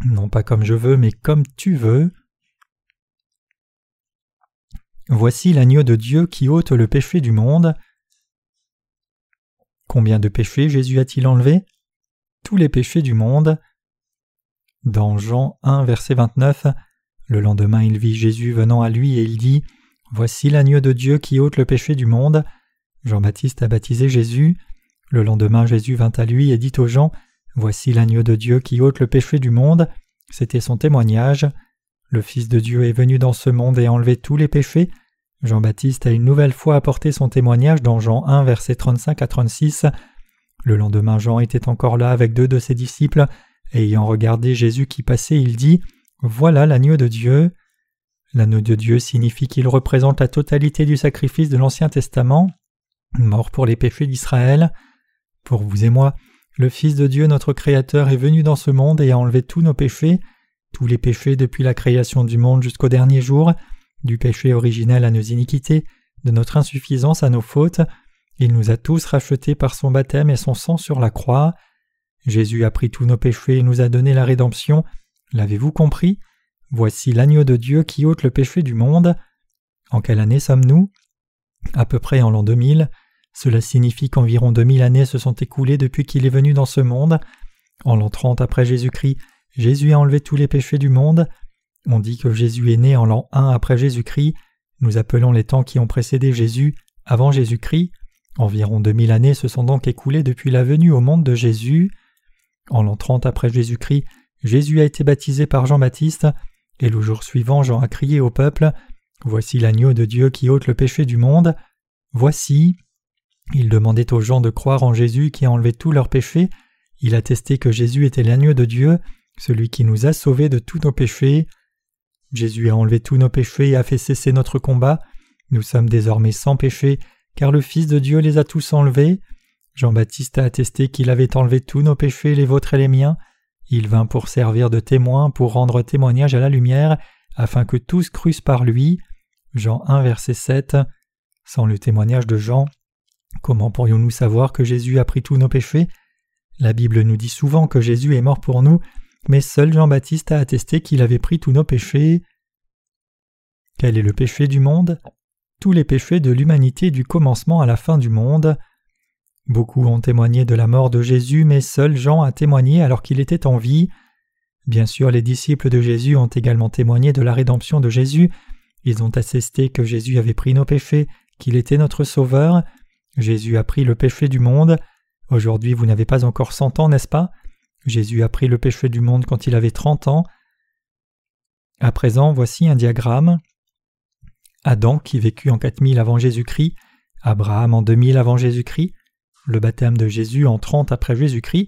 Non 0.06 0.28
pas 0.28 0.44
comme 0.44 0.66
je 0.66 0.74
veux, 0.74 0.98
mais 0.98 1.12
comme 1.12 1.44
tu 1.56 1.76
veux. 1.76 2.12
Voici 5.10 5.54
l'agneau 5.54 5.84
de 5.84 5.96
Dieu 5.96 6.28
qui 6.28 6.50
ôte 6.50 6.72
le 6.72 6.88
péché 6.88 7.22
du 7.22 7.32
monde. 7.32 7.74
Combien 9.88 10.20
de 10.20 10.28
péchés 10.28 10.70
Jésus 10.70 11.00
a-t-il 11.00 11.28
enlevé 11.28 11.62
Tous 12.44 12.58
les 12.58 12.70
péchés 12.70 13.02
du 13.02 13.14
monde. 13.14 13.58
Dans 14.84 15.18
Jean 15.18 15.60
1, 15.64 15.86
verset 15.86 16.14
29, 16.14 16.68
le 17.28 17.40
lendemain 17.40 17.84
il 17.84 17.98
vit 17.98 18.16
Jésus 18.16 18.54
venant 18.54 18.82
à 18.82 18.90
lui 18.90 19.18
et 19.18 19.24
il 19.24 19.38
dit 19.38 19.64
Voici 20.12 20.50
l'agneau 20.50 20.80
de 20.80 20.94
Dieu 20.94 21.18
qui 21.18 21.40
ôte 21.40 21.58
le 21.58 21.66
péché 21.66 21.96
du 21.96 22.06
monde. 22.06 22.44
Jean-Baptiste 23.04 23.64
a 23.64 23.68
baptisé 23.68 24.10
Jésus. 24.10 24.58
Le 25.10 25.24
lendemain 25.24 25.66
Jésus 25.66 25.96
vint 25.96 26.12
à 26.18 26.26
lui 26.26 26.52
et 26.52 26.58
dit 26.58 26.74
aux 26.78 26.88
gens 26.88 27.12
Voici 27.56 27.94
l'agneau 27.94 28.24
de 28.24 28.36
Dieu 28.36 28.60
qui 28.60 28.82
ôte 28.82 29.00
le 29.00 29.08
péché 29.08 29.40
du 29.40 29.50
monde. 29.50 29.90
C'était 30.30 30.60
son 30.60 30.78
témoignage. 30.78 31.48
Le 32.10 32.22
Fils 32.22 32.50
de 32.50 32.60
Dieu 32.60 32.86
est 32.86 32.94
venu 32.94 33.20
dans 33.20 33.34
ce 33.34 33.50
monde 33.50 33.80
et 33.80 33.86
a 33.86 33.92
enlevé 33.94 34.18
tous 34.18 34.38
les 34.38 34.48
péchés. 34.48 34.90
Jean-Baptiste 35.44 36.08
a 36.08 36.12
une 36.12 36.24
nouvelle 36.24 36.54
fois 36.54 36.76
apporté 36.76 37.12
son 37.12 37.30
témoignage 37.30 37.82
dans 37.82 38.00
Jean 38.00 38.26
1, 38.26 38.44
versets 38.44 38.76
35 38.76 39.22
à 39.22 39.28
36. 39.28 39.86
Le 40.64 40.76
lendemain, 40.76 41.20
Jean 41.20 41.40
était 41.40 41.70
encore 41.70 41.98
là 41.98 42.12
avec 42.12 42.34
deux 42.34 42.48
de 42.48 42.60
ses 42.60 42.74
disciples, 42.74 43.26
et 43.72 43.84
ayant 43.84 44.06
regardé 44.06 44.56
Jésus 44.56 44.88
qui 44.88 45.04
passait, 45.04 45.40
il 45.40 45.56
dit 45.56 45.80
Voilà 46.22 46.66
l'agneau 46.66 46.98
de 46.98 47.08
Dieu. 47.08 47.52
L'anneau 48.34 48.62
de 48.62 48.76
Dieu 48.76 49.00
signifie 49.00 49.48
qu'il 49.48 49.68
représente 49.68 50.20
la 50.20 50.28
totalité 50.28 50.86
du 50.86 50.98
sacrifice 50.98 51.50
de 51.50 51.58
l'Ancien 51.58 51.90
Testament, 51.90 52.50
mort 53.18 53.52
pour 53.52 53.66
les 53.66 53.76
péchés 53.76 54.08
d'Israël. 54.08 54.74
Pour 55.44 55.64
vous 55.64 55.86
et 55.86 55.90
moi, 55.90 56.16
le 56.58 56.70
Fils 56.70 56.96
de 56.96 57.08
Dieu, 57.08 57.28
notre 57.28 57.54
Créateur, 57.54 58.10
est 58.10 58.18
venu 58.18 58.42
dans 58.42 58.56
ce 58.56 58.72
monde 58.72 59.00
et 59.02 59.12
a 59.12 59.18
enlevé 59.18 59.44
tous 59.44 59.62
nos 59.62 59.76
péchés, 59.76 60.20
tous 60.74 60.88
les 60.88 60.98
péchés 60.98 61.36
depuis 61.36 61.64
la 61.64 61.74
création 61.74 62.24
du 62.24 62.38
monde 62.38 62.64
jusqu'au 62.64 62.90
dernier 62.90 63.22
jour, 63.22 63.54
du 64.04 64.18
péché 64.18 64.54
originel 64.54 65.06
à 65.06 65.12
nos 65.12 65.22
iniquités, 65.22 65.86
de 66.24 66.32
notre 66.32 66.58
insuffisance 66.58 67.24
à 67.24 67.30
nos 67.30 67.42
fautes. 67.42 67.82
Il 68.40 68.54
nous 68.54 68.70
a 68.70 68.78
tous 68.78 69.06
rachetés 69.06 69.56
par 69.56 69.76
son 69.76 69.92
baptême 69.92 70.30
et 70.30 70.38
son 70.38 70.54
sang 70.54 70.78
sur 70.78 71.00
la 71.00 71.10
croix. 71.10 71.54
Jésus 72.26 72.66
a 72.66 72.72
pris 72.72 72.90
tous 72.90 73.06
nos 73.06 73.18
péchés 73.18 73.58
et 73.58 73.64
nous 73.64 73.82
a 73.82 73.90
donné 73.90 74.14
la 74.14 74.26
rédemption. 74.26 74.84
L'avez-vous 75.34 75.72
compris? 75.72 76.20
Voici 76.72 77.14
l'agneau 77.14 77.44
de 77.44 77.56
Dieu 77.56 77.84
qui 77.84 78.06
ôte 78.06 78.24
le 78.24 78.32
péché 78.32 78.62
du 78.62 78.74
monde. 78.74 79.16
En 79.90 80.02
quelle 80.02 80.20
année 80.20 80.40
sommes-nous? 80.40 80.92
À 81.74 81.86
peu 81.86 82.00
près 82.00 82.22
en 82.22 82.30
l'an 82.30 82.44
2000. 82.44 82.90
Cela 83.34 83.62
signifie 83.62 84.10
qu'environ 84.10 84.52
2000 84.52 84.82
années 84.82 85.06
se 85.06 85.18
sont 85.18 85.34
écoulées 85.34 85.78
depuis 85.78 86.06
qu'il 86.06 86.26
est 86.26 86.30
venu 86.30 86.54
dans 86.54 86.66
ce 86.66 86.82
monde. 86.82 87.20
En 87.86 87.96
l'an 87.96 88.10
30 88.10 88.42
après 88.42 88.66
Jésus-Christ, 88.66 89.18
Jésus 89.52 89.94
a 89.94 90.00
enlevé 90.00 90.20
tous 90.20 90.36
les 90.36 90.48
péchés 90.48 90.78
du 90.78 90.90
monde. 90.90 91.28
On 91.90 92.00
dit 92.00 92.18
que 92.18 92.34
Jésus 92.34 92.74
est 92.74 92.78
né 92.78 92.96
en 92.96 93.06
l'an 93.06 93.30
1 93.32 93.50
après 93.50 93.78
Jésus-Christ. 93.78 94.36
Nous 94.82 94.98
appelons 94.98 95.32
les 95.32 95.46
temps 95.46 95.64
qui 95.64 95.80
ont 95.80 95.88
précédé 95.88 96.34
Jésus 96.34 96.76
avant 97.06 97.32
Jésus-Christ. 97.32 97.92
Environ 98.38 98.80
2000 98.80 99.12
années 99.12 99.34
se 99.34 99.48
sont 99.48 99.64
donc 99.64 99.88
écoulées 99.88 100.22
depuis 100.22 100.52
la 100.52 100.64
venue 100.64 100.92
au 100.92 101.00
monde 101.00 101.24
de 101.24 101.34
Jésus. 101.34 101.92
En 102.70 102.84
l'an 102.84 102.98
30 102.98 103.26
après 103.26 103.50
Jésus-Christ, 103.50 104.04
Jésus 104.44 104.82
a 104.82 104.84
été 104.84 105.04
baptisé 105.04 105.46
par 105.48 105.66
Jean-Baptiste. 105.66 106.28
Et 106.80 106.90
le 106.90 107.02
jour 107.02 107.24
suivant, 107.24 107.64
Jean 107.64 107.80
a 107.80 107.88
crié 107.88 108.20
au 108.20 108.30
peuple 108.30 108.72
Voici 109.26 109.58
l'agneau 109.58 109.94
de 109.94 110.06
Dieu 110.06 110.30
qui 110.30 110.50
ôte 110.50 110.68
le 110.68 110.76
péché 110.76 111.06
du 111.06 111.18
monde. 111.18 111.56
Voici. 112.12 112.78
Il 113.54 113.70
demandait 113.70 114.14
aux 114.14 114.22
gens 114.22 114.42
de 114.42 114.50
croire 114.50 114.84
en 114.84 114.94
Jésus 114.94 115.32
qui 115.32 115.46
a 115.46 115.52
enlevé 115.52 115.72
tous 115.72 115.92
leurs 115.94 116.10
péchés. 116.10 116.50
Il 117.00 117.16
attestait 117.16 117.58
que 117.58 117.72
Jésus 117.72 118.06
était 118.06 118.24
l'agneau 118.24 118.54
de 118.54 118.66
Dieu, 118.66 119.00
celui 119.40 119.70
qui 119.70 119.86
nous 119.86 120.06
a 120.06 120.14
sauvés 120.14 120.50
de 120.50 120.60
tous 120.60 120.80
nos 120.84 120.92
péchés. 120.92 121.48
Jésus 122.34 122.70
a 122.70 122.76
enlevé 122.76 123.00
tous 123.00 123.18
nos 123.18 123.30
péchés 123.30 123.70
et 123.70 123.76
a 123.76 123.84
fait 123.84 123.98
cesser 123.98 124.32
notre 124.32 124.60
combat. 124.60 125.00
Nous 125.52 125.62
sommes 125.62 125.90
désormais 125.90 126.32
sans 126.32 126.58
péché, 126.58 127.00
car 127.36 127.52
le 127.52 127.62
Fils 127.62 127.88
de 127.88 128.00
Dieu 128.00 128.20
les 128.20 128.38
a 128.38 128.44
tous 128.44 128.74
enlevés. 128.74 129.22
Jean-Baptiste 129.74 130.38
a 130.38 130.44
attesté 130.44 130.90
qu'il 130.90 131.10
avait 131.10 131.38
enlevé 131.38 131.62
tous 131.62 131.82
nos 131.82 131.96
péchés, 131.96 132.36
les 132.36 132.46
vôtres 132.46 132.74
et 132.74 132.78
les 132.78 132.88
miens. 132.88 133.16
Il 133.70 133.88
vint 133.88 134.06
pour 134.06 134.28
servir 134.28 134.70
de 134.70 134.80
témoin, 134.80 135.30
pour 135.30 135.54
rendre 135.54 135.82
témoignage 135.82 136.34
à 136.34 136.40
la 136.40 136.50
lumière, 136.50 136.98
afin 137.36 137.66
que 137.66 137.78
tous 137.78 138.10
crussent 138.10 138.42
par 138.42 138.64
lui. 138.64 139.00
Jean 139.54 139.84
1 139.88 140.02
verset 140.02 140.34
7. 140.34 140.78
Sans 141.46 141.66
le 141.66 141.80
témoignage 141.80 142.28
de 142.28 142.38
Jean, 142.38 142.66
comment 143.42 143.72
pourrions-nous 143.72 144.10
savoir 144.10 144.52
que 144.52 144.64
Jésus 144.64 145.00
a 145.00 145.06
pris 145.06 145.22
tous 145.22 145.38
nos 145.38 145.48
péchés? 145.48 145.88
La 146.60 146.74
Bible 146.74 147.02
nous 147.02 147.18
dit 147.18 147.30
souvent 147.30 147.68
que 147.68 147.80
Jésus 147.80 148.16
est 148.16 148.22
mort 148.22 148.42
pour 148.42 148.64
nous, 148.64 148.80
mais 149.30 149.42
seul 149.42 149.74
Jean-Baptiste 149.74 150.32
a 150.32 150.40
attesté 150.40 150.82
qu'il 150.82 151.02
avait 151.02 151.20
pris 151.20 151.40
tous 151.40 151.52
nos 151.52 151.64
péchés. 151.64 152.24
Quel 153.78 153.98
est 153.98 154.04
le 154.04 154.14
péché 154.14 154.48
du 154.48 154.60
monde? 154.60 155.00
Tous 155.60 155.72
les 155.72 155.84
péchés 155.84 156.20
de 156.20 156.32
l'humanité 156.32 156.92
du 156.92 157.04
commencement 157.04 157.62
à 157.62 157.66
la 157.66 157.78
fin 157.78 157.98
du 157.98 158.10
monde. 158.10 158.58
Beaucoup 159.48 159.86
ont 159.86 160.02
témoigné 160.02 160.46
de 160.46 160.56
la 160.56 160.68
mort 160.68 160.90
de 160.90 161.02
Jésus, 161.02 161.46
mais 161.46 161.62
seul 161.62 161.96
Jean 161.96 162.22
a 162.22 162.32
témoigné 162.32 162.82
alors 162.82 163.02
qu'il 163.02 163.20
était 163.20 163.48
en 163.48 163.58
vie. 163.58 163.90
Bien 164.66 164.86
sûr, 164.86 165.10
les 165.10 165.22
disciples 165.22 165.70
de 165.70 165.82
Jésus 165.82 166.16
ont 166.16 166.28
également 166.28 166.70
témoigné 166.70 167.14
de 167.14 167.22
la 167.22 167.34
rédemption 167.34 167.80
de 167.80 167.90
Jésus. 167.90 168.30
Ils 168.84 169.04
ont 169.04 169.10
attesté 169.10 169.70
que 169.70 169.84
Jésus 169.84 170.18
avait 170.18 170.34
pris 170.34 170.54
nos 170.54 170.66
péchés, 170.66 171.08
qu'il 171.40 171.56
était 171.56 171.78
notre 171.78 172.04
Sauveur. 172.04 172.64
Jésus 173.16 173.58
a 173.58 173.64
pris 173.64 173.84
le 173.84 173.96
péché 173.96 174.28
du 174.28 174.40
monde. 174.40 174.78
Aujourd'hui, 175.30 175.74
vous 175.74 175.86
n'avez 175.86 176.06
pas 176.06 176.26
encore 176.26 176.52
cent 176.52 176.80
ans, 176.80 176.90
n'est-ce 176.90 177.08
pas? 177.08 177.32
Jésus 177.90 178.24
a 178.24 178.30
pris 178.30 178.48
le 178.48 178.58
péché 178.58 178.90
du 178.90 179.02
monde 179.02 179.26
quand 179.26 179.48
il 179.48 179.56
avait 179.56 179.72
trente 179.72 180.08
ans. 180.08 180.24
À 181.80 181.92
présent, 181.92 182.34
voici 182.34 182.68
un 182.68 182.76
diagramme. 182.76 183.40
Adam 184.64 185.00
qui 185.00 185.20
vécut 185.20 185.50
en 185.50 185.58
4000 185.58 186.00
avant 186.00 186.18
Jésus-Christ, 186.18 186.76
Abraham 187.22 187.74
en 187.74 187.82
2000 187.82 188.18
avant 188.18 188.38
Jésus-Christ, 188.38 188.94
le 189.46 189.60
baptême 189.60 189.98
de 189.98 190.08
Jésus 190.08 190.46
en 190.46 190.60
30 190.60 190.92
après 190.92 191.16
Jésus-Christ, 191.16 191.68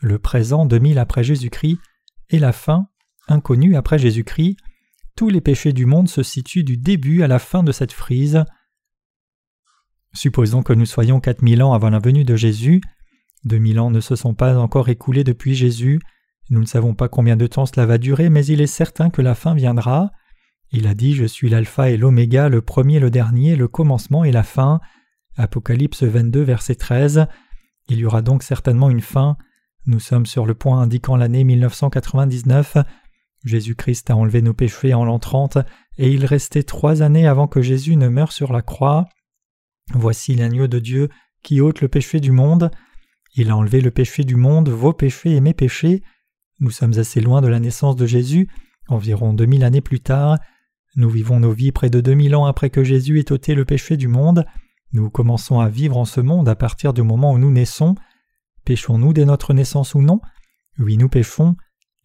le 0.00 0.18
présent 0.18 0.66
2000 0.66 0.98
après 0.98 1.24
Jésus-Christ, 1.24 1.78
et 2.30 2.38
la 2.38 2.52
fin, 2.52 2.88
inconnue 3.28 3.76
après 3.76 3.98
Jésus-Christ. 3.98 4.56
Tous 5.16 5.28
les 5.28 5.40
péchés 5.40 5.72
du 5.72 5.86
monde 5.86 6.08
se 6.08 6.22
situent 6.22 6.64
du 6.64 6.76
début 6.76 7.22
à 7.22 7.28
la 7.28 7.38
fin 7.38 7.62
de 7.62 7.72
cette 7.72 7.92
frise. 7.92 8.44
Supposons 10.12 10.62
que 10.62 10.72
nous 10.72 10.86
soyons 10.86 11.20
4000 11.20 11.62
ans 11.62 11.72
avant 11.72 11.90
la 11.90 11.98
venue 11.98 12.24
de 12.24 12.36
Jésus. 12.36 12.80
2000 13.46 13.80
ans 13.80 13.90
ne 13.90 14.00
se 14.00 14.16
sont 14.16 14.34
pas 14.34 14.58
encore 14.58 14.88
écoulés 14.88 15.24
depuis 15.24 15.54
Jésus. 15.54 16.00
Nous 16.50 16.60
ne 16.60 16.66
savons 16.66 16.94
pas 16.94 17.08
combien 17.08 17.36
de 17.36 17.46
temps 17.46 17.66
cela 17.66 17.86
va 17.86 17.98
durer, 17.98 18.28
mais 18.28 18.44
il 18.44 18.60
est 18.60 18.66
certain 18.66 19.08
que 19.08 19.22
la 19.22 19.34
fin 19.34 19.54
viendra. 19.54 20.10
Il 20.72 20.86
a 20.86 20.94
dit 20.94 21.14
Je 21.14 21.24
suis 21.24 21.48
l'alpha 21.48 21.90
et 21.90 21.96
l'oméga, 21.96 22.48
le 22.48 22.60
premier, 22.60 23.00
le 23.00 23.10
dernier, 23.10 23.56
le 23.56 23.68
commencement 23.68 24.24
et 24.24 24.32
la 24.32 24.42
fin. 24.42 24.80
Apocalypse 25.36 26.02
22, 26.02 26.42
verset 26.42 26.74
13. 26.74 27.26
Il 27.88 27.98
y 27.98 28.04
aura 28.04 28.22
donc 28.22 28.42
certainement 28.42 28.90
une 28.90 29.00
fin. 29.00 29.36
Nous 29.86 30.00
sommes 30.00 30.26
sur 30.26 30.46
le 30.46 30.54
point 30.54 30.80
indiquant 30.80 31.16
l'année 31.16 31.44
1999. 31.44 32.78
Jésus-Christ 33.44 34.10
a 34.10 34.16
enlevé 34.16 34.42
nos 34.42 34.54
péchés 34.54 34.94
en 34.94 35.04
l'an 35.04 35.20
30 35.20 35.58
et 35.98 36.10
il 36.10 36.24
restait 36.24 36.64
trois 36.64 37.02
années 37.02 37.28
avant 37.28 37.46
que 37.46 37.62
Jésus 37.62 37.96
ne 37.96 38.08
meure 38.08 38.32
sur 38.32 38.52
la 38.52 38.62
croix. 38.62 39.06
Voici 39.94 40.34
l'agneau 40.34 40.66
de 40.66 40.80
Dieu 40.80 41.10
qui 41.44 41.60
ôte 41.60 41.80
le 41.80 41.88
péché 41.88 42.18
du 42.18 42.32
monde. 42.32 42.72
Il 43.38 43.50
a 43.50 43.56
enlevé 43.56 43.82
le 43.82 43.90
péché 43.90 44.24
du 44.24 44.34
monde, 44.34 44.70
vos 44.70 44.94
péchés 44.94 45.36
et 45.36 45.40
mes 45.42 45.52
péchés. 45.52 46.02
Nous 46.58 46.70
sommes 46.70 46.98
assez 46.98 47.20
loin 47.20 47.42
de 47.42 47.48
la 47.48 47.60
naissance 47.60 47.94
de 47.94 48.06
Jésus, 48.06 48.48
environ 48.88 49.34
2000 49.34 49.62
années 49.62 49.82
plus 49.82 50.00
tard. 50.00 50.38
Nous 50.96 51.10
vivons 51.10 51.38
nos 51.38 51.52
vies 51.52 51.70
près 51.70 51.90
de 51.90 52.00
2000 52.00 52.34
ans 52.34 52.46
après 52.46 52.70
que 52.70 52.82
Jésus 52.82 53.18
ait 53.20 53.30
ôté 53.30 53.54
le 53.54 53.66
péché 53.66 53.98
du 53.98 54.08
monde. 54.08 54.46
Nous 54.92 55.10
commençons 55.10 55.60
à 55.60 55.68
vivre 55.68 55.98
en 55.98 56.06
ce 56.06 56.22
monde 56.22 56.48
à 56.48 56.56
partir 56.56 56.94
du 56.94 57.02
moment 57.02 57.32
où 57.32 57.38
nous 57.38 57.50
naissons. 57.50 57.94
Péchons-nous 58.64 59.12
dès 59.12 59.26
notre 59.26 59.52
naissance 59.52 59.94
ou 59.94 60.00
non? 60.00 60.20
Oui, 60.78 60.96
nous 60.96 61.10
péchons. 61.10 61.56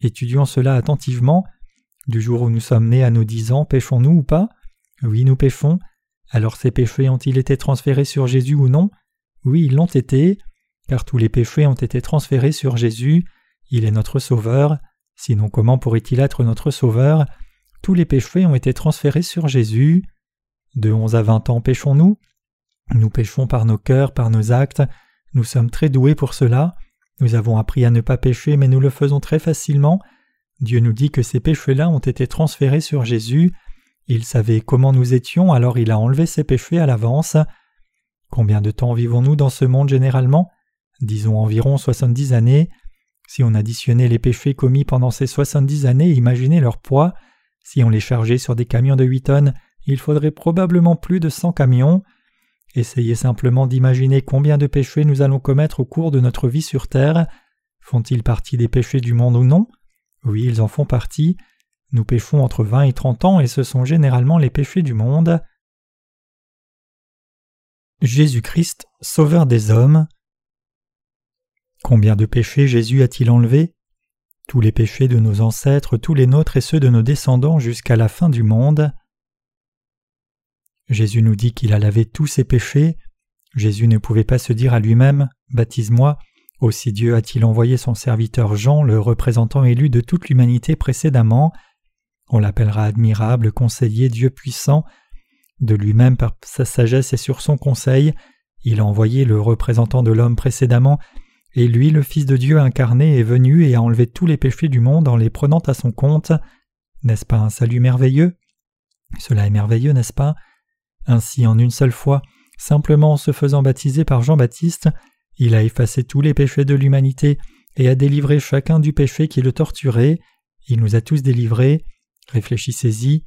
Étudions 0.02 0.44
cela 0.44 0.74
attentivement. 0.74 1.44
Du 2.08 2.20
jour 2.20 2.42
où 2.42 2.50
nous 2.50 2.60
sommes 2.60 2.90
nés 2.90 3.04
à 3.04 3.10
nos 3.10 3.24
dix 3.24 3.52
ans, 3.52 3.64
péchons-nous 3.64 4.18
ou 4.18 4.22
pas? 4.22 4.50
Oui, 5.02 5.24
nous 5.24 5.36
péchons. 5.36 5.78
Alors 6.28 6.56
ces 6.56 6.70
péchés 6.70 7.08
ont-ils 7.08 7.38
été 7.38 7.56
transférés 7.56 8.04
sur 8.04 8.26
Jésus 8.26 8.54
ou 8.54 8.68
non? 8.68 8.90
Oui, 9.44 9.62
ils 9.64 9.74
l'ont 9.74 9.86
été, 9.86 10.38
car 10.88 11.04
tous 11.04 11.18
les 11.18 11.28
péchés 11.28 11.66
ont 11.66 11.74
été 11.74 12.00
transférés 12.00 12.52
sur 12.52 12.76
Jésus. 12.76 13.24
Il 13.70 13.84
est 13.84 13.90
notre 13.90 14.18
Sauveur. 14.18 14.78
Sinon 15.14 15.48
comment 15.48 15.78
pourrait-il 15.78 16.20
être 16.20 16.44
notre 16.44 16.70
Sauveur? 16.70 17.26
Tous 17.82 17.94
les 17.94 18.04
péchés 18.04 18.46
ont 18.46 18.54
été 18.54 18.74
transférés 18.74 19.22
sur 19.22 19.48
Jésus. 19.48 20.04
De 20.74 20.92
onze 20.92 21.14
à 21.14 21.22
vingt 21.22 21.48
ans 21.50 21.60
péchons-nous? 21.60 22.18
Nous 22.94 23.10
péchons 23.10 23.46
par 23.46 23.64
nos 23.64 23.78
cœurs, 23.78 24.12
par 24.12 24.30
nos 24.30 24.52
actes, 24.52 24.82
nous 25.34 25.44
sommes 25.44 25.70
très 25.70 25.88
doués 25.88 26.14
pour 26.14 26.34
cela, 26.34 26.74
nous 27.20 27.34
avons 27.34 27.56
appris 27.56 27.84
à 27.84 27.90
ne 27.90 28.00
pas 28.00 28.18
pécher 28.18 28.56
mais 28.56 28.68
nous 28.68 28.80
le 28.80 28.90
faisons 28.90 29.20
très 29.20 29.38
facilement. 29.38 30.00
Dieu 30.60 30.80
nous 30.80 30.92
dit 30.92 31.10
que 31.10 31.22
ces 31.22 31.40
péchés-là 31.40 31.88
ont 31.88 31.98
été 31.98 32.26
transférés 32.26 32.80
sur 32.80 33.04
Jésus, 33.04 33.52
il 34.08 34.24
savait 34.24 34.60
comment 34.60 34.92
nous 34.92 35.14
étions 35.14 35.52
alors 35.52 35.78
il 35.78 35.90
a 35.90 35.98
enlevé 35.98 36.26
ces 36.26 36.44
péchés 36.44 36.78
à 36.78 36.86
l'avance. 36.86 37.36
Combien 38.30 38.60
de 38.60 38.70
temps 38.70 38.94
vivons-nous 38.94 39.36
dans 39.36 39.50
ce 39.50 39.64
monde 39.64 39.88
généralement? 39.88 40.50
Disons 41.02 41.36
environ 41.36 41.76
soixante-dix 41.76 42.32
années. 42.32 42.70
Si 43.26 43.42
on 43.42 43.54
additionnait 43.54 44.08
les 44.08 44.20
péchés 44.20 44.54
commis 44.54 44.84
pendant 44.84 45.10
ces 45.10 45.26
soixante-dix 45.26 45.84
années, 45.84 46.10
imaginez 46.10 46.60
leur 46.60 46.78
poids. 46.78 47.12
Si 47.64 47.82
on 47.82 47.90
les 47.90 48.00
chargeait 48.00 48.38
sur 48.38 48.54
des 48.54 48.66
camions 48.66 48.96
de 48.96 49.04
huit 49.04 49.22
tonnes, 49.22 49.52
il 49.86 49.98
faudrait 49.98 50.30
probablement 50.30 50.94
plus 50.94 51.18
de 51.18 51.28
cent 51.28 51.52
camions. 51.52 52.02
Essayez 52.74 53.16
simplement 53.16 53.66
d'imaginer 53.66 54.22
combien 54.22 54.58
de 54.58 54.66
péchés 54.66 55.04
nous 55.04 55.22
allons 55.22 55.40
commettre 55.40 55.80
au 55.80 55.84
cours 55.84 56.12
de 56.12 56.20
notre 56.20 56.48
vie 56.48 56.62
sur 56.62 56.86
terre. 56.86 57.26
Font-ils 57.80 58.22
partie 58.22 58.56
des 58.56 58.68
péchés 58.68 59.00
du 59.00 59.12
monde 59.12 59.36
ou 59.36 59.44
non? 59.44 59.66
Oui, 60.24 60.44
ils 60.44 60.62
en 60.62 60.68
font 60.68 60.86
partie. 60.86 61.36
Nous 61.90 62.04
péchons 62.04 62.42
entre 62.42 62.64
vingt 62.64 62.84
et 62.84 62.92
trente 62.92 63.24
ans 63.24 63.40
et 63.40 63.48
ce 63.48 63.64
sont 63.64 63.84
généralement 63.84 64.38
les 64.38 64.50
péchés 64.50 64.82
du 64.82 64.94
monde. 64.94 65.42
Jésus-Christ, 68.00 68.86
Sauveur 69.00 69.46
des 69.46 69.70
hommes. 69.70 70.06
Combien 71.82 72.14
de 72.14 72.26
péchés 72.26 72.68
Jésus 72.68 73.02
a-t-il 73.02 73.30
enlevés 73.30 73.74
Tous 74.46 74.60
les 74.60 74.72
péchés 74.72 75.08
de 75.08 75.18
nos 75.18 75.40
ancêtres, 75.40 75.96
tous 75.96 76.14
les 76.14 76.26
nôtres 76.26 76.56
et 76.56 76.60
ceux 76.60 76.78
de 76.78 76.88
nos 76.88 77.02
descendants 77.02 77.58
jusqu'à 77.58 77.96
la 77.96 78.08
fin 78.08 78.28
du 78.28 78.42
monde. 78.42 78.92
Jésus 80.88 81.22
nous 81.22 81.34
dit 81.34 81.52
qu'il 81.52 81.72
a 81.72 81.78
lavé 81.78 82.04
tous 82.04 82.26
ses 82.26 82.44
péchés. 82.44 82.98
Jésus 83.56 83.88
ne 83.88 83.98
pouvait 83.98 84.24
pas 84.24 84.38
se 84.38 84.52
dire 84.52 84.74
à 84.74 84.80
lui-même 84.80 85.28
Baptise-moi. 85.50 86.18
Aussi 86.60 86.92
Dieu 86.92 87.16
a-t-il 87.16 87.44
envoyé 87.44 87.76
son 87.76 87.94
serviteur 87.94 88.54
Jean, 88.54 88.84
le 88.84 89.00
représentant 89.00 89.64
élu 89.64 89.90
de 89.90 90.00
toute 90.00 90.28
l'humanité 90.28 90.76
précédemment. 90.76 91.52
On 92.28 92.38
l'appellera 92.38 92.84
admirable, 92.84 93.50
conseiller, 93.50 94.08
Dieu 94.08 94.30
puissant. 94.30 94.84
De 95.58 95.74
lui-même 95.74 96.16
par 96.16 96.36
sa 96.44 96.64
sagesse 96.64 97.12
et 97.12 97.16
sur 97.16 97.40
son 97.40 97.56
conseil, 97.56 98.14
il 98.64 98.78
a 98.80 98.84
envoyé 98.84 99.24
le 99.24 99.40
représentant 99.40 100.04
de 100.04 100.12
l'homme 100.12 100.36
précédemment, 100.36 100.98
et 101.54 101.68
lui, 101.68 101.90
le 101.90 102.02
Fils 102.02 102.26
de 102.26 102.36
Dieu 102.36 102.58
incarné, 102.58 103.18
est 103.18 103.22
venu 103.22 103.64
et 103.64 103.74
a 103.74 103.82
enlevé 103.82 104.06
tous 104.06 104.26
les 104.26 104.36
péchés 104.36 104.68
du 104.68 104.80
monde 104.80 105.08
en 105.08 105.16
les 105.16 105.30
prenant 105.30 105.58
à 105.58 105.74
son 105.74 105.92
compte. 105.92 106.32
N'est-ce 107.02 107.26
pas 107.26 107.38
un 107.38 107.50
salut 107.50 107.80
merveilleux? 107.80 108.36
Cela 109.18 109.46
est 109.46 109.50
merveilleux, 109.50 109.92
n'est-ce 109.92 110.12
pas? 110.12 110.34
Ainsi, 111.06 111.46
en 111.46 111.58
une 111.58 111.70
seule 111.70 111.92
fois, 111.92 112.22
simplement 112.58 113.12
en 113.12 113.16
se 113.16 113.32
faisant 113.32 113.62
baptiser 113.62 114.04
par 114.04 114.22
Jean-Baptiste, 114.22 114.88
il 115.36 115.54
a 115.54 115.62
effacé 115.62 116.04
tous 116.04 116.20
les 116.20 116.34
péchés 116.34 116.64
de 116.64 116.74
l'humanité 116.74 117.38
et 117.76 117.88
a 117.88 117.94
délivré 117.94 118.38
chacun 118.38 118.80
du 118.80 118.92
péché 118.92 119.28
qui 119.28 119.42
le 119.42 119.52
torturait. 119.52 120.20
Il 120.68 120.80
nous 120.80 120.94
a 120.94 121.00
tous 121.00 121.22
délivrés. 121.22 121.84
Réfléchissez-y. 122.28 123.24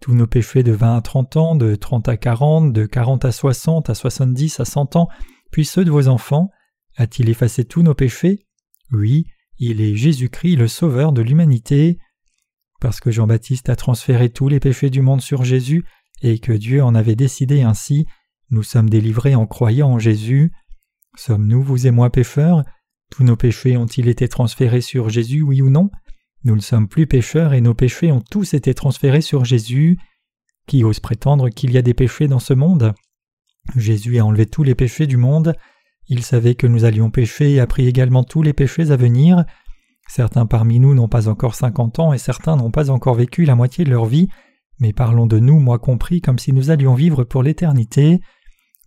Tous 0.00 0.14
nos 0.14 0.26
péchés 0.26 0.62
de 0.62 0.72
vingt 0.72 0.96
à 0.96 1.00
trente 1.00 1.36
ans, 1.36 1.56
de 1.56 1.74
trente 1.74 2.08
à 2.08 2.16
quarante, 2.16 2.72
de 2.72 2.84
quarante 2.84 3.24
à 3.24 3.32
soixante, 3.32 3.88
à 3.88 3.94
soixante-dix, 3.94 4.60
à 4.60 4.66
cent 4.66 4.94
ans, 4.94 5.08
puis 5.50 5.64
ceux 5.64 5.84
de 5.84 5.90
vos 5.90 6.08
enfants, 6.08 6.50
a-t-il 6.96 7.28
effacé 7.28 7.64
tous 7.64 7.82
nos 7.82 7.94
péchés? 7.94 8.46
Oui, 8.92 9.26
il 9.58 9.80
est 9.80 9.96
Jésus-Christ 9.96 10.56
le 10.56 10.68
Sauveur 10.68 11.12
de 11.12 11.22
l'humanité. 11.22 11.98
Parce 12.80 13.00
que 13.00 13.10
Jean-Baptiste 13.10 13.68
a 13.68 13.76
transféré 13.76 14.30
tous 14.30 14.48
les 14.48 14.60
péchés 14.60 14.90
du 14.90 15.02
monde 15.02 15.20
sur 15.20 15.44
Jésus, 15.44 15.84
et 16.22 16.38
que 16.38 16.52
Dieu 16.52 16.82
en 16.82 16.94
avait 16.94 17.16
décidé 17.16 17.62
ainsi, 17.62 18.06
nous 18.50 18.62
sommes 18.62 18.88
délivrés 18.88 19.34
en 19.34 19.46
croyant 19.46 19.90
en 19.92 19.98
Jésus. 19.98 20.52
Sommes-nous, 21.16 21.62
vous 21.62 21.86
et 21.86 21.90
moi, 21.90 22.10
pécheurs? 22.10 22.62
Tous 23.10 23.24
nos 23.24 23.36
péchés 23.36 23.76
ont-ils 23.76 24.08
été 24.08 24.28
transférés 24.28 24.80
sur 24.80 25.08
Jésus, 25.08 25.42
oui 25.42 25.62
ou 25.62 25.70
non? 25.70 25.90
Nous 26.44 26.54
ne 26.54 26.60
sommes 26.60 26.88
plus 26.88 27.06
pécheurs 27.06 27.54
et 27.54 27.60
nos 27.60 27.74
péchés 27.74 28.12
ont 28.12 28.20
tous 28.20 28.54
été 28.54 28.74
transférés 28.74 29.20
sur 29.20 29.44
Jésus. 29.44 29.98
Qui 30.66 30.84
ose 30.84 31.00
prétendre 31.00 31.48
qu'il 31.48 31.72
y 31.72 31.78
a 31.78 31.82
des 31.82 31.94
péchés 31.94 32.28
dans 32.28 32.38
ce 32.38 32.54
monde? 32.54 32.94
Jésus 33.74 34.18
a 34.18 34.24
enlevé 34.24 34.46
tous 34.46 34.62
les 34.62 34.74
péchés 34.74 35.06
du 35.06 35.16
monde. 35.16 35.54
Il 36.08 36.22
savait 36.22 36.54
que 36.54 36.66
nous 36.66 36.84
allions 36.84 37.10
pécher 37.10 37.54
et 37.54 37.60
a 37.60 37.66
pris 37.66 37.86
également 37.86 38.24
tous 38.24 38.42
les 38.42 38.52
péchés 38.52 38.90
à 38.90 38.96
venir. 38.96 39.44
Certains 40.08 40.46
parmi 40.46 40.78
nous 40.78 40.94
n'ont 40.94 41.08
pas 41.08 41.28
encore 41.28 41.54
cinquante 41.54 41.98
ans 41.98 42.12
et 42.12 42.18
certains 42.18 42.56
n'ont 42.56 42.70
pas 42.70 42.90
encore 42.90 43.14
vécu 43.14 43.44
la 43.44 43.56
moitié 43.56 43.84
de 43.84 43.90
leur 43.90 44.04
vie, 44.04 44.28
mais 44.78 44.92
parlons 44.92 45.26
de 45.26 45.38
nous, 45.38 45.58
moi 45.58 45.78
compris, 45.78 46.20
comme 46.20 46.38
si 46.38 46.52
nous 46.52 46.70
allions 46.70 46.94
vivre 46.94 47.24
pour 47.24 47.42
l'éternité. 47.42 48.20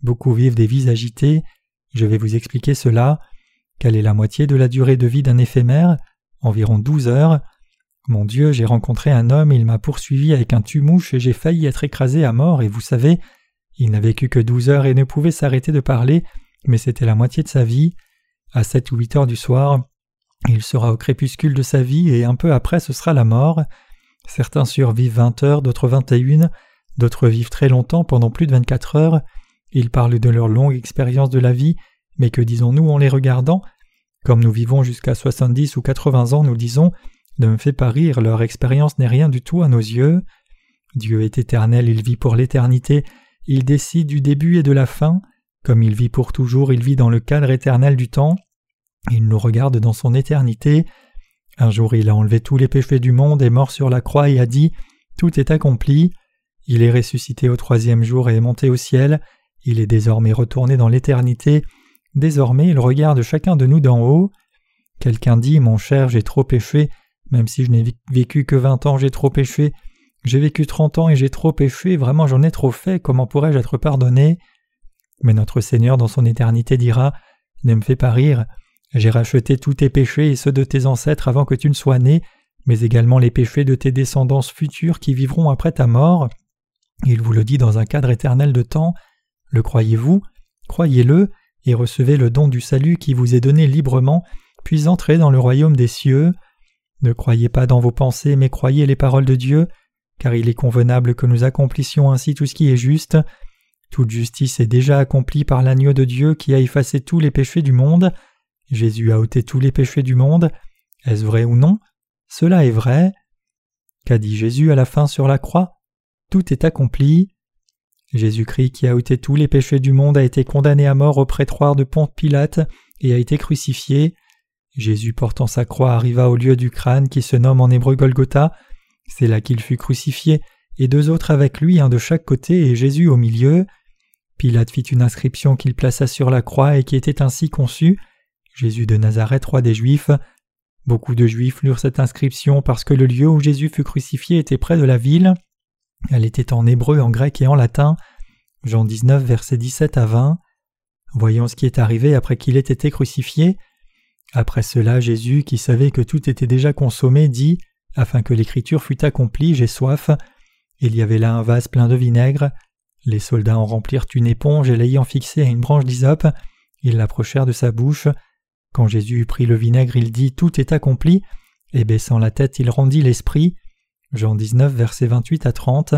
Beaucoup 0.02 0.32
vivent 0.32 0.54
des 0.54 0.66
vies 0.66 0.88
agitées. 0.88 1.42
Je 1.94 2.06
vais 2.06 2.16
vous 2.16 2.36
expliquer 2.36 2.74
cela. 2.74 3.20
Quelle 3.78 3.96
est 3.96 4.02
la 4.02 4.14
moitié 4.14 4.46
de 4.46 4.56
la 4.56 4.68
durée 4.68 4.96
de 4.96 5.06
vie 5.06 5.22
d'un 5.22 5.38
éphémère? 5.38 5.96
Environ 6.40 6.78
douze 6.78 7.08
heures. 7.08 7.40
Mon 8.08 8.24
Dieu, 8.24 8.52
j'ai 8.52 8.64
rencontré 8.64 9.10
un 9.10 9.28
homme, 9.28 9.52
il 9.52 9.66
m'a 9.66 9.78
poursuivi 9.78 10.32
avec 10.32 10.54
un 10.54 10.62
tumouche 10.62 11.12
et 11.12 11.20
j'ai 11.20 11.34
failli 11.34 11.66
être 11.66 11.84
écrasé 11.84 12.24
à 12.24 12.32
mort, 12.32 12.62
et 12.62 12.68
vous 12.68 12.80
savez, 12.80 13.20
il 13.76 13.90
n'a 13.90 14.00
vécu 14.00 14.28
que 14.28 14.40
douze 14.40 14.70
heures 14.70 14.86
et 14.86 14.94
ne 14.94 15.04
pouvait 15.04 15.30
s'arrêter 15.30 15.70
de 15.70 15.80
parler, 15.80 16.24
mais 16.66 16.78
c'était 16.78 17.06
la 17.06 17.14
moitié 17.14 17.42
de 17.42 17.48
sa 17.48 17.64
vie. 17.64 17.94
À 18.52 18.64
sept 18.64 18.90
ou 18.92 18.96
huit 18.96 19.14
heures 19.16 19.26
du 19.26 19.36
soir, 19.36 19.84
il 20.48 20.62
sera 20.62 20.92
au 20.92 20.96
crépuscule 20.96 21.54
de 21.54 21.62
sa 21.62 21.82
vie 21.82 22.08
et 22.10 22.24
un 22.24 22.34
peu 22.34 22.52
après 22.52 22.80
ce 22.80 22.92
sera 22.92 23.12
la 23.12 23.24
mort. 23.24 23.62
Certains 24.26 24.64
survivent 24.64 25.14
vingt 25.14 25.42
heures, 25.42 25.62
d'autres 25.62 25.88
vingt 25.88 26.10
et 26.12 26.18
une, 26.18 26.50
d'autres 26.98 27.28
vivent 27.28 27.50
très 27.50 27.68
longtemps 27.68 28.04
pendant 28.04 28.30
plus 28.30 28.46
de 28.46 28.52
vingt-quatre 28.52 28.96
heures. 28.96 29.20
Ils 29.72 29.90
parlent 29.90 30.18
de 30.18 30.30
leur 30.30 30.48
longue 30.48 30.74
expérience 30.74 31.30
de 31.30 31.38
la 31.38 31.52
vie, 31.52 31.76
mais 32.18 32.30
que 32.30 32.40
disons-nous 32.40 32.88
en 32.90 32.98
les 32.98 33.08
regardant? 33.08 33.62
Comme 34.24 34.42
nous 34.42 34.52
vivons 34.52 34.82
jusqu'à 34.82 35.14
soixante-dix 35.14 35.76
ou 35.76 35.82
quatre-vingts 35.82 36.32
ans, 36.32 36.44
nous 36.44 36.56
disons 36.56 36.92
Ne 37.38 37.46
me 37.48 37.56
fais 37.56 37.72
pas 37.72 37.90
rire, 37.90 38.20
leur 38.20 38.42
expérience 38.42 38.98
n'est 38.98 39.06
rien 39.06 39.28
du 39.28 39.42
tout 39.42 39.62
à 39.62 39.68
nos 39.68 39.78
yeux. 39.78 40.22
Dieu 40.94 41.22
est 41.22 41.38
éternel, 41.38 41.88
il 41.88 42.02
vit 42.02 42.16
pour 42.16 42.36
l'éternité, 42.36 43.04
il 43.46 43.64
décide 43.64 44.08
du 44.08 44.20
début 44.20 44.58
et 44.58 44.62
de 44.62 44.72
la 44.72 44.86
fin. 44.86 45.20
Comme 45.64 45.82
il 45.82 45.94
vit 45.94 46.08
pour 46.08 46.32
toujours, 46.32 46.72
il 46.72 46.82
vit 46.82 46.96
dans 46.96 47.10
le 47.10 47.20
cadre 47.20 47.50
éternel 47.50 47.96
du 47.96 48.08
temps. 48.08 48.36
Il 49.10 49.28
nous 49.28 49.38
regarde 49.38 49.78
dans 49.78 49.92
son 49.92 50.14
éternité. 50.14 50.86
Un 51.58 51.70
jour 51.70 51.94
il 51.94 52.08
a 52.08 52.14
enlevé 52.14 52.40
tous 52.40 52.56
les 52.56 52.68
péchés 52.68 53.00
du 53.00 53.12
monde, 53.12 53.42
est 53.42 53.50
mort 53.50 53.70
sur 53.70 53.90
la 53.90 54.00
croix 54.00 54.28
et 54.30 54.40
a 54.40 54.46
dit 54.46 54.72
Tout 55.18 55.38
est 55.38 55.50
accompli. 55.50 56.12
Il 56.66 56.82
est 56.82 56.90
ressuscité 56.90 57.48
au 57.48 57.56
troisième 57.56 58.02
jour 58.02 58.30
et 58.30 58.36
est 58.36 58.40
monté 58.40 58.70
au 58.70 58.76
ciel. 58.76 59.20
Il 59.64 59.80
est 59.80 59.86
désormais 59.86 60.32
retourné 60.32 60.76
dans 60.76 60.88
l'éternité. 60.88 61.62
Désormais 62.14 62.68
il 62.68 62.78
regarde 62.78 63.22
chacun 63.22 63.56
de 63.56 63.66
nous 63.66 63.80
d'en 63.80 64.00
haut. 64.00 64.30
Quelqu'un 64.98 65.36
dit 65.36 65.60
Mon 65.60 65.76
cher, 65.76 66.08
j'ai 66.08 66.22
trop 66.22 66.44
péché. 66.44 66.88
Même 67.30 67.48
si 67.48 67.64
je 67.64 67.70
n'ai 67.70 67.84
vécu 68.10 68.44
que 68.44 68.56
vingt 68.56 68.86
ans, 68.86 68.98
j'ai 68.98 69.10
trop 69.10 69.30
péché. 69.30 69.72
J'ai 70.24 70.40
vécu 70.40 70.66
trente 70.66 70.98
ans 70.98 71.08
et 71.08 71.16
j'ai 71.16 71.30
trop 71.30 71.52
péché. 71.52 71.96
Vraiment, 71.96 72.26
j'en 72.26 72.42
ai 72.42 72.50
trop 72.50 72.72
fait. 72.72 73.00
Comment 73.00 73.26
pourrais-je 73.26 73.58
être 73.58 73.78
pardonné? 73.78 74.38
Mais 75.22 75.34
notre 75.34 75.60
Seigneur 75.60 75.96
dans 75.96 76.08
son 76.08 76.24
éternité 76.24 76.76
dira 76.76 77.12
Ne 77.64 77.74
me 77.74 77.82
fais 77.82 77.96
pas 77.96 78.12
rire. 78.12 78.46
J'ai 78.94 79.10
racheté 79.10 79.56
tous 79.56 79.74
tes 79.74 79.90
péchés 79.90 80.30
et 80.30 80.36
ceux 80.36 80.52
de 80.52 80.64
tes 80.64 80.86
ancêtres 80.86 81.28
avant 81.28 81.44
que 81.44 81.54
tu 81.54 81.68
ne 81.68 81.74
sois 81.74 81.98
né, 81.98 82.22
mais 82.66 82.80
également 82.80 83.18
les 83.18 83.30
péchés 83.30 83.64
de 83.64 83.74
tes 83.74 83.92
descendants 83.92 84.42
futurs 84.42 84.98
qui 84.98 85.14
vivront 85.14 85.50
après 85.50 85.72
ta 85.72 85.86
mort. 85.86 86.28
Il 87.06 87.22
vous 87.22 87.32
le 87.32 87.44
dit 87.44 87.58
dans 87.58 87.78
un 87.78 87.84
cadre 87.84 88.10
éternel 88.10 88.52
de 88.52 88.62
temps. 88.62 88.94
Le 89.50 89.62
croyez-vous? 89.62 90.22
Croyez-le 90.68 91.30
et 91.64 91.74
recevez 91.74 92.16
le 92.16 92.30
don 92.30 92.48
du 92.48 92.60
salut 92.60 92.96
qui 92.96 93.14
vous 93.14 93.34
est 93.34 93.40
donné 93.40 93.66
librement, 93.66 94.24
puis 94.64 94.88
entrez 94.88 95.18
dans 95.18 95.30
le 95.30 95.38
royaume 95.38 95.76
des 95.76 95.86
cieux. 95.86 96.32
Ne 97.02 97.12
croyez 97.12 97.48
pas 97.48 97.66
dans 97.66 97.80
vos 97.80 97.92
pensées, 97.92 98.36
mais 98.36 98.50
croyez 98.50 98.86
les 98.86 98.96
paroles 98.96 99.24
de 99.24 99.34
Dieu, 99.34 99.68
car 100.18 100.34
il 100.34 100.48
est 100.48 100.54
convenable 100.54 101.14
que 101.14 101.26
nous 101.26 101.44
accomplissions 101.44 102.10
ainsi 102.10 102.34
tout 102.34 102.46
ce 102.46 102.54
qui 102.54 102.70
est 102.70 102.76
juste. 102.76 103.16
Toute 103.90 104.10
justice 104.10 104.60
est 104.60 104.66
déjà 104.66 104.98
accomplie 104.98 105.44
par 105.44 105.62
l'agneau 105.62 105.92
de 105.92 106.04
Dieu 106.04 106.34
qui 106.34 106.54
a 106.54 106.58
effacé 106.58 107.00
tous 107.00 107.18
les 107.20 107.30
péchés 107.30 107.62
du 107.62 107.72
monde. 107.72 108.12
Jésus 108.70 109.12
a 109.12 109.18
ôté 109.18 109.42
tous 109.42 109.58
les 109.58 109.72
péchés 109.72 110.02
du 110.02 110.14
monde. 110.14 110.50
Est-ce 111.04 111.24
vrai 111.24 111.44
ou 111.44 111.56
non? 111.56 111.78
Cela 112.28 112.64
est 112.64 112.70
vrai. 112.70 113.12
Qu'a 114.06 114.18
dit 114.18 114.36
Jésus 114.36 114.70
à 114.70 114.76
la 114.76 114.84
fin 114.84 115.06
sur 115.06 115.26
la 115.26 115.38
croix? 115.38 115.72
Tout 116.30 116.52
est 116.52 116.64
accompli. 116.64 117.28
Jésus-Christ 118.12 118.70
qui 118.70 118.86
a 118.86 118.94
ôté 118.94 119.18
tous 119.18 119.36
les 119.36 119.48
péchés 119.48 119.80
du 119.80 119.92
monde 119.92 120.16
a 120.16 120.22
été 120.22 120.44
condamné 120.44 120.86
à 120.86 120.94
mort 120.94 121.18
au 121.18 121.26
prétoire 121.26 121.76
de 121.76 121.84
Ponte 121.84 122.14
Pilate 122.14 122.60
et 123.00 123.12
a 123.12 123.18
été 123.18 123.38
crucifié. 123.38 124.14
Jésus 124.76 125.12
portant 125.12 125.46
sa 125.46 125.64
croix 125.64 125.92
arriva 125.92 126.30
au 126.30 126.36
lieu 126.36 126.56
du 126.56 126.70
crâne 126.70 127.08
qui 127.08 127.22
se 127.22 127.36
nomme 127.36 127.60
en 127.60 127.70
hébreu 127.70 127.96
Golgotha. 127.96 128.52
C'est 129.08 129.26
là 129.26 129.40
qu'il 129.40 129.60
fut 129.60 129.76
crucifié, 129.76 130.40
et 130.78 130.86
deux 130.86 131.10
autres 131.10 131.32
avec 131.32 131.60
lui, 131.60 131.80
un 131.80 131.88
de 131.88 131.98
chaque 131.98 132.24
côté 132.24 132.68
et 132.68 132.76
Jésus 132.76 133.08
au 133.08 133.16
milieu. 133.16 133.66
Pilate 134.40 134.70
fit 134.70 134.80
une 134.80 135.02
inscription 135.02 135.54
qu'il 135.54 135.74
plaça 135.74 136.06
sur 136.06 136.30
la 136.30 136.40
croix 136.40 136.78
et 136.78 136.82
qui 136.82 136.96
était 136.96 137.20
ainsi 137.20 137.50
conçue. 137.50 138.00
Jésus 138.54 138.86
de 138.86 138.96
Nazareth, 138.96 139.44
roi 139.44 139.60
des 139.60 139.74
Juifs. 139.74 140.10
Beaucoup 140.86 141.14
de 141.14 141.26
Juifs 141.26 141.62
lurent 141.62 141.78
cette 141.78 142.00
inscription 142.00 142.62
parce 142.62 142.82
que 142.82 142.94
le 142.94 143.04
lieu 143.04 143.28
où 143.28 143.38
Jésus 143.38 143.68
fut 143.68 143.84
crucifié 143.84 144.38
était 144.38 144.56
près 144.56 144.78
de 144.78 144.82
la 144.84 144.96
ville. 144.96 145.34
Elle 146.10 146.24
était 146.24 146.54
en 146.54 146.66
hébreu, 146.66 147.00
en 147.00 147.10
grec 147.10 147.42
et 147.42 147.46
en 147.48 147.54
latin. 147.54 147.96
Jean 148.64 148.86
19, 148.86 149.22
versets 149.22 149.58
17 149.58 149.98
à 149.98 150.06
20. 150.06 150.38
Voyons 151.12 151.46
ce 151.46 151.54
qui 151.54 151.66
est 151.66 151.78
arrivé 151.78 152.14
après 152.14 152.38
qu'il 152.38 152.56
ait 152.56 152.60
été 152.60 152.90
crucifié. 152.90 153.58
Après 154.32 154.62
cela, 154.62 155.00
Jésus, 155.00 155.44
qui 155.44 155.58
savait 155.58 155.90
que 155.90 156.00
tout 156.00 156.30
était 156.30 156.46
déjà 156.46 156.72
consommé, 156.72 157.28
dit 157.28 157.58
Afin 157.94 158.22
que 158.22 158.32
l'écriture 158.32 158.82
fût 158.82 159.04
accomplie, 159.04 159.54
j'ai 159.54 159.66
soif. 159.66 160.08
Il 160.78 160.96
y 160.96 161.02
avait 161.02 161.18
là 161.18 161.34
un 161.34 161.42
vase 161.42 161.68
plein 161.68 161.88
de 161.88 161.94
vinaigre. 161.94 162.52
Les 163.06 163.18
soldats 163.18 163.58
en 163.58 163.64
remplirent 163.64 164.06
une 164.14 164.26
éponge 164.26 164.70
et 164.70 164.76
l'ayant 164.76 165.04
fixée 165.04 165.42
à 165.42 165.46
une 165.48 165.60
branche 165.60 165.84
d'hysope, 165.84 166.26
ils 166.82 166.96
l'approchèrent 166.96 167.46
de 167.46 167.52
sa 167.52 167.72
bouche. 167.72 168.08
Quand 168.72 168.86
Jésus 168.86 169.20
eut 169.20 169.26
pris 169.26 169.46
le 169.46 169.56
vinaigre, 169.56 169.96
il 169.96 170.12
dit 170.12 170.32
Tout 170.32 170.60
est 170.60 170.72
accompli, 170.72 171.22
et 171.72 171.84
baissant 171.84 172.18
la 172.18 172.30
tête, 172.30 172.58
il 172.58 172.70
rendit 172.70 173.02
l'esprit. 173.02 173.56
Jean 174.12 174.34
19, 174.34 174.72
versets 174.72 175.06
28 175.06 175.46
à 175.46 175.52
30. 175.52 175.94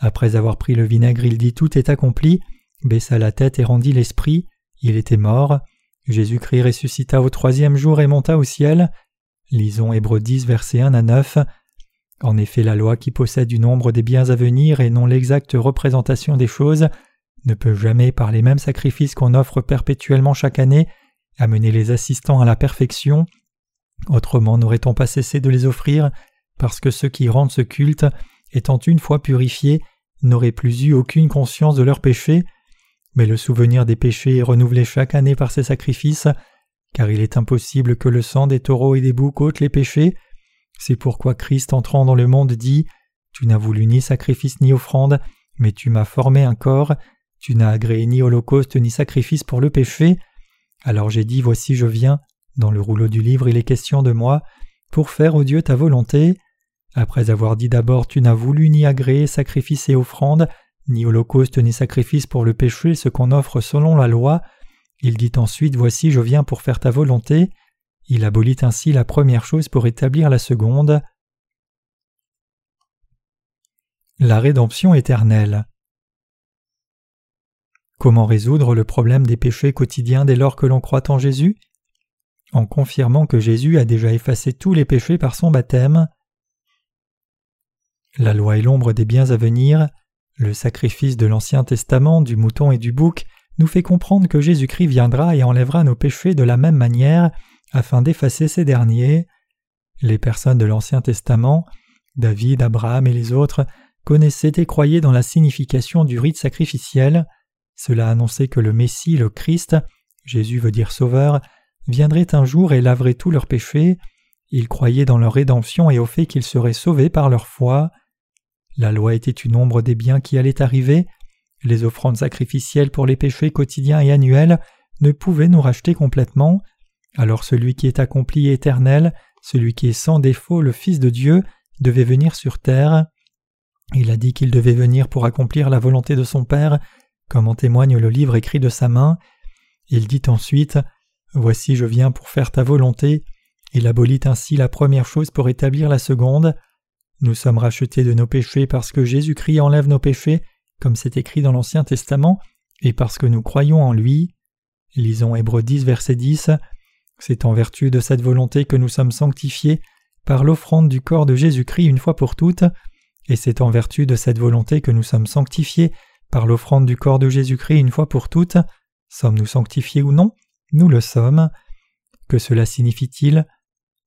Après 0.00 0.36
avoir 0.36 0.56
pris 0.56 0.74
le 0.74 0.84
vinaigre, 0.84 1.24
il 1.24 1.38
dit 1.38 1.54
Tout 1.54 1.76
est 1.78 1.88
accompli, 1.88 2.40
baissa 2.84 3.18
la 3.18 3.32
tête 3.32 3.58
et 3.58 3.64
rendit 3.64 3.92
l'esprit. 3.92 4.46
Il 4.80 4.96
était 4.96 5.16
mort. 5.16 5.60
Jésus-Christ 6.06 6.62
ressuscita 6.62 7.20
au 7.20 7.28
troisième 7.28 7.76
jour 7.76 8.00
et 8.00 8.06
monta 8.06 8.38
au 8.38 8.44
ciel. 8.44 8.90
Lisons 9.50 9.92
Hébreux 9.92 10.20
10, 10.20 10.46
versets 10.46 10.80
1 10.80 10.94
à 10.94 11.02
9. 11.02 11.38
En 12.22 12.36
effet, 12.36 12.62
la 12.62 12.74
loi 12.74 12.96
qui 12.96 13.10
possède 13.10 13.48
du 13.48 13.58
nombre 13.58 13.92
des 13.92 14.02
biens 14.02 14.30
à 14.30 14.34
venir 14.34 14.80
et 14.80 14.90
non 14.90 15.06
l'exacte 15.06 15.52
représentation 15.54 16.36
des 16.36 16.48
choses 16.48 16.88
ne 17.44 17.54
peut 17.54 17.74
jamais, 17.74 18.10
par 18.10 18.32
les 18.32 18.42
mêmes 18.42 18.58
sacrifices 18.58 19.14
qu'on 19.14 19.34
offre 19.34 19.60
perpétuellement 19.60 20.34
chaque 20.34 20.58
année, 20.58 20.88
amener 21.38 21.70
les 21.70 21.90
assistants 21.92 22.40
à 22.40 22.44
la 22.44 22.56
perfection. 22.56 23.26
Autrement 24.08 24.58
n'aurait-on 24.58 24.94
pas 24.94 25.06
cessé 25.06 25.40
de 25.40 25.48
les 25.48 25.64
offrir, 25.64 26.10
parce 26.58 26.80
que 26.80 26.90
ceux 26.90 27.08
qui 27.08 27.28
rendent 27.28 27.52
ce 27.52 27.62
culte, 27.62 28.06
étant 28.52 28.78
une 28.78 28.98
fois 28.98 29.22
purifiés, 29.22 29.80
n'auraient 30.22 30.52
plus 30.52 30.82
eu 30.84 30.92
aucune 30.92 31.28
conscience 31.28 31.76
de 31.76 31.84
leurs 31.84 32.00
péchés, 32.00 32.42
mais 33.14 33.26
le 33.26 33.36
souvenir 33.36 33.86
des 33.86 33.96
péchés 33.96 34.38
est 34.38 34.42
renouvelé 34.42 34.84
chaque 34.84 35.14
année 35.14 35.36
par 35.36 35.52
ces 35.52 35.62
sacrifices, 35.62 36.28
car 36.94 37.10
il 37.10 37.20
est 37.20 37.36
impossible 37.36 37.96
que 37.96 38.08
le 38.08 38.22
sang 38.22 38.46
des 38.46 38.60
taureaux 38.60 38.96
et 38.96 39.00
des 39.00 39.12
boucs 39.12 39.40
ôte 39.40 39.60
les 39.60 39.68
péchés. 39.68 40.16
C'est 40.78 40.96
pourquoi 40.96 41.34
Christ 41.34 41.72
entrant 41.72 42.04
dans 42.04 42.14
le 42.14 42.26
monde 42.26 42.52
dit 42.52 42.86
Tu 43.32 43.46
n'as 43.46 43.58
voulu 43.58 43.86
ni 43.86 44.00
sacrifice 44.00 44.60
ni 44.60 44.72
offrande, 44.72 45.20
mais 45.58 45.72
tu 45.72 45.90
m'as 45.90 46.04
formé 46.04 46.44
un 46.44 46.54
corps, 46.54 46.94
tu 47.40 47.54
n'as 47.54 47.70
agréé 47.70 48.06
ni 48.06 48.22
holocauste 48.22 48.76
ni 48.76 48.90
sacrifice 48.90 49.44
pour 49.44 49.60
le 49.60 49.70
péché. 49.70 50.18
Alors 50.84 51.10
j'ai 51.10 51.24
dit 51.24 51.42
Voici 51.42 51.74
je 51.74 51.86
viens, 51.86 52.20
dans 52.56 52.70
le 52.70 52.80
rouleau 52.80 53.08
du 53.08 53.20
livre 53.20 53.48
il 53.48 53.56
est 53.56 53.64
question 53.64 54.02
de 54.02 54.12
moi, 54.12 54.42
pour 54.90 55.10
faire 55.10 55.34
au 55.34 55.44
Dieu 55.44 55.62
ta 55.62 55.76
volonté. 55.76 56.38
Après 56.94 57.30
avoir 57.30 57.56
dit 57.56 57.68
d'abord 57.68 58.06
Tu 58.06 58.20
n'as 58.20 58.34
voulu 58.34 58.70
ni 58.70 58.86
agréer 58.86 59.26
sacrifice 59.26 59.88
et 59.88 59.96
offrande, 59.96 60.48
ni 60.88 61.04
holocauste 61.04 61.58
ni 61.58 61.72
sacrifice 61.72 62.26
pour 62.26 62.44
le 62.44 62.54
péché, 62.54 62.94
ce 62.94 63.08
qu'on 63.08 63.32
offre 63.32 63.60
selon 63.60 63.96
la 63.96 64.08
loi, 64.08 64.42
il 65.00 65.16
dit 65.16 65.32
ensuite 65.36 65.76
Voici 65.76 66.10
je 66.10 66.20
viens 66.20 66.44
pour 66.44 66.62
faire 66.62 66.80
ta 66.80 66.90
volonté. 66.90 67.50
Il 68.08 68.24
abolit 68.24 68.56
ainsi 68.62 68.92
la 68.92 69.04
première 69.04 69.44
chose 69.44 69.68
pour 69.68 69.86
établir 69.86 70.30
la 70.30 70.38
seconde. 70.38 71.02
La 74.18 74.40
rédemption 74.40 74.94
éternelle. 74.94 75.66
Comment 77.98 78.24
résoudre 78.24 78.74
le 78.74 78.84
problème 78.84 79.26
des 79.26 79.36
péchés 79.36 79.74
quotidiens 79.74 80.24
dès 80.24 80.36
lors 80.36 80.56
que 80.56 80.64
l'on 80.64 80.80
croit 80.80 81.10
en 81.10 81.18
Jésus? 81.18 81.56
En 82.52 82.64
confirmant 82.64 83.26
que 83.26 83.40
Jésus 83.40 83.78
a 83.78 83.84
déjà 83.84 84.10
effacé 84.12 84.54
tous 84.54 84.72
les 84.72 84.86
péchés 84.86 85.18
par 85.18 85.34
son 85.34 85.50
baptême. 85.50 86.08
La 88.16 88.32
loi 88.32 88.56
est 88.56 88.62
l'ombre 88.62 88.94
des 88.94 89.04
biens 89.04 89.30
à 89.30 89.36
venir, 89.36 89.88
le 90.36 90.54
sacrifice 90.54 91.18
de 91.18 91.26
l'Ancien 91.26 91.62
Testament, 91.62 92.22
du 92.22 92.36
mouton 92.36 92.70
et 92.72 92.78
du 92.78 92.92
bouc, 92.92 93.26
nous 93.58 93.66
fait 93.66 93.82
comprendre 93.82 94.28
que 94.28 94.40
Jésus-Christ 94.40 94.86
viendra 94.86 95.36
et 95.36 95.42
enlèvera 95.42 95.84
nos 95.84 95.96
péchés 95.96 96.34
de 96.34 96.44
la 96.44 96.56
même 96.56 96.76
manière, 96.76 97.32
afin 97.72 98.02
d'effacer 98.02 98.48
ces 98.48 98.64
derniers. 98.64 99.26
Les 100.00 100.18
personnes 100.18 100.58
de 100.58 100.64
l'Ancien 100.64 101.00
Testament, 101.00 101.66
David, 102.16 102.62
Abraham 102.62 103.06
et 103.06 103.12
les 103.12 103.32
autres, 103.32 103.66
connaissaient 104.04 104.52
et 104.56 104.66
croyaient 104.66 105.00
dans 105.00 105.12
la 105.12 105.22
signification 105.22 106.04
du 106.04 106.18
rite 106.18 106.36
sacrificiel. 106.36 107.26
Cela 107.76 108.10
annonçait 108.10 108.48
que 108.48 108.60
le 108.60 108.72
Messie, 108.72 109.16
le 109.16 109.28
Christ, 109.28 109.76
Jésus 110.24 110.58
veut 110.58 110.70
dire 110.70 110.92
Sauveur, 110.92 111.40
viendrait 111.86 112.34
un 112.34 112.44
jour 112.44 112.72
et 112.72 112.80
laverait 112.80 113.14
tous 113.14 113.30
leurs 113.30 113.46
péchés. 113.46 113.98
Ils 114.50 114.68
croyaient 114.68 115.04
dans 115.04 115.18
leur 115.18 115.34
rédemption 115.34 115.90
et 115.90 115.98
au 115.98 116.06
fait 116.06 116.26
qu'ils 116.26 116.42
seraient 116.42 116.72
sauvés 116.72 117.10
par 117.10 117.28
leur 117.28 117.46
foi. 117.46 117.90
La 118.76 118.92
loi 118.92 119.14
était 119.14 119.30
une 119.30 119.56
ombre 119.56 119.82
des 119.82 119.94
biens 119.94 120.20
qui 120.20 120.38
allaient 120.38 120.62
arriver. 120.62 121.06
Les 121.64 121.84
offrandes 121.84 122.16
sacrificielles 122.16 122.90
pour 122.90 123.06
les 123.06 123.16
péchés 123.16 123.50
quotidiens 123.50 124.00
et 124.00 124.12
annuels 124.12 124.60
ne 125.00 125.12
pouvaient 125.12 125.48
nous 125.48 125.60
racheter 125.60 125.94
complètement. 125.94 126.60
Alors 127.18 127.42
celui 127.42 127.74
qui 127.74 127.88
est 127.88 127.98
accompli 127.98 128.48
éternel, 128.48 129.12
celui 129.42 129.74
qui 129.74 129.88
est 129.88 129.92
sans 129.92 130.20
défaut, 130.20 130.62
le 130.62 130.70
Fils 130.70 131.00
de 131.00 131.10
Dieu, 131.10 131.42
devait 131.80 132.04
venir 132.04 132.36
sur 132.36 132.60
terre. 132.60 133.06
Il 133.92 134.12
a 134.12 134.16
dit 134.16 134.32
qu'il 134.32 134.52
devait 134.52 134.72
venir 134.72 135.08
pour 135.08 135.24
accomplir 135.24 135.68
la 135.68 135.80
volonté 135.80 136.14
de 136.14 136.22
son 136.22 136.44
Père, 136.44 136.78
comme 137.28 137.48
en 137.48 137.56
témoigne 137.56 137.98
le 137.98 138.08
livre 138.08 138.36
écrit 138.36 138.60
de 138.60 138.68
sa 138.68 138.88
main. 138.88 139.18
Il 139.88 140.06
dit 140.06 140.22
ensuite 140.28 140.78
Voici 141.34 141.74
je 141.74 141.84
viens 141.84 142.12
pour 142.12 142.28
faire 142.28 142.52
ta 142.52 142.62
volonté. 142.62 143.24
Il 143.72 143.88
abolit 143.88 144.20
ainsi 144.24 144.56
la 144.56 144.68
première 144.68 145.04
chose 145.04 145.32
pour 145.32 145.48
établir 145.48 145.88
la 145.88 145.98
seconde. 145.98 146.54
Nous 147.20 147.34
sommes 147.34 147.58
rachetés 147.58 148.04
de 148.04 148.14
nos 148.14 148.28
péchés 148.28 148.68
parce 148.68 148.92
que 148.92 149.04
Jésus-Christ 149.04 149.58
enlève 149.58 149.88
nos 149.88 149.98
péchés, 149.98 150.40
comme 150.80 150.94
c'est 150.94 151.16
écrit 151.16 151.42
dans 151.42 151.52
l'Ancien 151.52 151.82
Testament, 151.82 152.38
et 152.80 152.92
parce 152.92 153.18
que 153.18 153.26
nous 153.26 153.42
croyons 153.42 153.82
en 153.82 153.92
lui. 153.92 154.36
Lisons 154.94 155.34
Hébreux 155.34 155.64
10, 155.64 155.84
verset 155.84 156.14
10. 156.14 156.50
C'est 157.18 157.44
en 157.44 157.52
vertu 157.52 157.90
de 157.90 158.00
cette 158.00 158.22
volonté 158.22 158.64
que 158.64 158.76
nous 158.76 158.88
sommes 158.88 159.12
sanctifiés 159.12 159.80
par 160.24 160.44
l'offrande 160.44 160.88
du 160.88 161.00
corps 161.00 161.26
de 161.26 161.34
Jésus-Christ 161.34 161.86
une 161.86 161.98
fois 161.98 162.16
pour 162.16 162.36
toutes, 162.36 162.64
et 163.28 163.36
c'est 163.36 163.60
en 163.60 163.70
vertu 163.70 164.06
de 164.06 164.16
cette 164.16 164.38
volonté 164.38 164.80
que 164.80 164.90
nous 164.90 165.02
sommes 165.02 165.26
sanctifiés 165.26 165.92
par 166.30 166.46
l'offrande 166.46 166.86
du 166.86 166.96
corps 166.96 167.18
de 167.18 167.28
Jésus-Christ 167.28 167.80
une 167.80 167.90
fois 167.90 168.08
pour 168.08 168.28
toutes. 168.28 168.56
Sommes-nous 169.08 169.46
sanctifiés 169.46 170.02
ou 170.02 170.12
non? 170.12 170.32
Nous 170.72 170.88
le 170.88 171.00
sommes. 171.00 171.50
Que 172.28 172.38
cela 172.38 172.66
signifie-t-il? 172.66 173.46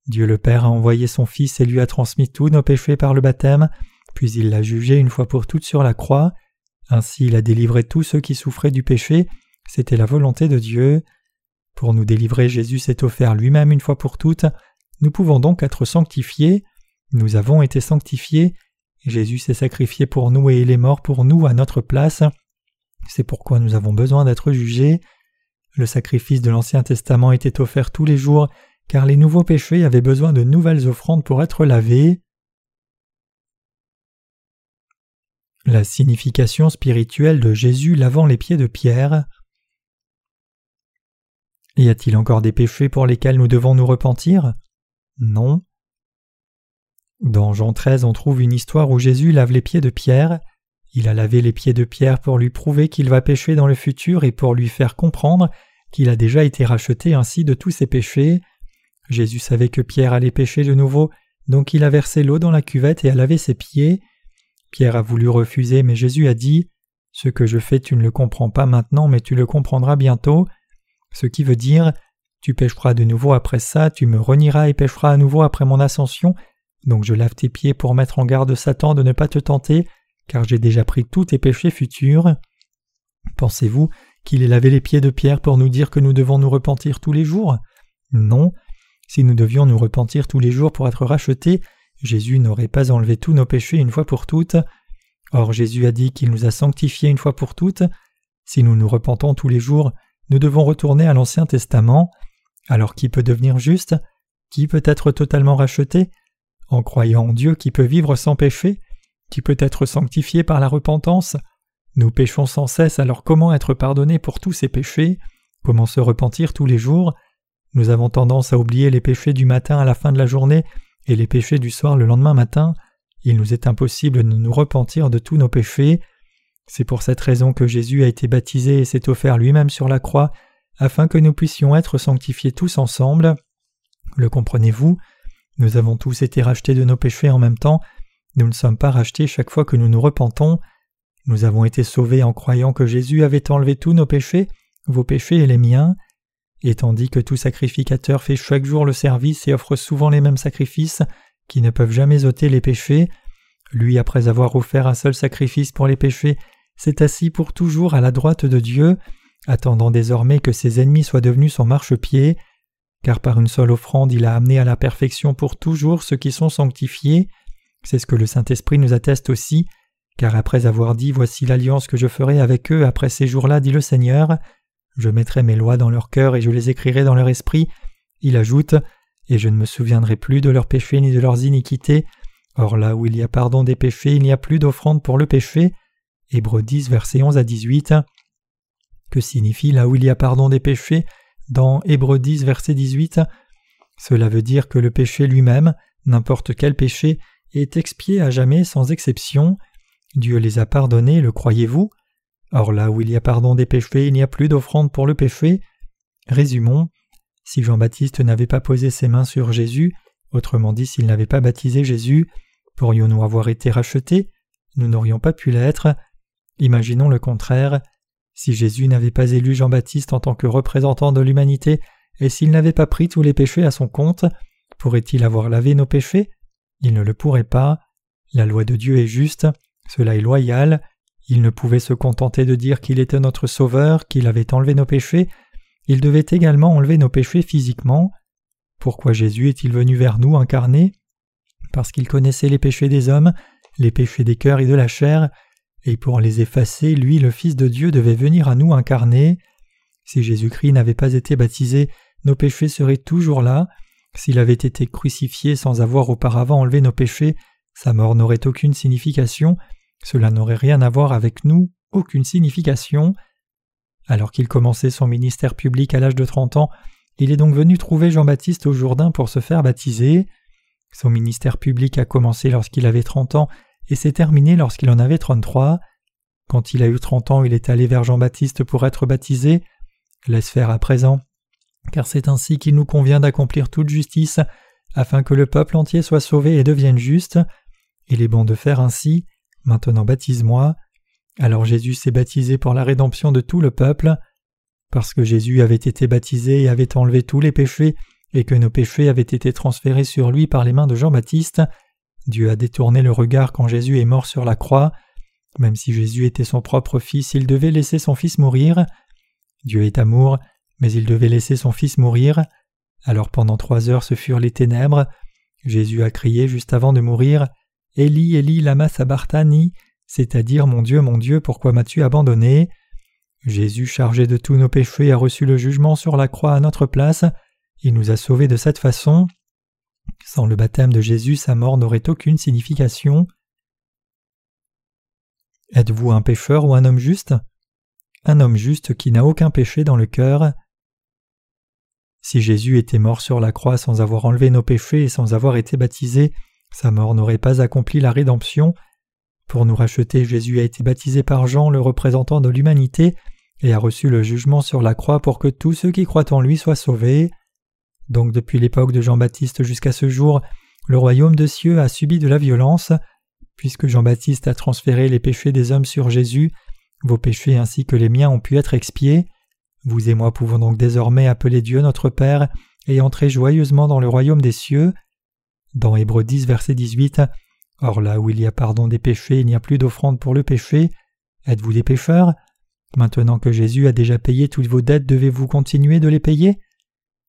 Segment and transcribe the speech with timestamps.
[0.06, 3.14] Dieu le Père a envoyé son Fils et lui a transmis tous nos péchés par
[3.14, 3.68] le baptême,
[4.14, 6.32] puis il l'a jugé une fois pour toutes sur la croix.
[6.88, 9.28] Ainsi il a délivré tous ceux qui souffraient du péché,
[9.68, 11.02] c'était la volonté de Dieu.
[11.74, 14.46] Pour nous délivrer, Jésus s'est offert lui-même une fois pour toutes.
[15.00, 16.64] Nous pouvons donc être sanctifiés.
[17.12, 18.54] Nous avons été sanctifiés.
[19.04, 22.22] Jésus s'est sacrifié pour nous et il est mort pour nous à notre place.
[23.08, 25.00] C'est pourquoi nous avons besoin d'être jugés.
[25.74, 28.48] Le sacrifice de l'Ancien Testament était offert tous les jours,
[28.88, 32.20] car les nouveaux péchés avaient besoin de nouvelles offrandes pour être lavés.
[35.64, 39.24] La signification spirituelle de Jésus lavant les pieds de Pierre.
[41.76, 44.54] Y a-t-il encore des péchés pour lesquels nous devons nous repentir?
[45.18, 45.62] Non.
[47.20, 50.40] Dans Jean 13, on trouve une histoire où Jésus lave les pieds de Pierre.
[50.92, 53.74] Il a lavé les pieds de Pierre pour lui prouver qu'il va pécher dans le
[53.74, 55.50] futur et pour lui faire comprendre
[55.92, 58.40] qu'il a déjà été racheté ainsi de tous ses péchés.
[59.08, 61.10] Jésus savait que Pierre allait pécher de nouveau,
[61.48, 64.00] donc il a versé l'eau dans la cuvette et a lavé ses pieds.
[64.70, 66.68] Pierre a voulu refuser, mais Jésus a dit
[67.12, 70.46] Ce que je fais, tu ne le comprends pas maintenant, mais tu le comprendras bientôt
[71.12, 71.92] ce qui veut dire
[72.40, 75.80] Tu pécheras de nouveau après ça, tu me renieras et pécheras à nouveau après mon
[75.80, 76.34] ascension,
[76.86, 79.86] donc je lave tes pieds pour mettre en garde Satan de ne pas te tenter,
[80.26, 82.36] car j'ai déjà pris tous tes péchés futurs.
[83.36, 83.88] Pensez-vous
[84.24, 87.00] qu'il ait lavé les pieds de Pierre pour nous dire que nous devons nous repentir
[87.00, 87.58] tous les jours?
[88.12, 88.52] Non.
[89.08, 91.60] Si nous devions nous repentir tous les jours pour être rachetés,
[92.02, 94.56] Jésus n'aurait pas enlevé tous nos péchés une fois pour toutes.
[95.32, 97.82] Or Jésus a dit qu'il nous a sanctifiés une fois pour toutes.
[98.44, 99.92] Si nous nous repentons tous les jours,
[100.32, 102.10] nous devons retourner à l'Ancien Testament.
[102.66, 103.94] Alors qui peut devenir juste?
[104.50, 106.10] Qui peut être totalement racheté?
[106.68, 108.80] En croyant en Dieu qui peut vivre sans péché
[109.30, 111.36] Qui peut être sanctifié par la repentance?
[111.96, 115.18] Nous péchons sans cesse, alors comment être pardonné pour tous ces péchés?
[115.62, 117.12] Comment se repentir tous les jours?
[117.74, 120.64] Nous avons tendance à oublier les péchés du matin à la fin de la journée
[121.06, 122.72] et les péchés du soir le lendemain matin.
[123.22, 126.00] Il nous est impossible de nous repentir de tous nos péchés.
[126.66, 130.00] C'est pour cette raison que Jésus a été baptisé et s'est offert lui-même sur la
[130.00, 130.32] croix,
[130.78, 133.34] afin que nous puissions être sanctifiés tous ensemble.
[134.16, 134.96] Le comprenez-vous?
[135.58, 137.80] Nous avons tous été rachetés de nos péchés en même temps,
[138.36, 140.58] nous ne sommes pas rachetés chaque fois que nous nous repentons.
[141.26, 144.48] Nous avons été sauvés en croyant que Jésus avait enlevé tous nos péchés,
[144.86, 145.94] vos péchés et les miens.
[146.62, 150.36] Et tandis que tout sacrificateur fait chaque jour le service et offre souvent les mêmes
[150.36, 151.02] sacrifices,
[151.48, 153.08] qui ne peuvent jamais ôter les péchés,
[153.72, 156.38] lui, après avoir offert un seul sacrifice pour les péchés,
[156.76, 158.96] s'est assis pour toujours à la droite de Dieu,
[159.46, 162.36] attendant désormais que ses ennemis soient devenus son marchepied,
[163.02, 166.32] car par une seule offrande il a amené à la perfection pour toujours ceux qui
[166.32, 167.28] sont sanctifiés.
[167.84, 169.66] C'est ce que le Saint-Esprit nous atteste aussi,
[170.16, 173.72] car après avoir dit Voici l'alliance que je ferai avec eux après ces jours-là, dit
[173.72, 174.38] le Seigneur,
[174.96, 177.68] je mettrai mes lois dans leur cœur et je les écrirai dans leur esprit.
[178.20, 178.74] Il ajoute
[179.28, 182.06] Et je ne me souviendrai plus de leurs péchés ni de leurs iniquités.
[182.54, 185.18] Or là où il y a pardon des péchés, il n'y a plus d'offrande pour
[185.18, 185.72] le péché.
[186.30, 187.94] Hébreux 10, versets 11 à 18.
[189.10, 191.04] Que signifie là où il y a pardon des péchés?
[191.48, 193.20] Dans Hébreux 10, verset 18
[193.98, 195.74] Cela veut dire que le péché lui-même,
[196.06, 197.18] n'importe quel péché,
[197.52, 199.58] est expié à jamais sans exception.
[200.14, 201.90] Dieu les a pardonnés, le croyez-vous?
[202.52, 205.06] Or là où il y a pardon des péchés, il n'y a plus d'offrande pour
[205.06, 205.60] le péché.
[206.28, 206.88] Résumons.
[207.44, 209.92] Si Jean-Baptiste n'avait pas posé ses mains sur Jésus,
[210.32, 212.30] autrement dit s'il n'avait pas baptisé Jésus,
[212.76, 214.30] pourrions-nous avoir été rachetés?
[214.76, 215.94] Nous n'aurions pas pu l'être.
[216.58, 217.80] Imaginons le contraire.
[218.34, 221.80] Si Jésus n'avait pas élu Jean-Baptiste en tant que représentant de l'humanité,
[222.20, 224.24] et s'il n'avait pas pris tous les péchés à son compte,
[224.78, 226.30] pourrait-il avoir lavé nos péchés?
[226.80, 227.78] Il ne le pourrait pas.
[228.32, 229.46] La loi de Dieu est juste,
[229.88, 230.82] cela est loyal.
[231.28, 234.86] Il ne pouvait se contenter de dire qu'il était notre Sauveur, qu'il avait enlevé nos
[234.86, 235.28] péchés,
[235.88, 238.12] il devait également enlever nos péchés physiquement.
[238.82, 240.92] Pourquoi Jésus est-il venu vers nous incarné?
[241.72, 243.32] Parce qu'il connaissait les péchés des hommes,
[243.78, 245.30] les péchés des cœurs et de la chair,
[245.84, 249.38] et pour les effacer, lui, le Fils de Dieu, devait venir à nous incarner.
[250.04, 251.92] Si Jésus-Christ n'avait pas été baptisé,
[252.24, 253.68] nos péchés seraient toujours là,
[254.16, 257.36] S'il avait été crucifié sans avoir auparavant enlevé nos péchés,
[257.74, 259.56] sa mort n'aurait aucune signification,
[260.02, 263.14] cela n'aurait rien à voir avec nous, aucune signification.
[264.08, 266.68] Alors qu'il commençait son ministère public à l'âge de trente ans,
[267.18, 270.26] il est donc venu trouver Jean-Baptiste au Jourdain pour se faire baptiser.
[270.92, 273.48] Son ministère public a commencé lorsqu'il avait trente ans
[273.88, 275.80] et s'est terminé lorsqu'il en avait trente-trois.
[276.48, 279.62] Quand il a eu trente ans, il est allé vers Jean-Baptiste pour être baptisé.
[280.26, 281.20] Laisse faire à présent,
[281.92, 284.40] car c'est ainsi qu'il nous convient d'accomplir toute justice,
[284.94, 287.38] afin que le peuple entier soit sauvé et devienne juste.
[288.08, 289.26] Il est bon de faire ainsi.
[289.64, 290.76] Maintenant baptise-moi.
[291.38, 294.16] Alors Jésus s'est baptisé pour la rédemption de tout le peuple.
[294.92, 297.96] Parce que Jésus avait été baptisé et avait enlevé tous les péchés,
[298.32, 301.62] et que nos péchés avaient été transférés sur lui par les mains de Jean-Baptiste,
[302.26, 304.92] Dieu a détourné le regard quand Jésus est mort sur la croix.
[305.58, 308.86] Même si Jésus était son propre fils, il devait laisser son fils mourir.
[309.64, 310.38] Dieu est amour,
[310.80, 312.44] mais il devait laisser son fils mourir.
[313.04, 315.06] Alors pendant trois heures ce furent les ténèbres.
[315.64, 317.48] Jésus a crié juste avant de mourir
[317.96, 319.72] Eli, Eli, lama sabachthani,
[320.06, 322.68] c'est-à-dire Mon Dieu, mon Dieu, pourquoi m'as-tu abandonné?
[323.44, 326.86] Jésus, chargé de tous nos péchés, a reçu le jugement sur la croix à notre
[326.86, 327.24] place.
[327.82, 329.26] Il nous a sauvés de cette façon.
[330.24, 333.26] Sans le baptême de Jésus, sa mort n'aurait aucune signification.
[335.74, 337.34] Êtes-vous un pécheur ou un homme juste?
[338.24, 340.52] Un homme juste qui n'a aucun péché dans le cœur.
[342.20, 345.56] Si Jésus était mort sur la croix sans avoir enlevé nos péchés et sans avoir
[345.56, 346.32] été baptisé,
[346.70, 348.74] sa mort n'aurait pas accompli la rédemption.
[349.48, 353.14] Pour nous racheter, Jésus a été baptisé par Jean, le représentant de l'humanité,
[353.60, 356.40] et a reçu le jugement sur la croix pour que tous ceux qui croient en
[356.40, 357.30] lui soient sauvés.
[358.08, 360.40] Donc depuis l'époque de Jean-Baptiste jusqu'à ce jour,
[360.88, 362.92] le royaume de cieux a subi de la violence.
[363.56, 366.50] Puisque Jean-Baptiste a transféré les péchés des hommes sur Jésus,
[367.04, 369.26] vos péchés ainsi que les miens ont pu être expiés.
[369.84, 372.48] Vous et moi pouvons donc désormais appeler Dieu notre Père
[372.86, 374.92] et entrer joyeusement dans le royaume des cieux.
[375.74, 377.22] Dans Hébreux 10, verset 18,
[377.82, 380.34] Or là où il y a pardon des péchés, il n'y a plus d'offrande pour
[380.34, 380.90] le péché.
[381.46, 382.32] Êtes-vous des pécheurs?
[382.96, 386.60] Maintenant que Jésus a déjà payé toutes vos dettes, devez-vous continuer de les payer?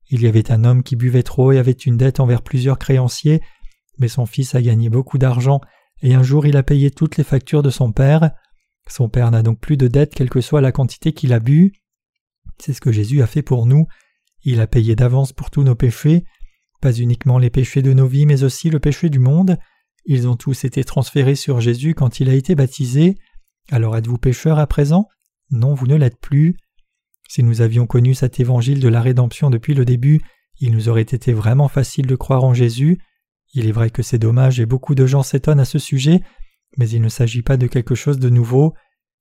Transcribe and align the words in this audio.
Il 0.09 0.21
y 0.21 0.27
avait 0.27 0.51
un 0.51 0.63
homme 0.63 0.83
qui 0.83 0.95
buvait 0.95 1.23
trop 1.23 1.51
et 1.51 1.57
avait 1.57 1.71
une 1.71 1.97
dette 1.97 2.19
envers 2.19 2.43
plusieurs 2.43 2.77
créanciers, 2.77 3.41
mais 3.97 4.07
son 4.07 4.27
fils 4.27 4.53
a 4.53 4.61
gagné 4.61 4.89
beaucoup 4.89 5.17
d'argent, 5.17 5.59
et 6.03 6.13
un 6.13 6.21
jour 6.21 6.45
il 6.45 6.55
a 6.55 6.61
payé 6.61 6.91
toutes 6.91 7.17
les 7.17 7.23
factures 7.23 7.63
de 7.63 7.71
son 7.71 7.91
père. 7.91 8.31
Son 8.87 9.09
père 9.09 9.31
n'a 9.31 9.41
donc 9.41 9.59
plus 9.59 9.77
de 9.77 9.87
dette 9.87 10.13
quelle 10.13 10.29
que 10.29 10.41
soit 10.41 10.61
la 10.61 10.71
quantité 10.71 11.13
qu'il 11.13 11.33
a 11.33 11.39
bu. 11.39 11.73
C'est 12.59 12.73
ce 12.73 12.81
que 12.81 12.91
Jésus 12.91 13.23
a 13.23 13.27
fait 13.27 13.41
pour 13.41 13.65
nous. 13.65 13.87
Il 14.43 14.61
a 14.61 14.67
payé 14.67 14.95
d'avance 14.95 15.33
pour 15.33 15.49
tous 15.49 15.63
nos 15.63 15.73
péchés, 15.75 16.25
pas 16.79 16.93
uniquement 16.93 17.39
les 17.39 17.49
péchés 17.49 17.81
de 17.81 17.93
nos 17.93 18.05
vies, 18.05 18.27
mais 18.27 18.43
aussi 18.43 18.69
le 18.69 18.79
péché 18.79 19.09
du 19.09 19.19
monde. 19.19 19.57
Ils 20.05 20.27
ont 20.27 20.35
tous 20.35 20.65
été 20.65 20.83
transférés 20.83 21.35
sur 21.35 21.61
Jésus 21.61 21.93
quand 21.93 22.19
il 22.19 22.29
a 22.29 22.33
été 22.33 22.55
baptisé. 22.55 23.17
Alors 23.71 23.95
êtes-vous 23.95 24.17
pécheur 24.17 24.59
à 24.59 24.67
présent? 24.67 25.07
Non, 25.49 25.73
vous 25.73 25.87
ne 25.87 25.95
l'êtes 25.95 26.19
plus. 26.19 26.57
Si 27.29 27.43
nous 27.43 27.61
avions 27.61 27.87
connu 27.87 28.13
cet 28.13 28.39
évangile 28.39 28.79
de 28.79 28.89
la 28.89 29.01
rédemption 29.01 29.49
depuis 29.49 29.73
le 29.73 29.85
début, 29.85 30.21
il 30.59 30.71
nous 30.71 30.89
aurait 30.89 31.01
été 31.01 31.33
vraiment 31.33 31.67
facile 31.67 32.05
de 32.05 32.15
croire 32.15 32.43
en 32.43 32.53
Jésus. 32.53 32.99
Il 33.53 33.67
est 33.67 33.71
vrai 33.71 33.89
que 33.89 34.03
c'est 34.03 34.19
dommage 34.19 34.59
et 34.59 34.65
beaucoup 34.65 34.95
de 34.95 35.05
gens 35.05 35.23
s'étonnent 35.23 35.59
à 35.59 35.65
ce 35.65 35.79
sujet, 35.79 36.21
mais 36.77 36.89
il 36.89 37.01
ne 37.01 37.09
s'agit 37.09 37.41
pas 37.41 37.57
de 37.57 37.67
quelque 37.67 37.95
chose 37.95 38.19
de 38.19 38.29
nouveau. 38.29 38.73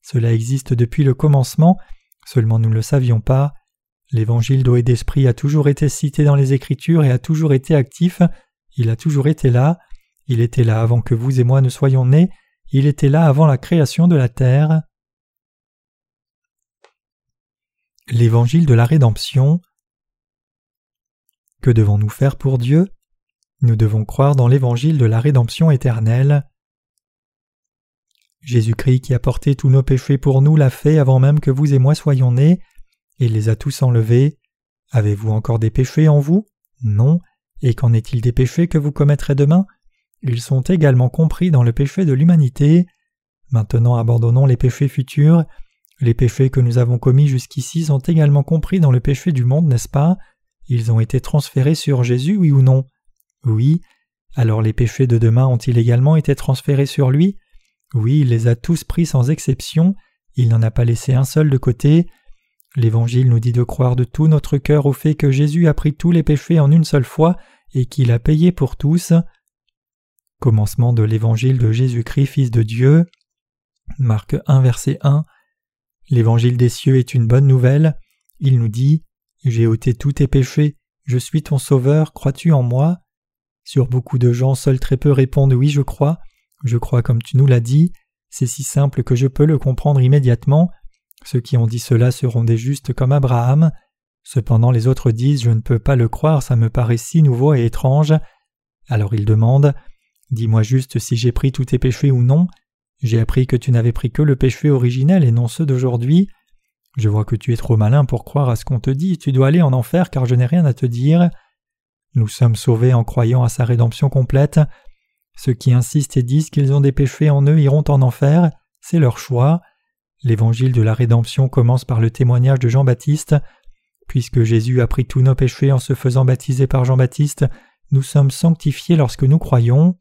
Cela 0.02 0.32
existe 0.32 0.74
depuis 0.74 1.04
le 1.04 1.14
commencement, 1.14 1.78
seulement 2.26 2.58
nous 2.58 2.68
ne 2.68 2.74
le 2.74 2.82
savions 2.82 3.20
pas. 3.20 3.52
L'évangile 4.10 4.62
d'eau 4.62 4.76
et 4.76 4.82
d'esprit 4.82 5.26
a 5.26 5.34
toujours 5.34 5.68
été 5.68 5.88
cité 5.88 6.24
dans 6.24 6.34
les 6.34 6.52
Écritures 6.52 7.04
et 7.04 7.10
a 7.10 7.18
toujours 7.18 7.52
été 7.52 7.74
actif, 7.74 8.20
il 8.76 8.90
a 8.90 8.96
toujours 8.96 9.28
été 9.28 9.48
là. 9.48 9.78
Il 10.26 10.40
était 10.40 10.64
là 10.64 10.80
avant 10.80 11.02
que 11.02 11.14
vous 11.14 11.40
et 11.40 11.44
moi 11.44 11.60
ne 11.60 11.68
soyons 11.68 12.06
nés, 12.06 12.30
il 12.70 12.86
était 12.86 13.08
là 13.08 13.26
avant 13.26 13.46
la 13.46 13.58
création 13.58 14.08
de 14.08 14.16
la 14.16 14.28
terre. 14.28 14.82
L'évangile 18.08 18.66
de 18.66 18.74
la 18.74 18.84
rédemption. 18.84 19.60
Que 21.60 21.70
devons-nous 21.70 22.08
faire 22.08 22.36
pour 22.36 22.58
Dieu? 22.58 22.88
Nous 23.60 23.76
devons 23.76 24.04
croire 24.04 24.34
dans 24.34 24.48
l'évangile 24.48 24.98
de 24.98 25.04
la 25.04 25.20
rédemption 25.20 25.70
éternelle. 25.70 26.48
Jésus-Christ 28.40 29.02
qui 29.02 29.14
a 29.14 29.20
porté 29.20 29.54
tous 29.54 29.70
nos 29.70 29.84
péchés 29.84 30.18
pour 30.18 30.42
nous 30.42 30.56
l'a 30.56 30.70
fait 30.70 30.98
avant 30.98 31.20
même 31.20 31.38
que 31.38 31.50
vous 31.52 31.74
et 31.74 31.78
moi 31.78 31.94
soyons 31.94 32.32
nés, 32.32 32.60
et 33.20 33.28
les 33.28 33.48
a 33.48 33.54
tous 33.54 33.82
enlevés. 33.82 34.40
Avez-vous 34.90 35.30
encore 35.30 35.60
des 35.60 35.70
péchés 35.70 36.08
en 36.08 36.18
vous? 36.18 36.46
Non. 36.82 37.20
Et 37.60 37.74
qu'en 37.74 37.92
est-il 37.92 38.20
des 38.20 38.32
péchés 38.32 38.66
que 38.66 38.78
vous 38.78 38.90
commettrez 38.90 39.36
demain? 39.36 39.66
Ils 40.22 40.40
sont 40.40 40.62
également 40.62 41.08
compris 41.08 41.50
dans 41.50 41.62
le 41.62 41.72
péché 41.72 42.04
de 42.04 42.12
l'humanité. 42.12 42.86
Maintenant 43.50 43.96
abandonnons 43.96 44.46
les 44.46 44.56
péchés 44.56 44.88
futurs. 44.88 45.44
Les 46.00 46.14
péchés 46.14 46.50
que 46.50 46.60
nous 46.60 46.78
avons 46.78 46.98
commis 46.98 47.28
jusqu'ici 47.28 47.84
sont 47.84 47.98
également 47.98 48.42
compris 48.42 48.80
dans 48.80 48.90
le 48.90 49.00
péché 49.00 49.32
du 49.32 49.44
monde, 49.44 49.66
n'est-ce 49.66 49.88
pas? 49.88 50.16
Ils 50.66 50.90
ont 50.90 51.00
été 51.00 51.20
transférés 51.20 51.74
sur 51.74 52.04
Jésus, 52.04 52.36
oui 52.36 52.50
ou 52.50 52.62
non? 52.62 52.84
Oui. 53.44 53.80
Alors 54.34 54.62
les 54.62 54.72
péchés 54.72 55.06
de 55.06 55.18
demain 55.18 55.46
ont-ils 55.46 55.78
également 55.78 56.16
été 56.16 56.34
transférés 56.34 56.86
sur 56.86 57.10
lui? 57.10 57.36
Oui, 57.94 58.20
il 58.20 58.28
les 58.28 58.46
a 58.46 58.56
tous 58.56 58.84
pris 58.84 59.06
sans 59.06 59.30
exception, 59.30 59.94
il 60.34 60.48
n'en 60.48 60.62
a 60.62 60.70
pas 60.70 60.84
laissé 60.84 61.12
un 61.12 61.24
seul 61.24 61.50
de 61.50 61.58
côté. 61.58 62.06
L'Évangile 62.74 63.28
nous 63.28 63.40
dit 63.40 63.52
de 63.52 63.62
croire 63.62 63.96
de 63.96 64.04
tout 64.04 64.28
notre 64.28 64.56
cœur 64.56 64.86
au 64.86 64.94
fait 64.94 65.14
que 65.14 65.30
Jésus 65.30 65.68
a 65.68 65.74
pris 65.74 65.92
tous 65.92 66.10
les 66.10 66.22
péchés 66.22 66.58
en 66.58 66.70
une 66.70 66.84
seule 66.84 67.04
fois 67.04 67.36
et 67.74 67.84
qu'il 67.84 68.10
a 68.10 68.18
payé 68.18 68.50
pour 68.50 68.76
tous. 68.76 69.12
Commencement 70.42 70.92
de 70.92 71.04
l'évangile 71.04 71.56
de 71.56 71.70
Jésus-Christ, 71.70 72.26
Fils 72.26 72.50
de 72.50 72.64
Dieu. 72.64 73.06
Marc 74.00 74.34
1, 74.48 74.60
verset 74.60 74.98
1. 75.02 75.22
L'évangile 76.10 76.56
des 76.56 76.68
cieux 76.68 76.96
est 76.96 77.14
une 77.14 77.28
bonne 77.28 77.46
nouvelle. 77.46 77.96
Il 78.40 78.58
nous 78.58 78.66
dit 78.66 79.04
J'ai 79.44 79.68
ôté 79.68 79.94
tous 79.94 80.14
tes 80.14 80.26
péchés, 80.26 80.76
je 81.04 81.16
suis 81.16 81.44
ton 81.44 81.58
sauveur, 81.58 82.12
crois-tu 82.12 82.50
en 82.50 82.64
moi? 82.64 82.98
Sur 83.62 83.86
beaucoup 83.86 84.18
de 84.18 84.32
gens, 84.32 84.56
seuls 84.56 84.80
très 84.80 84.96
peu 84.96 85.12
répondent 85.12 85.52
Oui, 85.52 85.68
je 85.68 85.80
crois. 85.80 86.18
Je 86.64 86.76
crois 86.76 87.02
comme 87.02 87.22
tu 87.22 87.36
nous 87.36 87.46
l'as 87.46 87.60
dit. 87.60 87.92
C'est 88.28 88.48
si 88.48 88.64
simple 88.64 89.04
que 89.04 89.14
je 89.14 89.28
peux 89.28 89.46
le 89.46 89.58
comprendre 89.58 90.00
immédiatement. 90.00 90.72
Ceux 91.24 91.40
qui 91.40 91.56
ont 91.56 91.68
dit 91.68 91.78
cela 91.78 92.10
seront 92.10 92.42
des 92.42 92.56
justes 92.56 92.92
comme 92.92 93.12
Abraham. 93.12 93.70
Cependant 94.24 94.72
les 94.72 94.88
autres 94.88 95.12
disent 95.12 95.44
Je 95.44 95.50
ne 95.50 95.60
peux 95.60 95.78
pas 95.78 95.94
le 95.94 96.08
croire, 96.08 96.42
ça 96.42 96.56
me 96.56 96.68
paraît 96.68 96.96
si 96.96 97.22
nouveau 97.22 97.54
et 97.54 97.64
étrange. 97.64 98.12
Alors 98.88 99.14
ils 99.14 99.24
demandent 99.24 99.72
Dis-moi 100.32 100.62
juste 100.62 100.98
si 100.98 101.16
j'ai 101.16 101.30
pris 101.30 101.52
tous 101.52 101.66
tes 101.66 101.78
péchés 101.78 102.10
ou 102.10 102.22
non. 102.22 102.48
J'ai 103.00 103.20
appris 103.20 103.46
que 103.46 103.56
tu 103.56 103.70
n'avais 103.70 103.92
pris 103.92 104.10
que 104.10 104.22
le 104.22 104.34
péché 104.34 104.70
originel 104.70 105.22
et 105.22 105.30
non 105.30 105.46
ceux 105.46 105.64
d'aujourd'hui. 105.64 106.28
Je 106.96 107.08
vois 107.08 107.24
que 107.24 107.36
tu 107.36 107.52
es 107.52 107.56
trop 107.56 107.76
malin 107.76 108.04
pour 108.04 108.24
croire 108.24 108.48
à 108.48 108.56
ce 108.56 108.64
qu'on 108.64 108.80
te 108.80 108.90
dit, 108.90 109.16
tu 109.18 109.30
dois 109.30 109.46
aller 109.46 109.62
en 109.62 109.72
enfer 109.72 110.10
car 110.10 110.26
je 110.26 110.34
n'ai 110.34 110.46
rien 110.46 110.64
à 110.64 110.74
te 110.74 110.86
dire. 110.86 111.30
Nous 112.14 112.28
sommes 112.28 112.56
sauvés 112.56 112.92
en 112.92 113.04
croyant 113.04 113.44
à 113.44 113.48
sa 113.48 113.64
rédemption 113.64 114.10
complète. 114.10 114.60
Ceux 115.36 115.54
qui 115.54 115.72
insistent 115.72 116.16
et 116.16 116.22
disent 116.22 116.50
qu'ils 116.50 116.72
ont 116.72 116.80
des 116.80 116.92
péchés 116.92 117.30
en 117.30 117.46
eux 117.46 117.60
iront 117.60 117.84
en 117.88 118.02
enfer, 118.02 118.50
c'est 118.80 118.98
leur 118.98 119.18
choix. 119.18 119.60
L'évangile 120.24 120.72
de 120.72 120.82
la 120.82 120.92
rédemption 120.92 121.48
commence 121.48 121.84
par 121.84 122.00
le 122.00 122.10
témoignage 122.10 122.58
de 122.58 122.68
Jean-Baptiste, 122.68 123.36
Puisque 124.12 124.42
Jésus 124.42 124.82
a 124.82 124.86
pris 124.86 125.06
tous 125.06 125.22
nos 125.22 125.34
péchés 125.34 125.72
en 125.72 125.78
se 125.78 125.94
faisant 125.94 126.26
baptiser 126.26 126.66
par 126.66 126.84
Jean-Baptiste, 126.84 127.46
nous 127.92 128.02
sommes 128.02 128.30
sanctifiés 128.30 128.94
lorsque 128.94 129.24
nous 129.24 129.38
croyons. 129.38 129.96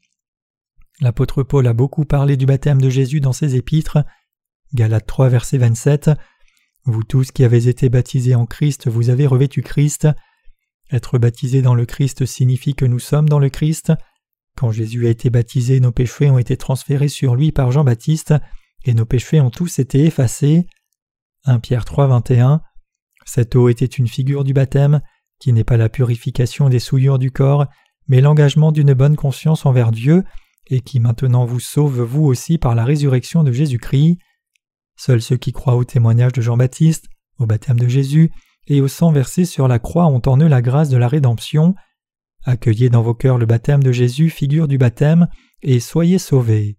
L'apôtre 1.00 1.42
Paul 1.42 1.66
a 1.66 1.72
beaucoup 1.72 2.04
parlé 2.04 2.36
du 2.36 2.46
baptême 2.46 2.80
de 2.80 2.90
Jésus 2.90 3.20
dans 3.20 3.32
ses 3.32 3.56
épîtres. 3.56 3.98
Galates 4.74 5.06
3, 5.06 5.28
verset 5.28 5.58
27. 5.58 6.10
Vous 6.84 7.02
tous 7.02 7.30
qui 7.30 7.44
avez 7.44 7.68
été 7.68 7.88
baptisés 7.88 8.34
en 8.34 8.46
Christ, 8.46 8.88
vous 8.88 9.10
avez 9.10 9.26
revêtu 9.26 9.62
Christ. 9.62 10.08
Être 10.90 11.18
baptisé 11.18 11.62
dans 11.62 11.74
le 11.74 11.86
Christ 11.86 12.26
signifie 12.26 12.74
que 12.74 12.84
nous 12.84 12.98
sommes 12.98 13.28
dans 13.28 13.38
le 13.38 13.48
Christ. 13.48 13.92
Quand 14.56 14.70
Jésus 14.70 15.06
a 15.06 15.10
été 15.10 15.30
baptisé, 15.30 15.80
nos 15.80 15.92
péchés 15.92 16.30
ont 16.30 16.38
été 16.38 16.56
transférés 16.56 17.08
sur 17.08 17.34
lui 17.34 17.52
par 17.52 17.72
Jean-Baptiste, 17.72 18.34
et 18.84 18.94
nos 18.94 19.06
péchés 19.06 19.40
ont 19.40 19.50
tous 19.50 19.78
été 19.78 20.04
effacés. 20.04 20.66
1 21.44 21.60
Pierre 21.60 21.84
3, 21.84 22.08
21. 22.08 22.60
Cette 23.24 23.56
eau 23.56 23.68
était 23.68 23.86
une 23.86 24.08
figure 24.08 24.44
du 24.44 24.52
baptême, 24.52 25.00
qui 25.38 25.52
n'est 25.52 25.64
pas 25.64 25.76
la 25.76 25.88
purification 25.88 26.68
des 26.68 26.78
souillures 26.78 27.18
du 27.18 27.30
corps, 27.30 27.66
mais 28.08 28.20
l'engagement 28.20 28.72
d'une 28.72 28.94
bonne 28.94 29.16
conscience 29.16 29.64
envers 29.64 29.92
Dieu, 29.92 30.24
et 30.68 30.80
qui 30.80 31.00
maintenant 31.00 31.44
vous 31.44 31.60
sauve 31.60 32.00
vous 32.02 32.24
aussi 32.24 32.58
par 32.58 32.74
la 32.74 32.84
résurrection 32.84 33.44
de 33.44 33.52
Jésus-Christ. 33.52 34.18
Seuls 34.96 35.22
ceux 35.22 35.36
qui 35.36 35.52
croient 35.52 35.76
au 35.76 35.84
témoignage 35.84 36.32
de 36.32 36.42
Jean-Baptiste, 36.42 37.06
au 37.38 37.46
baptême 37.46 37.78
de 37.78 37.88
Jésus, 37.88 38.30
et 38.68 38.80
au 38.80 38.88
sang 38.88 39.12
versé 39.12 39.44
sur 39.44 39.68
la 39.68 39.78
croix 39.78 40.06
ont 40.06 40.22
en 40.26 40.38
eux 40.40 40.48
la 40.48 40.62
grâce 40.62 40.88
de 40.88 40.96
la 40.96 41.08
rédemption. 41.08 41.74
Accueillez 42.44 42.90
dans 42.90 43.02
vos 43.02 43.14
cœurs 43.14 43.38
le 43.38 43.46
baptême 43.46 43.82
de 43.82 43.92
Jésus, 43.92 44.30
figure 44.30 44.68
du 44.68 44.78
baptême, 44.78 45.28
et 45.62 45.80
soyez 45.80 46.18
sauvés. 46.18 46.76